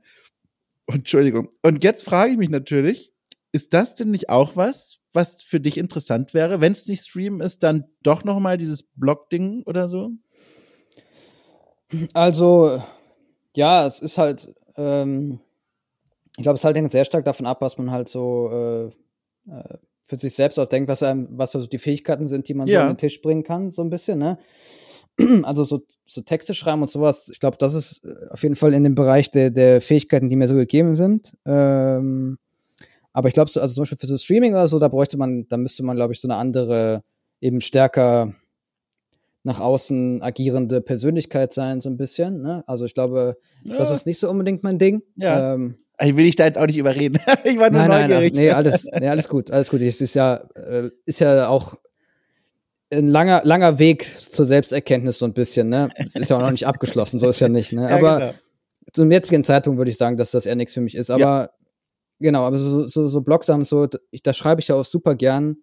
Entschuldigung. 0.87 1.49
Und 1.61 1.83
jetzt 1.83 2.03
frage 2.03 2.31
ich 2.31 2.37
mich 2.39 2.49
natürlich, 2.49 3.13
ist 3.51 3.73
das 3.75 3.93
denn 3.93 4.09
nicht 4.09 4.29
auch 4.29 4.55
was, 4.55 4.97
was 5.13 5.43
für 5.43 5.59
dich 5.59 5.77
interessant 5.77 6.33
wäre, 6.33 6.59
wenn 6.59 6.71
es 6.71 6.87
nicht 6.87 7.05
Stream 7.05 7.39
ist, 7.39 7.61
dann 7.61 7.85
doch 8.01 8.23
noch 8.23 8.39
mal 8.39 8.57
dieses 8.57 8.81
Blog-Ding 8.81 9.61
oder 9.67 9.87
so? 9.87 10.09
Also 12.13 12.83
ja, 13.55 13.85
es 13.85 13.99
ist 13.99 14.17
halt 14.17 14.53
ähm, 14.77 15.39
ich 16.37 16.43
glaube, 16.43 16.55
es 16.55 16.63
halt 16.63 16.75
hängt 16.75 16.91
sehr 16.91 17.05
stark 17.05 17.25
davon 17.25 17.45
ab, 17.45 17.61
was 17.61 17.77
man 17.77 17.91
halt 17.91 18.09
so 18.09 18.49
äh, 18.51 18.85
äh, 19.51 19.77
für 20.03 20.17
sich 20.17 20.33
selbst 20.33 20.59
auch 20.59 20.65
denkt, 20.65 20.89
was 20.89 21.03
einem, 21.03 21.27
was 21.31 21.51
so 21.51 21.65
die 21.65 21.77
Fähigkeiten 21.77 22.27
sind, 22.27 22.47
die 22.47 22.53
man 22.53 22.67
ja. 22.67 22.79
so 22.79 22.81
an 22.83 22.91
den 22.91 22.97
Tisch 22.97 23.21
bringen 23.21 23.43
kann, 23.43 23.71
so 23.71 23.81
ein 23.81 23.89
bisschen, 23.89 24.19
ne? 24.19 24.37
Also 25.43 25.63
so, 25.63 25.81
so 26.05 26.21
Texte 26.21 26.53
schreiben 26.53 26.81
und 26.81 26.89
sowas, 26.89 27.29
ich 27.31 27.39
glaube, 27.39 27.55
das 27.57 27.73
ist 27.73 28.03
äh, 28.03 28.13
auf 28.31 28.43
jeden 28.43 28.55
Fall 28.55 28.73
in 28.73 28.83
dem 28.83 28.95
Bereich 28.95 29.31
der, 29.31 29.49
der 29.49 29.79
Fähigkeiten, 29.81 30.29
die 30.29 30.35
mir 30.35 30.49
so 30.49 30.55
gegeben 30.55 30.95
sind. 30.95 31.33
Ähm, 31.45 32.37
aber 33.13 33.29
ich 33.29 33.33
glaube, 33.33 33.49
so, 33.49 33.61
also 33.61 33.73
zum 33.73 33.83
Beispiel 33.83 33.97
für 33.97 34.07
so 34.07 34.17
Streaming 34.17 34.51
oder 34.53 34.67
so, 34.67 34.77
da 34.77 34.89
bräuchte 34.89 35.17
man, 35.17 35.47
da 35.47 35.55
müsste 35.55 35.83
man, 35.83 35.95
glaube 35.95 36.11
ich, 36.11 36.19
so 36.19 36.27
eine 36.27 36.35
andere, 36.35 36.99
eben 37.39 37.61
stärker 37.61 38.33
nach 39.45 39.59
außen 39.59 40.23
agierende 40.23 40.81
Persönlichkeit 40.81 41.53
sein, 41.53 41.79
so 41.79 41.87
ein 41.87 41.97
bisschen. 41.97 42.41
Ne? 42.41 42.63
Also 42.65 42.85
ich 42.85 42.95
glaube, 42.95 43.35
ja. 43.63 43.77
das 43.77 43.91
ist 43.91 44.07
nicht 44.07 44.17
so 44.17 44.27
unbedingt 44.29 44.63
mein 44.63 44.79
Ding. 44.79 45.03
Ja. 45.15 45.53
Ähm, 45.53 45.75
ich 46.01 46.17
will 46.17 46.25
dich 46.25 46.35
da 46.35 46.45
jetzt 46.45 46.57
auch 46.57 46.65
nicht 46.65 46.77
überreden. 46.77 47.19
ich 47.43 47.57
war 47.59 47.69
nur 47.69 47.85
nein, 47.85 48.09
neugierig. 48.09 48.33
Nein, 48.33 48.45
nein, 48.45 48.47
nee, 48.47 48.51
alles, 48.51 48.87
nee, 48.99 49.07
alles 49.07 49.29
gut, 49.29 49.51
alles 49.51 49.69
gut. 49.69 49.81
Es 49.81 50.01
ist 50.01 50.15
ja, 50.15 50.37
äh, 50.55 50.89
ist 51.05 51.19
ja 51.19 51.47
auch 51.47 51.75
ein 52.91 53.07
langer, 53.07 53.41
langer 53.45 53.77
Weg 53.77 54.03
zur 54.03 54.45
Selbsterkenntnis 54.45 55.19
so 55.19 55.25
ein 55.25 55.33
bisschen. 55.33 55.69
Ne? 55.69 55.89
Es 55.95 56.15
ist 56.15 56.29
ja 56.29 56.37
auch 56.37 56.41
noch 56.41 56.51
nicht 56.51 56.65
abgeschlossen, 56.65 57.19
so 57.19 57.29
ist 57.29 57.39
ja 57.39 57.47
nicht. 57.47 57.71
Ne? 57.71 57.87
Aber 57.91 58.19
ja, 58.19 58.25
genau. 58.25 58.33
zum 58.93 59.11
jetzigen 59.11 59.43
Zeitpunkt 59.43 59.77
würde 59.77 59.91
ich 59.91 59.97
sagen, 59.97 60.17
dass 60.17 60.31
das 60.31 60.47
eher 60.47 60.55
nichts 60.55 60.73
für 60.73 60.81
mich 60.81 60.95
ist. 60.95 61.11
Aber 61.11 61.21
ja. 61.21 61.49
genau, 62.19 62.47
aber 62.47 62.57
so, 62.57 62.87
so, 62.87 63.07
so 63.07 63.21
Blogsachen, 63.21 63.63
so, 63.63 63.87
ich, 64.09 64.23
da 64.23 64.33
schreibe 64.33 64.59
ich 64.59 64.69
ja 64.69 64.75
auch 64.75 64.85
super 64.85 65.13
gern 65.13 65.57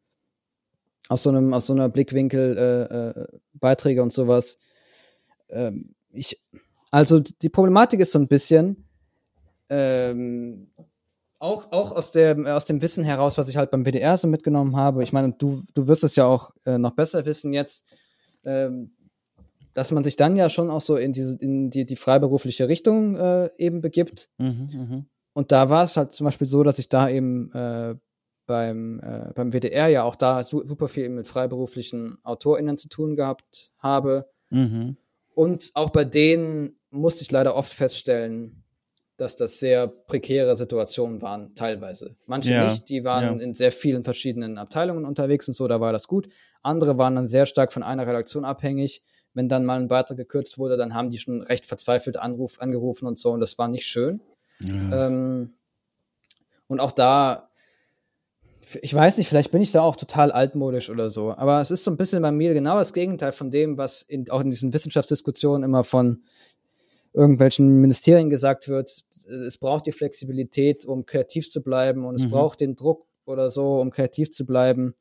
aus 1.09 1.23
so 1.23 1.31
einem, 1.31 1.53
aus 1.53 1.67
so 1.67 1.73
einer 1.73 1.89
Blickwinkel 1.89 2.57
äh, 2.57 3.21
äh, 3.21 3.39
Beiträge 3.55 4.03
und 4.03 4.13
sowas. 4.13 4.57
Ähm, 5.51 5.95
ich, 6.11 6.41
also 6.91 7.21
die 7.21 7.49
Problematik 7.49 8.01
ist 8.01 8.13
so 8.13 8.19
ein 8.19 8.29
bisschen, 8.29 8.89
ähm, 9.69 10.71
auch, 11.39 11.73
auch 11.73 11.91
aus, 11.97 12.13
der, 12.13 12.37
aus 12.55 12.67
dem 12.67 12.83
Wissen 12.83 13.03
heraus, 13.03 13.37
was 13.37 13.49
ich 13.49 13.57
halt 13.57 13.73
beim 13.73 13.85
WDR 13.85 14.17
so 14.17 14.29
mitgenommen 14.29 14.77
habe. 14.77 15.03
Ich 15.03 15.13
meine, 15.13 15.33
du, 15.33 15.65
du 15.75 15.89
wirst 15.89 16.05
es 16.05 16.15
ja 16.15 16.25
auch 16.25 16.53
äh, 16.67 16.79
noch 16.79 16.93
besser 16.93 17.27
wissen 17.27 17.53
jetzt, 17.53 17.85
ähm, 18.45 18.93
dass 19.75 19.91
man 19.91 20.05
sich 20.05 20.15
dann 20.15 20.37
ja 20.37 20.51
schon 20.51 20.71
auch 20.71 20.81
so 20.81 20.97
in, 20.97 21.13
diese, 21.13 21.37
in 21.39 21.71
die, 21.71 21.85
die 21.85 21.97
freiberufliche 21.97 22.69
Richtung 22.69 23.17
äh, 23.17 23.49
eben 23.57 23.81
begibt. 23.81 24.29
Mhm, 24.39 24.69
mh. 24.73 25.05
Und 25.33 25.51
da 25.51 25.69
war 25.69 25.83
es 25.83 25.97
halt 25.97 26.13
zum 26.13 26.27
Beispiel 26.27 26.47
so, 26.47 26.63
dass 26.63 26.79
ich 26.79 26.89
da 26.89 27.09
eben 27.09 27.51
äh, 27.53 27.97
beim, 28.47 29.01
äh, 29.01 29.33
beim 29.35 29.53
WDR 29.53 29.89
ja 29.89 30.03
auch 30.03 30.17
da 30.17 30.43
su 30.45 30.67
super 30.67 30.89
viel 30.89 31.09
mit 31.09 31.27
freiberuflichen 31.27 32.19
AutorInnen 32.23 32.77
zu 32.77 32.89
tun 32.89 33.17
gehabt 33.17 33.71
habe. 33.79 34.25
Mhm. 34.51 34.97
Und 35.35 35.71
auch 35.75 35.91
bei 35.91 36.05
denen 36.05 36.77
musste 36.91 37.23
ich 37.23 37.31
leider 37.31 37.57
oft 37.57 37.73
feststellen, 37.73 38.63
dass 39.17 39.37
das 39.37 39.61
sehr 39.61 39.87
prekäre 39.87 40.57
Situationen 40.57 41.23
waren, 41.23 41.55
teilweise. 41.55 42.17
Manche 42.27 42.53
ja. 42.53 42.71
nicht, 42.71 42.89
die 42.89 43.05
waren 43.05 43.39
ja. 43.39 43.45
in 43.45 43.55
sehr 43.55 43.73
vielen 43.73 44.05
verschiedenen 44.05 44.59
Abteilungen 44.59 45.05
unterwegs 45.05 45.47
und 45.49 45.55
so, 45.55 45.69
da 45.69 45.81
war 45.81 45.93
das 45.93 46.09
gut. 46.09 46.29
Andere 46.63 46.99
waren 46.99 47.15
dann 47.15 47.29
sehr 47.29 47.47
stark 47.47 47.73
von 47.73 47.83
einer 47.83 48.07
Redaktion 48.07 48.45
abhängig. 48.45 49.03
Wenn 49.35 49.49
dann 49.49 49.65
mal 49.65 49.79
ein 49.79 49.89
Beitrag 49.89 50.19
gekürzt 50.19 50.59
wurde, 50.59 50.77
dann 50.77 50.95
haben 50.95 51.11
die 51.11 51.19
schon 51.19 51.43
recht 51.43 51.65
verzweifelt 51.65 52.19
Anruf, 52.19 52.61
angerufen 52.61 53.07
und 53.07 53.19
so, 53.19 53.31
und 53.31 53.41
das 53.41 53.57
war 53.59 53.69
nicht 53.69 53.87
schön. 53.87 54.21
Ja. 54.61 55.07
Ähm, 55.07 55.55
und 56.67 56.81
auch 56.81 56.93
da 56.93 57.49
ich 58.81 58.95
weiß 58.95 59.19
nicht, 59.19 59.29
vielleicht 59.29 59.51
bin 59.51 59.61
ich 59.63 59.73
da 59.73 59.83
auch 59.83 59.97
total 59.97 60.31
altmodisch 60.33 60.89
oder 60.91 61.11
so, 61.11 61.35
aber 61.37 61.61
es 61.61 61.71
ist 61.71 61.85
so 61.85 61.91
ein 61.91 61.97
bisschen 61.97 62.23
bei 62.23 62.33
mir 62.33 62.55
genau 62.55 62.77
das 62.79 62.93
Gegenteil 62.93 63.33
von 63.33 63.51
dem, 63.51 63.77
was 63.79 64.03
in, 64.03 64.29
auch 64.31 64.41
in 64.41 64.51
diesen 64.51 64.73
Wissenschaftsdiskussionen 64.73 65.65
immer 65.65 65.85
von 65.85 66.23
irgendwelchen 67.13 67.81
Ministerien 67.81 68.31
gesagt 68.31 68.69
wird. 68.69 69.05
es 69.47 69.57
braucht 69.57 69.87
die 69.87 69.93
Flexibilität, 69.93 70.85
um 70.85 71.07
kreativ 71.07 71.49
zu 71.49 71.63
bleiben 71.63 72.05
und 72.05 72.17
es 72.17 72.25
Mhm. 72.25 72.31
braucht 72.31 72.61
den 72.61 72.75
Druck 72.75 73.07
oder 73.25 73.51
so, 73.51 73.81
um 73.81 73.91
kreativ 73.91 74.33
zu 74.33 74.45
bleiben. 74.45 74.95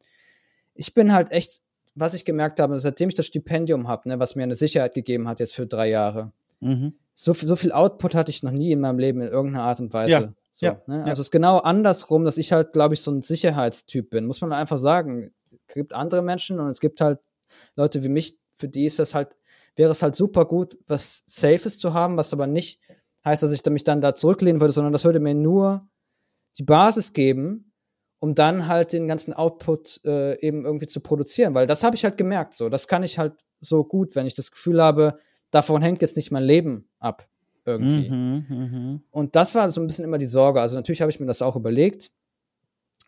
Ich 0.76 0.94
bin 0.94 1.12
halt 1.12 1.32
echt, 1.32 1.62
was 1.96 2.14
ich 2.14 2.24
gemerkt 2.24 2.60
habe, 2.60 2.78
seitdem 2.80 3.10
ich 3.10 3.16
das 3.16 3.26
Stipendium 3.26 3.88
habe, 3.88 4.08
ne, 4.08 4.20
was 4.20 4.36
mir 4.36 4.44
eine 4.44 4.56
Sicherheit 4.56 4.94
gegeben 4.94 5.28
hat 5.28 5.40
jetzt 5.40 5.56
für 5.56 5.66
drei 5.66 5.90
Jahre, 5.90 6.32
Mhm. 6.60 6.94
so, 7.16 7.34
viel- 7.34 7.50
so 7.50 7.56
viel 7.56 7.72
Output 7.72 8.14
hatte 8.14 8.30
ich 8.30 8.44
noch 8.44 8.52
nie 8.52 8.72
in 8.72 8.80
meinem 8.80 9.00
Leben 9.00 9.22
in 9.22 9.28
irgendeiner 9.28 9.64
Art 9.66 9.80
und 9.80 9.92
Weise. 9.92 10.12
Ja, 10.12 10.34
So, 10.62 10.68
ja, 10.68 10.82
ne? 10.86 10.98
ja. 10.98 11.04
Also 11.06 11.22
es 11.22 11.28
ist 11.28 11.32
genau 11.32 11.58
andersrum, 11.58 12.24
dass 12.24 12.38
ich 12.38 12.52
halt, 12.52 12.72
glaube 12.72 12.94
ich, 12.94 13.02
so 13.02 13.12
ein 13.12 13.24
Sicherheitstyp 13.24 14.12
bin. 14.12 14.28
Muss 14.28 14.42
man 14.42 14.54
einfach 14.54 14.78
sagen. 14.78 15.34
Es 15.68 15.74
gibt 15.74 15.94
andere 15.94 16.22
Menschen 16.22 16.60
und 16.60 16.70
es 16.70 16.80
gibt 16.80 17.02
halt 17.02 17.20
Leute 17.76 18.04
wie 18.04 18.10
mich, 18.10 18.40
für 18.56 18.68
die 18.68 18.86
ist 18.86 19.00
das 19.00 19.16
halt, 19.16 19.36
wäre 19.76 19.92
es 19.92 20.04
halt 20.04 20.16
super 20.16 20.46
gut, 20.46 20.78
was 20.88 21.24
Safes 21.26 21.78
zu 21.78 21.94
haben, 21.94 22.16
was 22.16 22.32
aber 22.32 22.46
nicht 22.46 22.80
heißt, 23.26 23.42
dass 23.42 23.52
ich 23.52 23.66
mich 23.66 23.84
dann 23.84 24.02
da 24.02 24.14
zurücklehnen 24.14 24.62
würde, 24.62 24.72
sondern 24.72 24.94
das 24.94 25.04
würde 25.04 25.20
mir 25.20 25.34
nur 25.34 25.88
die 26.58 26.64
Basis 26.64 27.14
geben, 27.14 27.74
um 28.20 28.36
dann 28.36 28.68
halt 28.68 28.94
den 28.94 29.08
ganzen 29.08 29.34
Output 29.34 30.02
äh, 30.06 30.40
eben 30.46 30.64
irgendwie 30.64 30.88
zu 30.88 31.00
produzieren. 31.00 31.56
Weil 31.56 31.66
das 31.66 31.84
habe 31.84 31.96
ich 31.96 32.04
halt 32.04 32.18
gemerkt 32.18 32.54
so. 32.54 32.70
Das 32.70 32.88
kann 32.88 33.02
ich 33.02 33.18
halt 33.18 33.34
so 33.62 33.84
gut, 33.84 34.16
wenn 34.16 34.28
ich 34.28 34.36
das 34.36 34.52
Gefühl 34.52 34.82
habe, 34.82 35.14
davon 35.50 35.82
hängt 35.82 36.02
jetzt 36.04 36.18
nicht 36.18 36.32
mein 36.32 36.44
Leben 36.44 36.88
ab. 37.00 37.28
Irgendwie. 37.66 38.10
Mhm. 38.10 38.46
Mhm. 38.50 39.02
Und 39.12 39.36
das 39.36 39.54
war 39.56 39.70
so 39.72 39.82
ein 39.82 39.88
bisschen 39.88 40.06
immer 40.06 40.18
die 40.18 40.26
Sorge. 40.26 40.62
Also 40.62 40.76
natürlich 40.76 41.02
habe 41.02 41.12
ich 41.12 41.20
mir 41.20 41.28
das 41.28 41.42
auch 41.42 41.56
überlegt. 41.56 42.12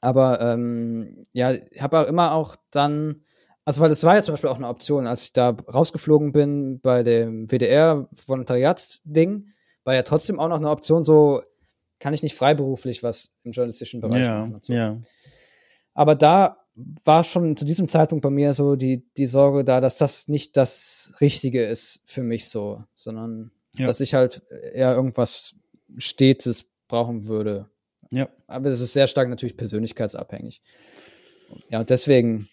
Aber 0.01 0.41
ähm, 0.41 1.25
ja, 1.33 1.53
ich 1.53 1.81
habe 1.81 1.99
auch 1.99 2.07
immer 2.07 2.33
auch 2.33 2.57
dann, 2.71 3.21
also 3.63 3.81
weil 3.81 3.89
das 3.89 4.03
war 4.03 4.15
ja 4.15 4.21
zum 4.21 4.33
Beispiel 4.33 4.49
auch 4.49 4.57
eine 4.57 4.67
Option, 4.67 5.07
als 5.07 5.23
ich 5.23 5.33
da 5.33 5.49
rausgeflogen 5.49 6.33
bin 6.33 6.81
bei 6.81 7.03
dem 7.03 7.47
WDR-Volontariatsding, 7.49 9.47
war 9.85 9.95
ja 9.95 10.03
trotzdem 10.03 10.39
auch 10.39 10.49
noch 10.49 10.57
eine 10.57 10.69
Option, 10.69 11.05
so 11.05 11.41
kann 11.99 12.13
ich 12.13 12.21
nicht 12.21 12.35
freiberuflich 12.35 13.01
was 13.01 13.31
im 13.43 13.53
journalistischen 13.53 14.01
Bereich 14.01 14.23
Ja, 14.23 14.45
machen. 14.45 14.57
So. 14.61 14.73
ja. 14.73 14.97
Aber 15.93 16.15
da 16.15 16.57
war 17.05 17.23
schon 17.23 17.55
zu 17.55 17.63
diesem 17.65 17.87
Zeitpunkt 17.87 18.23
bei 18.23 18.29
mir 18.29 18.53
so 18.53 18.75
die, 18.75 19.05
die 19.15 19.27
Sorge 19.27 19.63
da, 19.63 19.79
dass 19.79 19.97
das 19.97 20.27
nicht 20.27 20.57
das 20.57 21.13
Richtige 21.21 21.63
ist 21.63 22.01
für 22.03 22.23
mich 22.23 22.49
so, 22.49 22.83
sondern 22.95 23.51
Ja. 23.75 23.87
dass 23.87 23.99
ich 24.01 24.13
halt 24.13 24.41
eher 24.73 24.93
irgendwas 24.93 25.55
Stetes 25.97 26.65
brauchen 26.87 27.25
würde. 27.27 27.69
Ja. 28.11 28.29
Aber 28.47 28.69
das 28.69 28.81
ist 28.81 28.93
sehr 28.93 29.07
stark 29.07 29.29
natürlich 29.29 29.57
persönlichkeitsabhängig. 29.57 30.61
Ja, 31.69 31.79
und 31.79 31.89
deswegen 31.89 32.47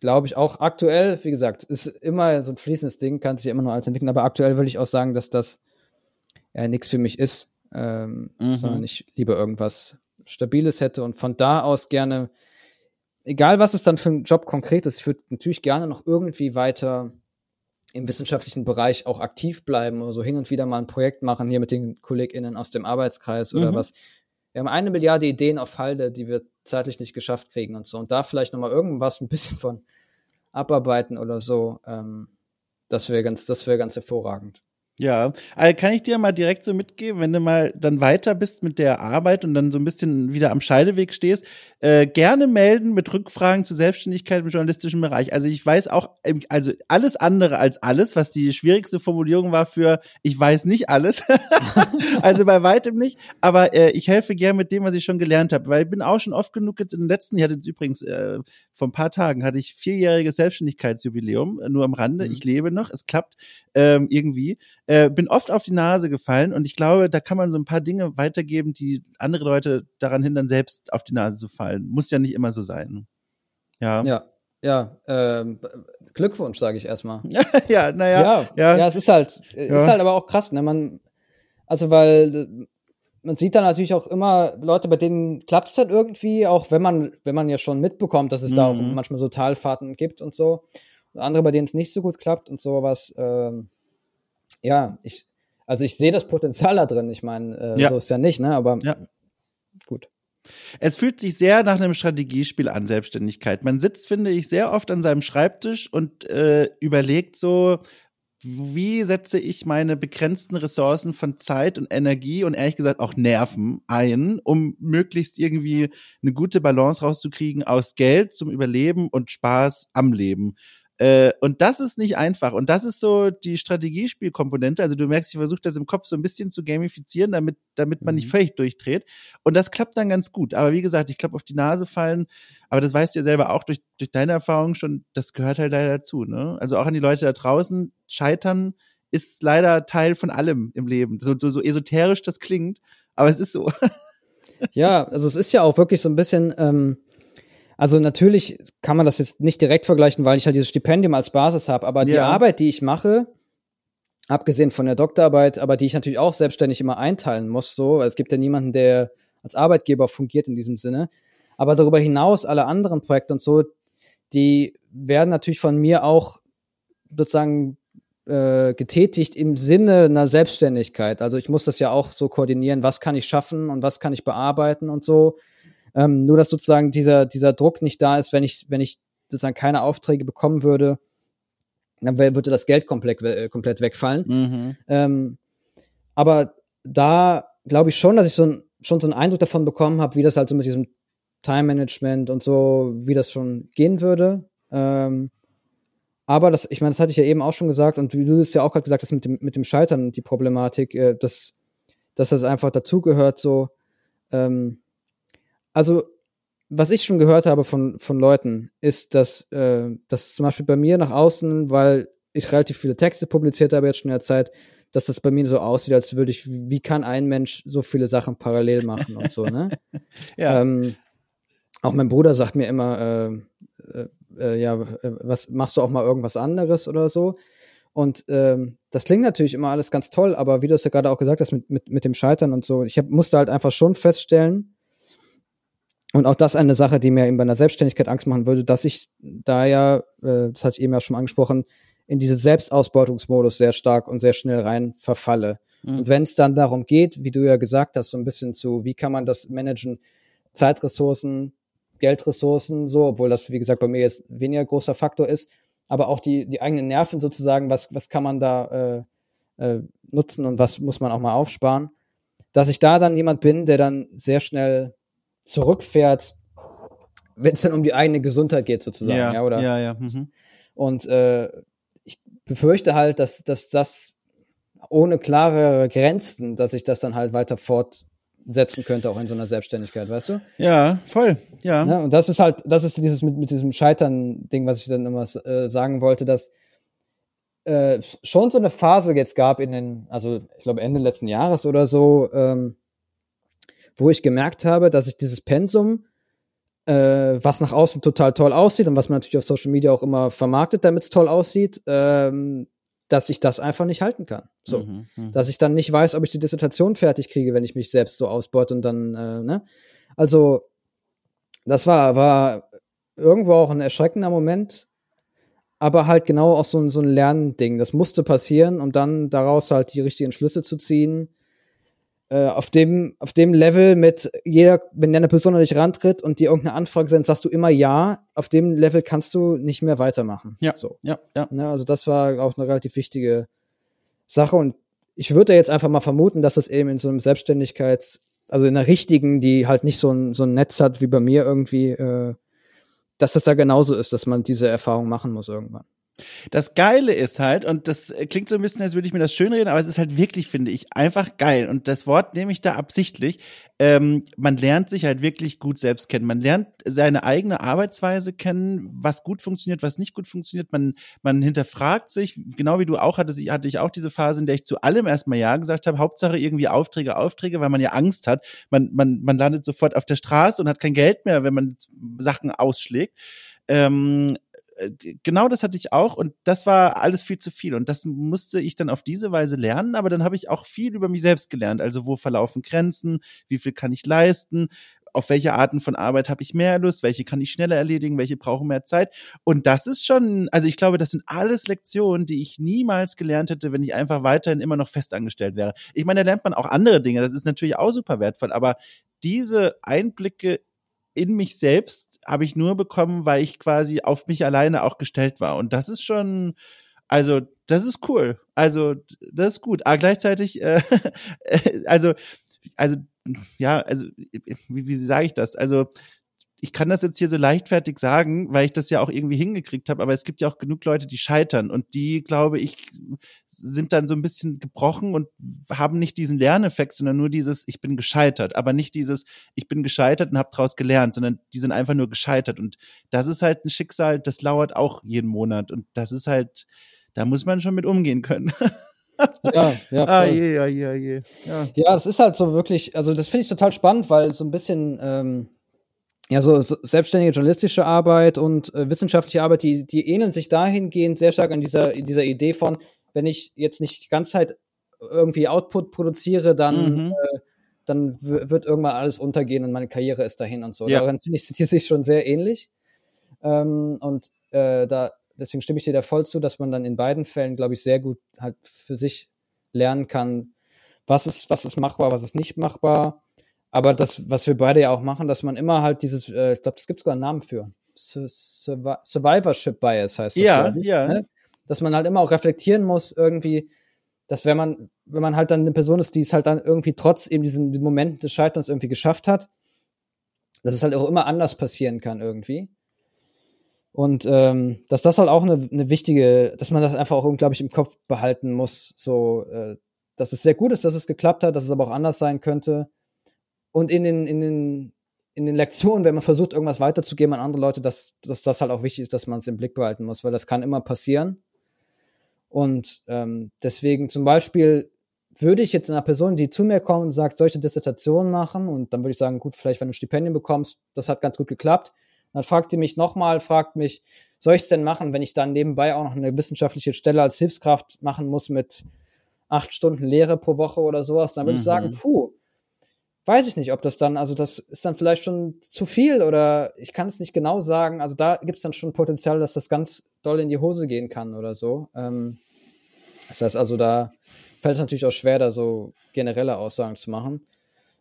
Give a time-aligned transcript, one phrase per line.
[0.00, 3.62] glaube ich auch aktuell, wie gesagt, ist immer so ein fließendes Ding, kann sich immer
[3.62, 5.60] nur entwickeln, aber aktuell würde ich auch sagen, dass das
[6.54, 8.54] ja nichts für mich ist, ähm, Mhm.
[8.54, 12.26] sondern ich lieber irgendwas Stabiles hätte und von da aus gerne,
[13.24, 16.54] egal was es dann für ein Job konkret ist, ich würde natürlich gerne noch irgendwie
[16.54, 17.12] weiter
[17.96, 21.48] im wissenschaftlichen Bereich auch aktiv bleiben oder so hin und wieder mal ein Projekt machen
[21.48, 23.76] hier mit den KollegInnen aus dem Arbeitskreis oder Mhm.
[23.76, 23.92] was.
[24.52, 27.98] Wir haben eine Milliarde Ideen auf Halde, die wir zeitlich nicht geschafft kriegen und so.
[27.98, 29.84] Und da vielleicht nochmal irgendwas ein bisschen von
[30.52, 31.80] abarbeiten oder so.
[31.84, 32.28] Ähm,
[32.88, 34.62] das wäre ganz, das wäre ganz hervorragend.
[34.98, 38.62] Ja, also kann ich dir mal direkt so mitgeben, wenn du mal dann weiter bist
[38.62, 41.44] mit der Arbeit und dann so ein bisschen wieder am Scheideweg stehst,
[41.80, 45.34] äh, gerne melden mit Rückfragen zur Selbstständigkeit im journalistischen Bereich.
[45.34, 49.66] Also ich weiß auch, ähm, also alles andere als alles, was die schwierigste Formulierung war
[49.66, 51.22] für ich weiß nicht alles.
[52.22, 55.52] also bei weitem nicht, aber äh, ich helfe gern mit dem, was ich schon gelernt
[55.52, 57.66] habe, weil ich bin auch schon oft genug jetzt in den letzten, ich hatte jetzt
[57.68, 58.38] übrigens äh,
[58.72, 62.24] vor ein paar Tagen hatte ich vierjähriges Selbstständigkeitsjubiläum, äh, nur am Rande.
[62.24, 62.32] Mhm.
[62.32, 63.34] Ich lebe noch, es klappt
[63.74, 64.58] ähm, irgendwie.
[64.88, 67.64] Äh, bin oft auf die Nase gefallen und ich glaube, da kann man so ein
[67.64, 71.88] paar Dinge weitergeben, die andere Leute daran hindern, selbst auf die Nase zu fallen.
[71.88, 73.06] Muss ja nicht immer so sein.
[73.80, 74.04] Ja.
[74.04, 74.24] Ja,
[74.62, 74.96] ja.
[75.08, 75.58] Ähm,
[76.14, 77.20] Glückwunsch, sage ich erstmal.
[77.68, 78.22] ja, naja.
[78.22, 78.76] ja, ja.
[78.78, 79.62] ja, es ist halt, Ja.
[79.76, 80.62] ist halt aber auch krass, ne?
[80.62, 81.00] Man,
[81.66, 82.66] also weil äh,
[83.22, 86.80] man sieht dann natürlich auch immer Leute, bei denen klappt es dann irgendwie, auch wenn
[86.80, 88.94] man, wenn man ja schon mitbekommt, dass es da auch Mhm.
[88.94, 90.62] manchmal so Talfahrten gibt und so.
[91.12, 93.12] Und andere, bei denen es nicht so gut klappt und sowas.
[93.18, 93.68] Ähm,
[94.66, 95.26] ja, ich,
[95.66, 97.08] also ich sehe das Potenzial da drin.
[97.08, 97.88] Ich meine, äh, Ja.
[97.90, 98.54] so ist ja nicht, ne?
[98.54, 98.96] Aber Ja.
[99.86, 100.08] gut.
[100.78, 103.64] Es fühlt sich sehr nach einem Strategiespiel an, Selbstständigkeit.
[103.64, 107.78] Man sitzt, finde ich, sehr oft an seinem Schreibtisch und äh, überlegt so,
[108.42, 113.80] wie setze ich meine begrenzten Ressourcen von Zeit und Energie und ehrlich gesagt auch Nerven
[113.88, 115.90] ein, um möglichst irgendwie
[116.22, 120.54] eine gute Balance rauszukriegen aus Geld zum Überleben und Spaß am Leben.
[120.98, 122.52] Äh, und das ist nicht einfach.
[122.54, 124.82] Und das ist so die Strategiespielkomponente.
[124.82, 128.02] Also du merkst, ich versuche das im Kopf so ein bisschen zu gamifizieren, damit, damit
[128.02, 128.30] man nicht Mhm.
[128.30, 129.04] völlig durchdreht.
[129.42, 130.54] Und das klappt dann ganz gut.
[130.54, 132.26] Aber wie gesagt, ich glaube, auf die Nase fallen,
[132.70, 135.72] aber das weißt du ja selber auch durch, durch deine Erfahrung schon, das gehört halt
[135.72, 136.24] leider dazu.
[136.24, 136.56] Ne?
[136.60, 138.74] Also auch an die Leute da draußen, scheitern
[139.10, 141.18] ist leider Teil von allem im Leben.
[141.20, 142.80] So, so, so esoterisch das klingt,
[143.14, 143.70] aber es ist so.
[144.72, 146.96] Ja, also es ist ja auch wirklich so ein bisschen, ähm,
[147.76, 151.30] also natürlich kann man das jetzt nicht direkt vergleichen, weil ich halt dieses Stipendium als
[151.30, 152.26] Basis habe, aber die Ja.
[152.26, 153.26] Arbeit, die ich mache,
[154.28, 158.16] abgesehen von der Doktorarbeit, aber die ich natürlich auch selbstständig immer einteilen muss, so, es
[158.16, 159.10] gibt ja niemanden, der
[159.42, 161.10] als Arbeitgeber fungiert in diesem Sinne,
[161.56, 163.62] aber darüber hinaus alle anderen Projekte und so,
[164.32, 166.40] die werden natürlich von mir auch
[167.16, 167.76] sozusagen
[168.26, 171.22] äh, getätigt im Sinne einer Selbstständigkeit.
[171.22, 174.12] Also ich muss das ja auch so koordinieren, was kann ich schaffen und was kann
[174.12, 175.34] ich bearbeiten und so.
[175.96, 179.54] Ähm, nur dass sozusagen dieser, dieser Druck nicht da ist, wenn ich, wenn ich sozusagen
[179.54, 180.98] keine Aufträge bekommen würde,
[182.02, 184.24] dann würde das Geld komplett, we- komplett wegfallen.
[184.28, 184.76] Mhm.
[184.86, 185.38] Ähm,
[186.14, 190.02] aber da glaube ich schon, dass ich so ein, schon so einen Eindruck davon bekommen
[190.02, 190.86] habe, wie das halt so mit diesem
[191.42, 194.46] Time Management und so, wie das schon gehen würde.
[194.70, 195.30] Ähm,
[196.26, 198.38] aber das, ich meine, das hatte ich ja eben auch schon gesagt und wie du
[198.38, 201.54] es ja auch gerade gesagt hast mit dem, mit dem Scheitern, die Problematik, äh, dass,
[202.14, 203.70] dass das einfach dazugehört, so.
[204.30, 204.82] Ähm,
[205.76, 206.04] also,
[206.70, 210.74] was ich schon gehört habe von, von Leuten, ist, dass, äh, dass zum Beispiel bei
[210.74, 214.50] mir nach außen, weil ich relativ viele Texte publiziert habe jetzt schon in der Zeit,
[214.92, 218.06] dass das bei mir so aussieht, als würde ich, wie kann ein Mensch so viele
[218.06, 219.68] Sachen parallel machen und so, ne?
[220.38, 220.62] ja.
[220.62, 220.96] Ähm,
[221.82, 224.08] auch mein Bruder sagt mir immer, äh, äh,
[224.38, 227.34] äh, ja, äh, was machst du auch mal irgendwas anderes oder so?
[227.92, 231.10] Und ähm, das klingt natürlich immer alles ganz toll, aber wie du es ja gerade
[231.10, 233.72] auch gesagt hast mit, mit, mit dem Scheitern und so, ich hab, musste halt einfach
[233.72, 234.75] schon feststellen,
[236.16, 238.84] und auch das eine Sache, die mir eben bei einer Selbstständigkeit Angst machen würde, dass
[238.84, 241.64] ich da ja, äh, das hatte ich eben ja schon angesprochen,
[242.06, 245.58] in diese Selbstausbeutungsmodus sehr stark und sehr schnell rein verfalle.
[245.82, 245.98] Mhm.
[245.98, 248.84] Und wenn es dann darum geht, wie du ja gesagt hast, so ein bisschen zu,
[248.84, 249.98] wie kann man das managen,
[250.52, 251.52] Zeitressourcen,
[251.98, 255.50] Geldressourcen, so, obwohl das, wie gesagt, bei mir jetzt weniger großer Faktor ist,
[255.88, 259.04] aber auch die, die eigenen Nerven sozusagen, was, was kann man da
[259.58, 261.90] äh, äh, nutzen und was muss man auch mal aufsparen,
[262.52, 264.94] dass ich da dann jemand bin, der dann sehr schnell
[265.46, 266.36] zurückfährt,
[267.36, 269.18] wenn es dann um die eigene Gesundheit geht, sozusagen.
[269.18, 269.60] Ja, ja oder?
[269.60, 269.94] Ja, ja.
[269.94, 270.30] Mhm.
[270.74, 271.48] Und äh,
[272.04, 274.14] ich befürchte halt, dass, dass das
[274.90, 279.46] ohne klare Grenzen, dass ich das dann halt weiter fortsetzen könnte, auch in so einer
[279.46, 280.40] Selbstständigkeit, weißt du?
[280.58, 281.78] Ja, voll, ja.
[281.78, 284.86] ja ne, und das ist halt, das ist dieses mit, mit diesem Scheitern-Ding, was ich
[284.86, 286.50] dann immer äh, sagen wollte, dass
[287.64, 291.66] äh, schon so eine Phase jetzt gab in den, also ich glaube Ende letzten Jahres
[291.66, 292.76] oder so, ähm,
[293.96, 296.04] wo ich gemerkt habe, dass ich dieses Pensum,
[296.86, 296.92] äh,
[297.42, 300.30] was nach außen total toll aussieht und was man natürlich auf Social Media auch immer
[300.30, 302.68] vermarktet, damit es toll aussieht, ähm,
[303.08, 304.48] dass ich das einfach nicht halten kann.
[304.64, 305.30] So, mhm, mh.
[305.30, 308.18] dass ich dann nicht weiß, ob ich die Dissertation fertig kriege, wenn ich mich selbst
[308.18, 309.64] so ausbeute und dann, äh, ne?
[310.16, 310.62] Also,
[311.64, 312.70] das war, war
[313.16, 314.88] irgendwo auch ein erschreckender Moment,
[315.78, 317.78] aber halt genau auch so, so ein Lernding.
[317.78, 321.35] Das musste passieren, um dann daraus halt die richtigen Schlüsse zu ziehen
[322.28, 326.40] äh, auf dem, auf dem Level mit jeder, wenn eine Person an dich rantritt und
[326.40, 329.98] dir irgendeine Anfrage sendet, sagst du immer ja, auf dem Level kannst du nicht mehr
[329.98, 330.56] weitermachen.
[330.60, 330.72] Ja.
[330.76, 330.98] So.
[331.02, 331.46] Ja, ja.
[331.50, 333.46] Ne, also das war auch eine relativ wichtige
[334.26, 334.74] Sache und
[335.14, 338.76] ich würde jetzt einfach mal vermuten, dass es eben in so einem Selbstständigkeits, also in
[338.76, 341.90] einer richtigen, die halt nicht so ein, so ein Netz hat wie bei mir irgendwie,
[341.90, 342.34] äh,
[343.18, 345.86] dass das da genauso ist, dass man diese Erfahrung machen muss irgendwann.
[346.50, 349.34] Das Geile ist halt, und das klingt so ein bisschen, als würde ich mir das
[349.34, 351.68] schönreden, aber es ist halt wirklich, finde ich, einfach geil.
[351.68, 353.38] Und das Wort nehme ich da absichtlich.
[353.78, 356.24] Ähm, man lernt sich halt wirklich gut selbst kennen.
[356.24, 360.72] Man lernt seine eigene Arbeitsweise kennen, was gut funktioniert, was nicht gut funktioniert.
[360.72, 364.40] Man, man hinterfragt sich, genau wie du auch hattest, ich hatte ich auch diese Phase,
[364.40, 365.98] in der ich zu allem erstmal Ja gesagt habe.
[365.98, 368.46] Hauptsache irgendwie Aufträge, Aufträge, weil man ja Angst hat.
[368.70, 371.76] Man, man, man landet sofort auf der Straße und hat kein Geld mehr, wenn man
[372.18, 373.18] Sachen ausschlägt.
[373.68, 374.38] Ähm, äh,
[375.22, 378.60] genau das hatte ich auch und das war alles viel zu viel und das musste
[378.60, 381.50] ich dann auf diese Weise lernen, aber dann habe ich auch viel über mich selbst
[381.50, 384.68] gelernt, also wo verlaufen Grenzen, wie viel kann ich leisten,
[385.14, 388.36] auf welche Arten von Arbeit habe ich mehr Lust, welche kann ich schneller erledigen, welche
[388.36, 389.14] brauchen mehr Zeit?
[389.44, 393.48] Und das ist schon, also ich glaube, das sind alles Lektionen, die ich niemals gelernt
[393.50, 395.72] hätte, wenn ich einfach weiterhin immer noch festangestellt wäre.
[395.94, 398.76] Ich meine, da lernt man auch andere Dinge, das ist natürlich auch super wertvoll, aber
[399.22, 400.60] diese Einblicke
[401.16, 405.40] in mich selbst habe ich nur bekommen, weil ich quasi auf mich alleine auch gestellt
[405.40, 405.56] war.
[405.56, 406.54] Und das ist schon,
[407.08, 408.38] also das ist cool.
[408.54, 408.94] Also
[409.32, 409.86] das ist gut.
[409.86, 410.82] Aber gleichzeitig, äh,
[411.86, 412.14] also,
[412.76, 412.96] also
[413.58, 414.06] ja, also
[414.68, 415.56] wie, wie sage ich das?
[415.56, 415.88] Also
[416.60, 419.90] ich kann das jetzt hier so leichtfertig sagen, weil ich das ja auch irgendwie hingekriegt
[419.90, 422.76] habe, aber es gibt ja auch genug Leute, die scheitern und die, glaube ich,
[423.46, 425.28] sind dann so ein bisschen gebrochen und
[425.70, 429.82] haben nicht diesen Lerneffekt, sondern nur dieses, ich bin gescheitert, aber nicht dieses, ich bin
[429.82, 432.76] gescheitert und habe daraus gelernt, sondern die sind einfach nur gescheitert und
[433.10, 436.66] das ist halt ein Schicksal, das lauert auch jeden Monat und das ist halt,
[437.12, 438.52] da muss man schon mit umgehen können.
[439.54, 441.22] ja, ja, ah, je, ja, je, je.
[441.44, 441.68] Ja.
[441.74, 444.50] ja, das ist halt so wirklich, also das finde ich total spannend, weil so ein
[444.50, 445.50] bisschen, ähm,
[446.28, 451.18] ja, so, so selbstständige journalistische Arbeit und äh, wissenschaftliche Arbeit, die, die ähneln sich dahingehend
[451.18, 452.78] sehr stark an dieser, dieser Idee von,
[453.12, 454.56] wenn ich jetzt nicht die ganze Zeit
[455.00, 457.12] irgendwie Output produziere, dann, mhm.
[457.12, 457.38] äh,
[457.84, 460.88] dann wird irgendwann alles untergehen und meine Karriere ist dahin und so.
[460.88, 461.00] Ja.
[461.00, 462.70] Daran finde ich, sind die sich schon sehr ähnlich.
[463.42, 466.96] Ähm, und äh, da, deswegen stimme ich dir da voll zu, dass man dann in
[466.96, 469.28] beiden Fällen, glaube ich, sehr gut halt für sich
[469.72, 470.54] lernen kann,
[471.06, 473.22] was ist, was ist machbar, was ist nicht machbar
[473.76, 476.62] aber das, was wir beide ja auch machen, dass man immer halt dieses, äh, ich
[476.62, 477.70] glaube, es gibt sogar einen Namen für.
[477.94, 480.42] Survivorship Bias heißt das.
[480.42, 481.08] Ja, ja.
[481.08, 481.28] Ne?
[481.66, 483.68] Dass man halt immer auch reflektieren muss, irgendwie,
[484.28, 486.94] dass wenn man, wenn man halt dann eine Person ist, die es halt dann irgendwie
[486.94, 489.48] trotz eben diesen Momenten des Scheiterns irgendwie geschafft hat,
[490.62, 492.70] dass es halt auch immer anders passieren kann irgendwie.
[493.92, 497.60] Und ähm, dass das halt auch eine, eine wichtige, dass man das einfach auch unglaublich
[497.60, 499.76] im Kopf behalten muss, so, äh,
[500.16, 502.40] dass es sehr gut ist, dass es geklappt hat, dass es aber auch anders sein
[502.40, 502.86] könnte
[503.76, 504.92] und in den, in den,
[505.34, 508.70] in den Lektionen, wenn man versucht, irgendwas weiterzugeben an andere Leute, dass, dass das halt
[508.70, 511.42] auch wichtig ist, dass man es im Blick behalten muss, weil das kann immer passieren.
[512.48, 514.90] Und ähm, deswegen zum Beispiel
[515.38, 518.94] würde ich jetzt einer Person, die zu mir kommt und sagt, solche Dissertation machen, und
[518.94, 521.48] dann würde ich sagen, gut, vielleicht wenn du ein Stipendium bekommst, das hat ganz gut
[521.48, 521.92] geklappt.
[522.32, 524.02] Dann fragt die mich nochmal, fragt mich,
[524.38, 527.36] soll ich es denn machen, wenn ich dann nebenbei auch noch eine wissenschaftliche Stelle als
[527.36, 528.84] Hilfskraft machen muss mit
[529.48, 531.34] acht Stunden Lehre pro Woche oder sowas?
[531.34, 531.58] Dann würde mhm.
[531.58, 532.30] ich sagen, puh,
[533.26, 536.72] weiß ich nicht, ob das dann, also das ist dann vielleicht schon zu viel oder
[536.78, 538.00] ich kann es nicht genau sagen.
[538.00, 541.08] Also da gibt es dann schon Potenzial, dass das ganz doll in die Hose gehen
[541.08, 541.88] kann oder so.
[541.94, 542.38] Ähm,
[543.28, 544.12] das heißt also, da
[544.62, 547.44] fällt es natürlich auch schwer, da so generelle Aussagen zu machen.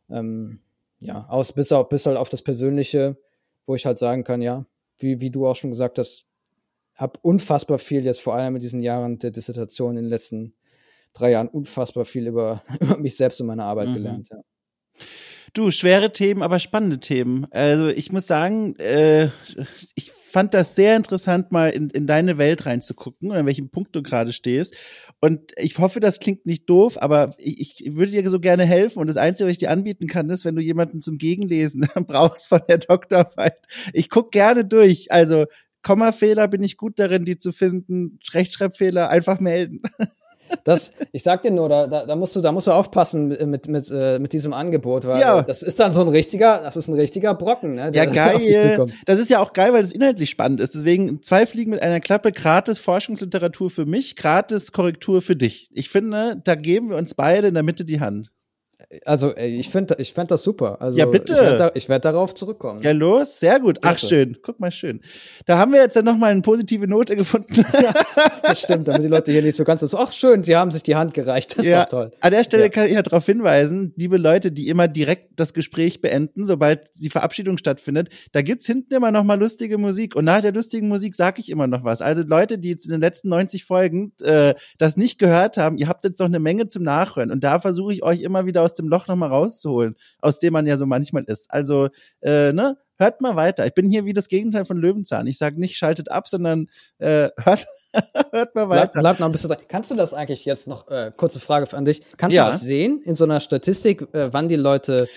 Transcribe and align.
Ähm, 0.10 0.60
ja, 1.00 1.26
aus 1.28 1.52
bis, 1.52 1.72
auf, 1.72 1.90
bis 1.90 2.06
halt 2.06 2.18
auf 2.18 2.30
das 2.30 2.44
Persönliche, 2.44 3.18
wo 3.66 3.74
ich 3.74 3.88
halt 3.88 3.98
sagen 3.98 4.24
kann, 4.24 4.44
ja, 4.44 4.66
wie, 5.00 5.20
wie 5.20 5.32
du 5.32 5.48
auch 5.48 5.56
schon 5.56 5.72
gesagt 5.72 5.98
hast, 5.98 6.26
habe 6.94 7.20
unfassbar 7.24 7.80
viel 7.80 8.06
jetzt 8.06 8.22
vor 8.22 8.36
allem 8.36 8.56
in 8.56 8.62
diesen 8.62 8.80
Jahren 8.80 9.18
der 9.18 9.32
Dissertation 9.32 9.98
in 9.98 10.04
den 10.04 10.10
letzten 10.10 10.54
drei 11.14 11.32
Jahren 11.32 11.48
unfassbar 11.48 12.06
viel 12.06 12.28
über, 12.28 12.62
über 12.80 12.98
mich 12.98 13.18
selbst 13.18 13.42
und 13.42 13.48
meine 13.48 13.64
Arbeit 13.64 13.90
mhm. 13.90 13.94
gelernt, 13.96 14.30
ja. 14.30 14.38
Du, 15.54 15.72
schwere 15.72 16.12
Themen, 16.12 16.42
aber 16.42 16.60
spannende 16.60 17.00
Themen. 17.00 17.48
Also 17.52 17.88
ich 17.88 18.12
muss 18.12 18.28
sagen, 18.28 18.76
äh, 18.76 19.30
ich 19.96 20.12
fand 20.36 20.54
das 20.54 20.76
sehr 20.76 20.98
interessant, 20.98 21.54
mal 21.54 21.70
in, 21.70 21.90
in 21.92 22.08
deine 22.08 22.38
Welt 22.38 22.66
reinzugucken 22.66 23.32
an 23.32 23.46
welchem 23.46 23.70
Punkt 23.70 23.96
du 23.96 24.04
gerade 24.04 24.34
stehst. 24.34 24.76
Und 25.22 25.54
ich 25.56 25.80
hoffe, 25.80 26.02
das 26.02 26.20
klingt 26.20 26.46
nicht 26.46 26.70
doof, 26.70 27.02
aber 27.02 27.36
ich, 27.38 27.86
ich 27.86 27.96
würde 27.96 28.12
dir 28.12 28.30
so 28.30 28.42
gerne 28.42 28.66
helfen. 28.66 29.00
Und 29.00 29.08
das 29.08 29.16
Einzige, 29.16 29.46
was 29.48 29.54
ich 29.54 29.60
dir 29.60 29.72
anbieten 29.72 30.08
kann, 30.08 30.30
ist, 30.30 30.44
wenn 30.44 30.58
du 30.58 30.62
jemanden 30.62 31.00
zum 31.00 31.18
Gegenlesen 31.18 31.88
brauchst 32.08 32.50
von 32.50 32.60
der 32.68 32.80
Doktorarbeit. 32.80 33.58
Ich 33.94 34.10
guck 34.10 34.34
gerne 34.34 34.66
durch. 34.66 35.10
Also 35.10 35.46
Kommafehler 35.84 36.50
bin 36.50 36.64
ich 36.64 36.76
gut 36.76 37.00
darin, 37.00 37.24
die 37.24 37.38
zu 37.38 37.54
finden. 37.54 38.20
Rechtschreibfehler 38.34 39.10
einfach 39.10 39.40
melden. 39.40 39.82
Das, 40.64 40.92
ich 41.12 41.24
sag 41.24 41.42
dir 41.42 41.52
nur, 41.52 41.70
da, 41.70 41.88
da, 41.88 42.16
musst 42.16 42.36
du, 42.36 42.42
da 42.42 42.52
musst 42.52 42.68
du 42.68 42.72
aufpassen 42.72 43.28
mit, 43.28 43.46
mit, 43.46 43.68
mit, 43.68 43.92
äh, 43.92 44.20
diesem 44.20 44.54
Angebot, 44.54 45.06
weil 45.06 45.22
ja. 45.22 45.42
das 45.42 45.64
ist 45.64 45.80
dann 45.80 45.92
so 45.92 46.02
ein 46.02 46.08
richtiger, 46.08 46.62
das 46.64 46.76
ist 46.76 46.88
ein 46.88 46.96
richtiger 46.96 47.34
Brocken, 47.34 47.76
ne? 47.76 47.92
Ja, 47.94 48.06
geil. 48.16 48.88
Das 49.06 49.20
ist 49.20 49.30
ja 49.30 49.40
auch 49.40 49.54
geil, 49.54 49.74
weil 49.74 49.84
das 49.84 49.92
inhaltlich 49.92 50.30
spannend 50.30 50.60
ist. 50.60 50.76
Deswegen 50.76 51.22
zwei 51.22 51.46
Fliegen 51.46 51.72
mit 51.72 51.82
einer 51.82 52.00
Klappe, 52.00 52.32
gratis 52.32 52.80
Forschungsliteratur 52.80 53.70
für 53.70 53.86
mich, 53.86 54.16
gratis 54.16 54.72
Korrektur 54.72 55.22
für 55.22 55.36
dich. 55.36 55.70
Ich 55.72 55.90
finde, 55.90 56.42
da 56.44 56.56
geben 56.56 56.90
wir 56.90 56.98
uns 56.98 57.14
beide 57.14 57.48
in 57.48 57.54
der 57.54 57.64
Mitte 57.64 57.86
die 57.86 58.00
Hand 58.00 58.32
also 59.06 59.36
ich 59.36 59.70
finde 59.70 59.96
ich 60.00 60.14
find 60.14 60.32
das 60.32 60.44
super. 60.44 60.82
Also, 60.82 60.98
ja, 60.98 61.06
bitte. 61.06 61.34
Ich 61.34 61.40
werde 61.40 61.72
da, 61.74 61.90
werd 61.90 62.06
darauf 62.06 62.34
zurückkommen. 62.34 62.82
Ja, 62.82 62.92
los, 62.92 63.40
sehr 63.40 63.60
gut. 63.60 63.80
Ach, 63.82 63.98
schön. 63.98 64.38
Guck 64.42 64.60
mal, 64.60 64.72
schön. 64.72 65.02
Da 65.46 65.58
haben 65.58 65.72
wir 65.72 65.82
jetzt 65.82 65.96
dann 65.96 66.06
nochmal 66.06 66.32
eine 66.32 66.42
positive 66.42 66.88
Note 66.88 67.16
gefunden. 67.16 67.54
ja, 67.82 67.94
das 68.44 68.62
stimmt, 68.62 68.88
damit 68.88 69.04
die 69.04 69.08
Leute 69.08 69.32
hier 69.32 69.42
nicht 69.42 69.56
so 69.56 69.64
ganz 69.64 69.82
so, 69.82 69.98
ach 69.98 70.12
schön, 70.12 70.44
sie 70.44 70.56
haben 70.56 70.72
sich 70.72 70.84
die 70.84 70.96
Hand 70.96 71.14
gereicht. 71.14 71.52
Das 71.52 71.66
ist 71.66 71.68
ja, 71.68 71.84
doch 71.84 71.90
toll. 71.90 72.12
An 72.20 72.32
der 72.32 72.44
Stelle 72.44 72.64
ja. 72.64 72.70
kann 72.70 72.88
ich 72.88 72.94
ja 72.94 73.02
darauf 73.02 73.26
hinweisen, 73.26 73.94
liebe 73.96 74.18
Leute, 74.18 74.52
die 74.52 74.68
immer 74.68 74.88
direkt 74.88 75.40
das 75.40 75.54
Gespräch 75.54 76.02
beenden, 76.02 76.46
sobald 76.46 76.92
die 77.00 77.10
Verabschiedung 77.10 77.58
stattfindet, 77.58 78.10
da 78.32 78.42
gibt's 78.42 78.66
hinten 78.66 78.94
immer 78.94 79.12
noch 79.12 79.24
mal 79.24 79.40
lustige 79.40 79.78
Musik. 79.78 80.16
Und 80.16 80.26
nach 80.26 80.42
der 80.42 80.54
lustigen 80.54 80.88
Musik 80.88 81.16
sage 81.16 81.42
ich 81.42 81.50
immer 81.50 81.68
noch 81.68 81.84
was. 81.84 82.02
Also 82.02 82.22
Leute, 82.22 82.58
die 82.58 82.70
jetzt 82.70 82.86
in 82.86 82.92
den 82.92 83.02
letzten 83.02 83.30
90 83.30 83.66
Folgen 83.66 84.14
äh, 84.22 84.54
das 84.78 84.98
nicht 84.98 85.20
gehört 85.20 85.58
haben, 85.58 85.78
ihr 85.78 85.88
habt 85.88 86.04
jetzt 86.04 86.20
noch 86.20 86.28
eine 86.28 86.40
Menge 86.40 86.68
zum 86.68 86.84
Nachhören. 86.84 87.32
Und 87.32 87.44
da 87.44 87.60
versuche 87.60 87.94
ich 87.94 88.04
euch 88.04 88.22
immer 88.22 88.46
wieder 88.46 88.62
aus 88.62 88.75
dem 88.76 88.88
Loch 88.88 89.08
nochmal 89.08 89.30
rauszuholen, 89.30 89.96
aus 90.22 90.40
dem 90.40 90.54
man 90.54 90.68
ja 90.68 90.78
so 90.78 90.86
manchmal 90.86 91.24
ist. 91.24 91.50
Also, 91.50 91.90
äh, 92.22 92.54
ne, 92.54 92.78
hört 92.98 93.22
mal 93.22 93.36
weiter. 93.36 93.66
Ich 93.66 93.74
bin 93.74 93.90
hier 93.90 94.06
wie 94.06 94.14
das 94.14 94.28
Gegenteil 94.28 94.66
von 94.66 94.78
Löwenzahn. 94.78 95.28
Ich 95.28 95.38
sage 95.38 95.60
nicht, 95.60 95.78
schaltet 95.78 96.12
ab, 96.12 96.28
sondern 96.28 96.68
äh, 97.00 97.30
hört, 97.44 97.66
hört 98.32 98.56
mal 98.56 98.70
weiter. 98.70 98.92
Bleib, 98.94 99.02
bleib 99.02 99.20
noch 99.20 99.28
ein 99.28 99.32
bisschen 99.32 99.50
dran. 99.50 99.60
Kannst 99.68 99.92
du 99.92 99.96
das 99.96 100.14
eigentlich 100.14 100.46
jetzt 100.46 100.68
noch, 100.68 100.90
äh, 100.90 101.12
kurze 101.16 101.40
Frage 101.40 101.66
an 101.76 101.86
dich, 101.86 102.02
kannst 102.18 102.36
ja. 102.36 102.46
du 102.46 102.52
das 102.52 102.62
sehen 102.62 103.02
in 103.04 103.16
so 103.16 103.24
einer 103.24 103.40
Statistik, 103.40 104.14
äh, 104.14 104.32
wann 104.34 104.50
die 104.50 104.56
Leute 104.56 105.08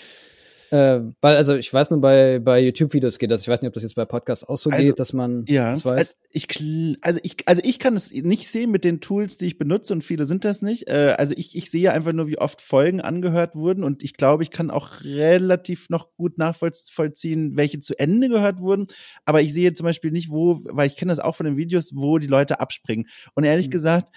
äh, 0.70 1.00
weil, 1.20 1.36
also 1.36 1.54
ich 1.54 1.72
weiß 1.72 1.90
nur, 1.90 2.00
bei, 2.00 2.38
bei 2.38 2.60
YouTube-Videos 2.60 3.18
geht 3.18 3.30
das. 3.30 3.42
Ich 3.42 3.48
weiß 3.48 3.62
nicht, 3.62 3.68
ob 3.68 3.74
das 3.74 3.82
jetzt 3.82 3.94
bei 3.94 4.04
Podcasts 4.04 4.44
auch 4.44 4.56
so 4.56 4.70
also, 4.70 4.82
geht, 4.82 4.98
dass 4.98 5.12
man 5.12 5.44
ja, 5.48 5.70
das 5.70 5.84
weiß. 5.84 5.98
Also 5.98 6.14
ich, 6.30 6.98
also 7.00 7.20
ich, 7.22 7.36
also 7.46 7.62
ich 7.64 7.78
kann 7.78 7.96
es 7.96 8.12
nicht 8.12 8.48
sehen 8.48 8.70
mit 8.70 8.84
den 8.84 9.00
Tools, 9.00 9.38
die 9.38 9.46
ich 9.46 9.58
benutze 9.58 9.92
und 9.92 10.04
viele 10.04 10.26
sind 10.26 10.44
das 10.44 10.62
nicht. 10.62 10.88
Äh, 10.88 11.14
also 11.16 11.34
ich, 11.36 11.56
ich 11.56 11.70
sehe 11.70 11.92
einfach 11.92 12.12
nur, 12.12 12.26
wie 12.28 12.38
oft 12.38 12.60
Folgen 12.60 13.00
angehört 13.00 13.54
wurden 13.54 13.82
und 13.82 14.02
ich 14.02 14.14
glaube, 14.14 14.42
ich 14.42 14.50
kann 14.50 14.70
auch 14.70 15.02
relativ 15.02 15.88
noch 15.88 16.14
gut 16.14 16.38
nachvollziehen, 16.38 17.56
welche 17.56 17.80
zu 17.80 17.98
Ende 17.98 18.28
gehört 18.28 18.60
wurden. 18.60 18.86
Aber 19.24 19.40
ich 19.40 19.54
sehe 19.54 19.72
zum 19.72 19.84
Beispiel 19.84 20.10
nicht, 20.10 20.30
wo, 20.30 20.60
weil 20.64 20.86
ich 20.86 20.96
kenne 20.96 21.12
das 21.12 21.20
auch 21.20 21.34
von 21.34 21.46
den 21.46 21.56
Videos, 21.56 21.92
wo 21.94 22.18
die 22.18 22.26
Leute 22.26 22.60
abspringen. 22.60 23.06
Und 23.34 23.44
ehrlich 23.44 23.66
mhm. 23.66 23.72
gesagt, 23.72 24.10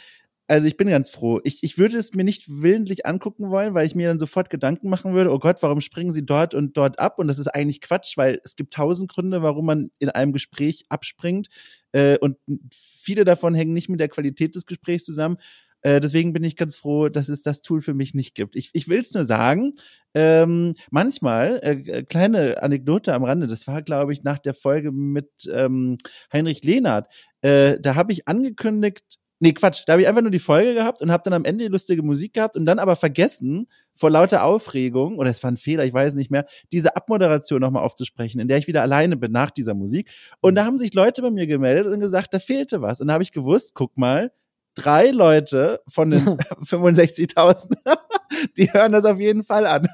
also 0.51 0.67
ich 0.67 0.75
bin 0.75 0.89
ganz 0.89 1.09
froh. 1.09 1.39
Ich, 1.45 1.63
ich 1.63 1.77
würde 1.77 1.97
es 1.97 2.13
mir 2.13 2.25
nicht 2.25 2.43
willentlich 2.49 3.05
angucken 3.05 3.51
wollen, 3.51 3.73
weil 3.73 3.87
ich 3.87 3.95
mir 3.95 4.09
dann 4.09 4.19
sofort 4.19 4.49
Gedanken 4.49 4.89
machen 4.89 5.13
würde, 5.13 5.31
oh 5.31 5.39
Gott, 5.39 5.59
warum 5.61 5.79
springen 5.79 6.11
sie 6.11 6.25
dort 6.25 6.53
und 6.53 6.75
dort 6.75 6.99
ab? 6.99 7.19
Und 7.19 7.29
das 7.29 7.39
ist 7.39 7.47
eigentlich 7.47 7.79
Quatsch, 7.79 8.17
weil 8.17 8.41
es 8.43 8.57
gibt 8.57 8.73
tausend 8.73 9.09
Gründe, 9.09 9.41
warum 9.41 9.65
man 9.65 9.91
in 9.99 10.09
einem 10.09 10.33
Gespräch 10.33 10.83
abspringt. 10.89 11.47
Äh, 11.93 12.17
und 12.17 12.35
viele 12.69 13.23
davon 13.23 13.55
hängen 13.55 13.71
nicht 13.71 13.87
mit 13.87 14.01
der 14.01 14.09
Qualität 14.09 14.55
des 14.55 14.65
Gesprächs 14.65 15.05
zusammen. 15.05 15.37
Äh, 15.83 16.01
deswegen 16.01 16.33
bin 16.33 16.43
ich 16.43 16.57
ganz 16.57 16.75
froh, 16.75 17.07
dass 17.07 17.29
es 17.29 17.43
das 17.43 17.61
Tool 17.61 17.79
für 17.79 17.93
mich 17.93 18.13
nicht 18.13 18.35
gibt. 18.35 18.57
Ich, 18.57 18.71
ich 18.73 18.89
will 18.89 18.99
es 18.99 19.13
nur 19.13 19.23
sagen, 19.23 19.71
ähm, 20.13 20.73
manchmal, 20.89 21.61
äh, 21.63 21.71
äh, 21.89 22.03
kleine 22.03 22.61
Anekdote 22.61 23.13
am 23.13 23.23
Rande, 23.23 23.47
das 23.47 23.67
war, 23.67 23.81
glaube 23.81 24.11
ich, 24.11 24.23
nach 24.23 24.37
der 24.37 24.53
Folge 24.53 24.91
mit 24.91 25.29
ähm, 25.49 25.95
Heinrich 26.33 26.61
Lehnert, 26.65 27.07
äh, 27.41 27.79
da 27.79 27.95
habe 27.95 28.11
ich 28.11 28.27
angekündigt, 28.27 29.21
Nee, 29.43 29.53
Quatsch. 29.53 29.81
Da 29.87 29.93
habe 29.93 30.03
ich 30.03 30.07
einfach 30.07 30.21
nur 30.21 30.29
die 30.29 30.37
Folge 30.37 30.75
gehabt 30.75 31.01
und 31.01 31.11
habe 31.11 31.23
dann 31.23 31.33
am 31.33 31.45
Ende 31.45 31.65
die 31.65 31.71
lustige 31.71 32.03
Musik 32.03 32.33
gehabt 32.33 32.55
und 32.55 32.67
dann 32.67 32.77
aber 32.77 32.95
vergessen, 32.95 33.67
vor 33.95 34.11
lauter 34.11 34.43
Aufregung, 34.43 35.17
oder 35.17 35.31
es 35.31 35.41
war 35.41 35.49
ein 35.49 35.57
Fehler, 35.57 35.83
ich 35.83 35.91
weiß 35.91 36.13
nicht 36.13 36.29
mehr, 36.29 36.45
diese 36.71 36.95
Abmoderation 36.95 37.59
nochmal 37.59 37.83
aufzusprechen, 37.83 38.39
in 38.39 38.47
der 38.47 38.59
ich 38.59 38.67
wieder 38.67 38.83
alleine 38.83 39.17
bin 39.17 39.31
nach 39.31 39.49
dieser 39.49 39.73
Musik. 39.73 40.11
Und 40.41 40.53
da 40.53 40.65
haben 40.65 40.77
sich 40.77 40.93
Leute 40.93 41.23
bei 41.23 41.31
mir 41.31 41.47
gemeldet 41.47 41.91
und 41.91 41.99
gesagt, 41.99 42.35
da 42.35 42.39
fehlte 42.39 42.83
was. 42.83 43.01
Und 43.01 43.07
da 43.07 43.13
habe 43.13 43.23
ich 43.23 43.31
gewusst, 43.31 43.73
guck 43.73 43.97
mal, 43.97 44.31
drei 44.75 45.09
Leute 45.09 45.81
von 45.87 46.11
den 46.11 46.19
65.000, 46.27 47.77
die 48.57 48.71
hören 48.71 48.91
das 48.91 49.05
auf 49.05 49.19
jeden 49.19 49.43
Fall 49.43 49.65
an. 49.65 49.87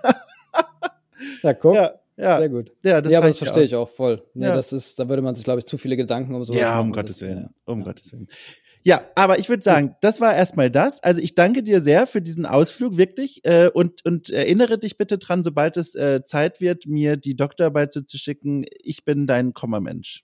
ja, 1.42 1.54
guck. 1.54 1.76
Ja. 1.76 1.94
Ja, 2.20 2.40
sehr 2.40 2.50
gut. 2.50 2.72
Ja, 2.84 3.00
das, 3.00 3.14
ja, 3.14 3.20
aber 3.20 3.28
das 3.28 3.38
verstehe 3.38 3.64
ich 3.64 3.76
auch 3.76 3.90
voll. 3.90 4.24
Nee, 4.34 4.48
ja. 4.48 4.56
das 4.56 4.74
ist, 4.74 5.00
da 5.00 5.08
würde 5.08 5.22
man 5.22 5.36
sich, 5.36 5.44
glaube 5.44 5.60
ich, 5.60 5.68
zu 5.68 5.78
viele 5.78 5.96
Gedanken 5.96 6.34
um 6.34 6.44
sowas 6.44 6.60
Ja, 6.60 6.80
um 6.80 6.92
Gottes 6.92 7.22
Willen. 7.22 7.42
Ja. 7.42 7.50
Um 7.66 7.84
Gottes 7.84 8.12
Willen. 8.12 8.28
Ja, 8.88 9.02
aber 9.16 9.38
ich 9.38 9.50
würde 9.50 9.62
sagen, 9.64 9.98
das 10.00 10.22
war 10.22 10.34
erstmal 10.34 10.72
das. 10.72 11.04
Also 11.04 11.20
ich 11.22 11.36
danke 11.36 11.62
dir 11.62 11.82
sehr 11.82 12.08
für 12.08 12.22
diesen 12.22 12.46
Ausflug, 12.46 12.96
wirklich. 12.96 13.44
Äh, 13.44 13.70
und, 13.74 14.06
und 14.06 14.30
erinnere 14.30 14.80
dich 14.80 14.98
bitte 14.98 15.18
dran, 15.18 15.44
sobald 15.44 15.76
es 15.76 15.94
äh, 15.94 16.24
Zeit 16.24 16.62
wird, 16.62 16.86
mir 16.86 17.18
die 17.18 17.36
Doktorarbeit 17.36 17.92
zu, 17.92 18.06
zu 18.06 18.18
schicken. 18.18 18.64
Ich 18.80 19.04
bin 19.04 19.28
dein 19.28 19.54
Komma-Mensch. 19.54 20.24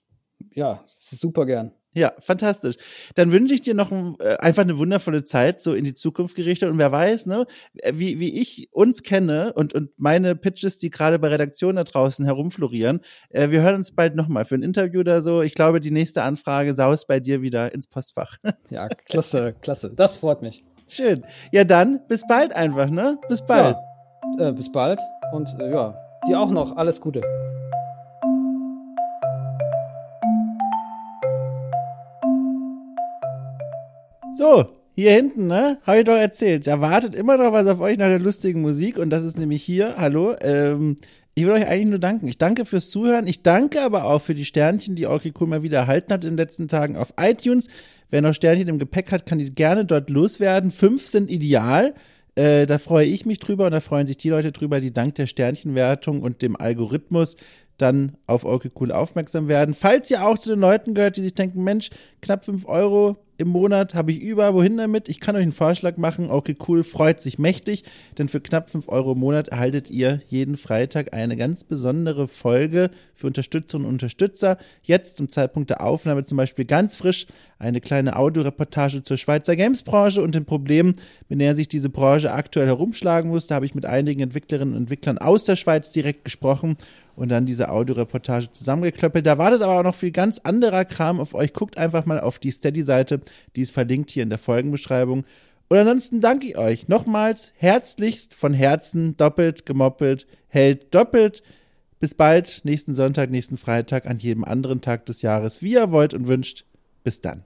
Ja, 0.54 0.82
super 0.88 1.44
gern. 1.44 1.72
Ja, 1.94 2.12
fantastisch. 2.18 2.76
Dann 3.14 3.30
wünsche 3.30 3.54
ich 3.54 3.62
dir 3.62 3.74
noch 3.74 3.92
äh, 3.92 4.36
einfach 4.38 4.62
eine 4.62 4.78
wundervolle 4.78 5.24
Zeit 5.24 5.60
so 5.60 5.74
in 5.74 5.84
die 5.84 5.94
Zukunft 5.94 6.34
gerichtet 6.34 6.68
und 6.68 6.78
wer 6.78 6.90
weiß, 6.90 7.26
ne, 7.26 7.46
wie, 7.92 8.18
wie 8.18 8.40
ich 8.40 8.68
uns 8.72 9.02
kenne 9.02 9.52
und, 9.54 9.74
und 9.74 9.90
meine 9.96 10.34
Pitches, 10.34 10.78
die 10.78 10.90
gerade 10.90 11.20
bei 11.20 11.28
Redaktionen 11.28 11.76
da 11.76 11.84
draußen 11.84 12.24
herumflorieren. 12.24 13.00
Äh, 13.30 13.50
wir 13.50 13.62
hören 13.62 13.76
uns 13.76 13.92
bald 13.92 14.16
nochmal 14.16 14.44
für 14.44 14.56
ein 14.56 14.62
Interview 14.62 15.00
oder 15.00 15.22
so. 15.22 15.42
Ich 15.42 15.54
glaube, 15.54 15.80
die 15.80 15.92
nächste 15.92 16.24
Anfrage 16.24 16.74
saust 16.74 17.06
bei 17.06 17.20
dir 17.20 17.42
wieder 17.42 17.72
ins 17.72 17.86
Postfach. 17.86 18.38
ja, 18.70 18.88
klasse, 18.88 19.54
klasse. 19.60 19.92
Das 19.94 20.16
freut 20.16 20.42
mich. 20.42 20.62
Schön. 20.88 21.24
Ja, 21.52 21.64
dann 21.64 22.00
bis 22.08 22.26
bald 22.26 22.52
einfach, 22.54 22.90
ne? 22.90 23.18
Bis 23.28 23.44
bald. 23.46 23.76
Ja, 24.38 24.48
äh, 24.48 24.52
bis 24.52 24.70
bald 24.70 25.00
und 25.32 25.48
äh, 25.60 25.70
ja, 25.70 25.94
dir 26.26 26.40
auch 26.40 26.50
noch 26.50 26.76
alles 26.76 27.00
Gute. 27.00 27.22
So, 34.36 34.66
hier 34.96 35.12
hinten, 35.12 35.46
ne? 35.46 35.78
Habe 35.86 35.98
ich 35.98 36.04
doch 36.04 36.16
erzählt. 36.16 36.66
Da 36.66 36.80
wartet 36.80 37.14
immer 37.14 37.36
noch 37.36 37.52
was 37.52 37.66
auf 37.68 37.80
euch 37.80 37.98
nach 37.98 38.08
der 38.08 38.18
lustigen 38.18 38.62
Musik 38.62 38.98
und 38.98 39.10
das 39.10 39.22
ist 39.22 39.38
nämlich 39.38 39.62
hier. 39.62 39.94
Hallo. 39.96 40.34
Ähm, 40.40 40.96
ich 41.36 41.44
will 41.44 41.52
euch 41.52 41.66
eigentlich 41.66 41.86
nur 41.86 41.98
danken. 42.00 42.26
Ich 42.26 42.38
danke 42.38 42.64
fürs 42.64 42.90
Zuhören. 42.90 43.26
Ich 43.28 43.42
danke 43.42 43.82
aber 43.82 44.04
auch 44.04 44.20
für 44.20 44.34
die 44.34 44.44
Sternchen, 44.44 44.96
die 44.96 45.06
Orky 45.06 45.32
Cool 45.38 45.46
mal 45.46 45.62
wieder 45.62 45.78
erhalten 45.78 46.12
hat 46.12 46.24
in 46.24 46.30
den 46.30 46.36
letzten 46.36 46.66
Tagen 46.66 46.96
auf 46.96 47.14
iTunes. 47.18 47.68
Wer 48.10 48.22
noch 48.22 48.34
Sternchen 48.34 48.68
im 48.68 48.78
Gepäck 48.78 49.12
hat, 49.12 49.26
kann 49.26 49.38
die 49.38 49.54
gerne 49.54 49.84
dort 49.84 50.10
loswerden. 50.10 50.70
Fünf 50.70 51.06
sind 51.06 51.30
ideal. 51.30 51.94
Äh, 52.34 52.66
da 52.66 52.78
freue 52.78 53.06
ich 53.06 53.26
mich 53.26 53.38
drüber 53.38 53.66
und 53.66 53.72
da 53.72 53.80
freuen 53.80 54.06
sich 54.08 54.16
die 54.16 54.30
Leute 54.30 54.50
drüber, 54.50 54.80
die 54.80 54.92
dank 54.92 55.14
der 55.14 55.26
Sternchenwertung 55.26 56.22
und 56.22 56.42
dem 56.42 56.56
Algorithmus 56.56 57.36
dann 57.78 58.16
auf 58.26 58.44
Orky 58.44 58.70
Cool 58.78 58.92
aufmerksam 58.92 59.48
werden. 59.48 59.74
Falls 59.74 60.10
ihr 60.10 60.24
auch 60.26 60.38
zu 60.38 60.50
den 60.50 60.60
Leuten 60.60 60.94
gehört, 60.94 61.16
die 61.16 61.22
sich 61.22 61.34
denken, 61.34 61.64
Mensch, 61.64 61.90
knapp 62.20 62.44
fünf 62.44 62.66
Euro 62.66 63.16
im 63.36 63.48
Monat 63.48 63.94
habe 63.94 64.12
ich 64.12 64.20
über. 64.20 64.54
Wohin 64.54 64.76
damit? 64.76 65.08
Ich 65.08 65.20
kann 65.20 65.34
euch 65.34 65.42
einen 65.42 65.52
Vorschlag 65.52 65.96
machen. 65.96 66.30
Okay, 66.30 66.56
cool, 66.68 66.84
freut 66.84 67.20
sich 67.20 67.38
mächtig, 67.38 67.82
denn 68.16 68.28
für 68.28 68.40
knapp 68.40 68.70
5 68.70 68.88
Euro 68.88 69.12
im 69.12 69.18
Monat 69.18 69.48
erhaltet 69.48 69.90
ihr 69.90 70.20
jeden 70.28 70.56
Freitag 70.56 71.12
eine 71.12 71.36
ganz 71.36 71.64
besondere 71.64 72.28
Folge 72.28 72.90
für 73.14 73.26
Unterstützerinnen 73.26 73.88
und 73.88 73.94
Unterstützer. 73.94 74.58
Jetzt 74.82 75.16
zum 75.16 75.28
Zeitpunkt 75.28 75.70
der 75.70 75.82
Aufnahme 75.82 76.24
zum 76.24 76.36
Beispiel 76.36 76.64
ganz 76.64 76.96
frisch 76.96 77.26
eine 77.58 77.80
kleine 77.80 78.16
Audioreportage 78.16 79.02
zur 79.02 79.16
Schweizer 79.16 79.56
Gamesbranche 79.56 80.22
und 80.22 80.34
den 80.34 80.44
Problemen, 80.44 80.96
mit 81.28 81.40
der 81.40 81.54
sich 81.54 81.68
diese 81.68 81.88
Branche 81.88 82.32
aktuell 82.32 82.66
herumschlagen 82.66 83.30
muss. 83.30 83.46
Da 83.46 83.56
habe 83.56 83.66
ich 83.66 83.74
mit 83.74 83.86
einigen 83.86 84.20
Entwicklerinnen 84.20 84.74
und 84.74 84.82
Entwicklern 84.82 85.18
aus 85.18 85.44
der 85.44 85.56
Schweiz 85.56 85.92
direkt 85.92 86.24
gesprochen 86.24 86.76
und 87.16 87.30
dann 87.30 87.46
diese 87.46 87.70
Audioreportage 87.70 88.52
zusammengeklöppelt. 88.52 89.26
Da 89.26 89.38
wartet 89.38 89.62
aber 89.62 89.78
auch 89.78 89.84
noch 89.84 89.94
viel 89.94 90.10
ganz 90.10 90.38
anderer 90.40 90.84
Kram 90.84 91.20
auf 91.20 91.34
euch. 91.34 91.52
Guckt 91.52 91.78
einfach 91.78 92.06
mal 92.06 92.20
auf 92.20 92.38
die 92.38 92.50
Steady-Seite, 92.50 93.20
die 93.56 93.62
ist 93.62 93.72
verlinkt 93.72 94.10
hier 94.10 94.22
in 94.22 94.30
der 94.30 94.38
Folgenbeschreibung. 94.38 95.24
Und 95.68 95.78
ansonsten 95.78 96.20
danke 96.20 96.46
ich 96.46 96.58
euch 96.58 96.88
nochmals 96.88 97.52
herzlichst 97.56 98.34
von 98.34 98.52
Herzen, 98.52 99.16
doppelt 99.16 99.66
gemoppelt, 99.66 100.26
hält 100.48 100.94
doppelt. 100.94 101.42
Bis 102.00 102.14
bald, 102.14 102.60
nächsten 102.64 102.94
Sonntag, 102.94 103.30
nächsten 103.30 103.56
Freitag, 103.56 104.06
an 104.06 104.18
jedem 104.18 104.44
anderen 104.44 104.80
Tag 104.80 105.06
des 105.06 105.22
Jahres, 105.22 105.62
wie 105.62 105.72
ihr 105.72 105.90
wollt 105.90 106.12
und 106.12 106.26
wünscht. 106.26 106.66
Bis 107.02 107.20
dann. 107.20 107.44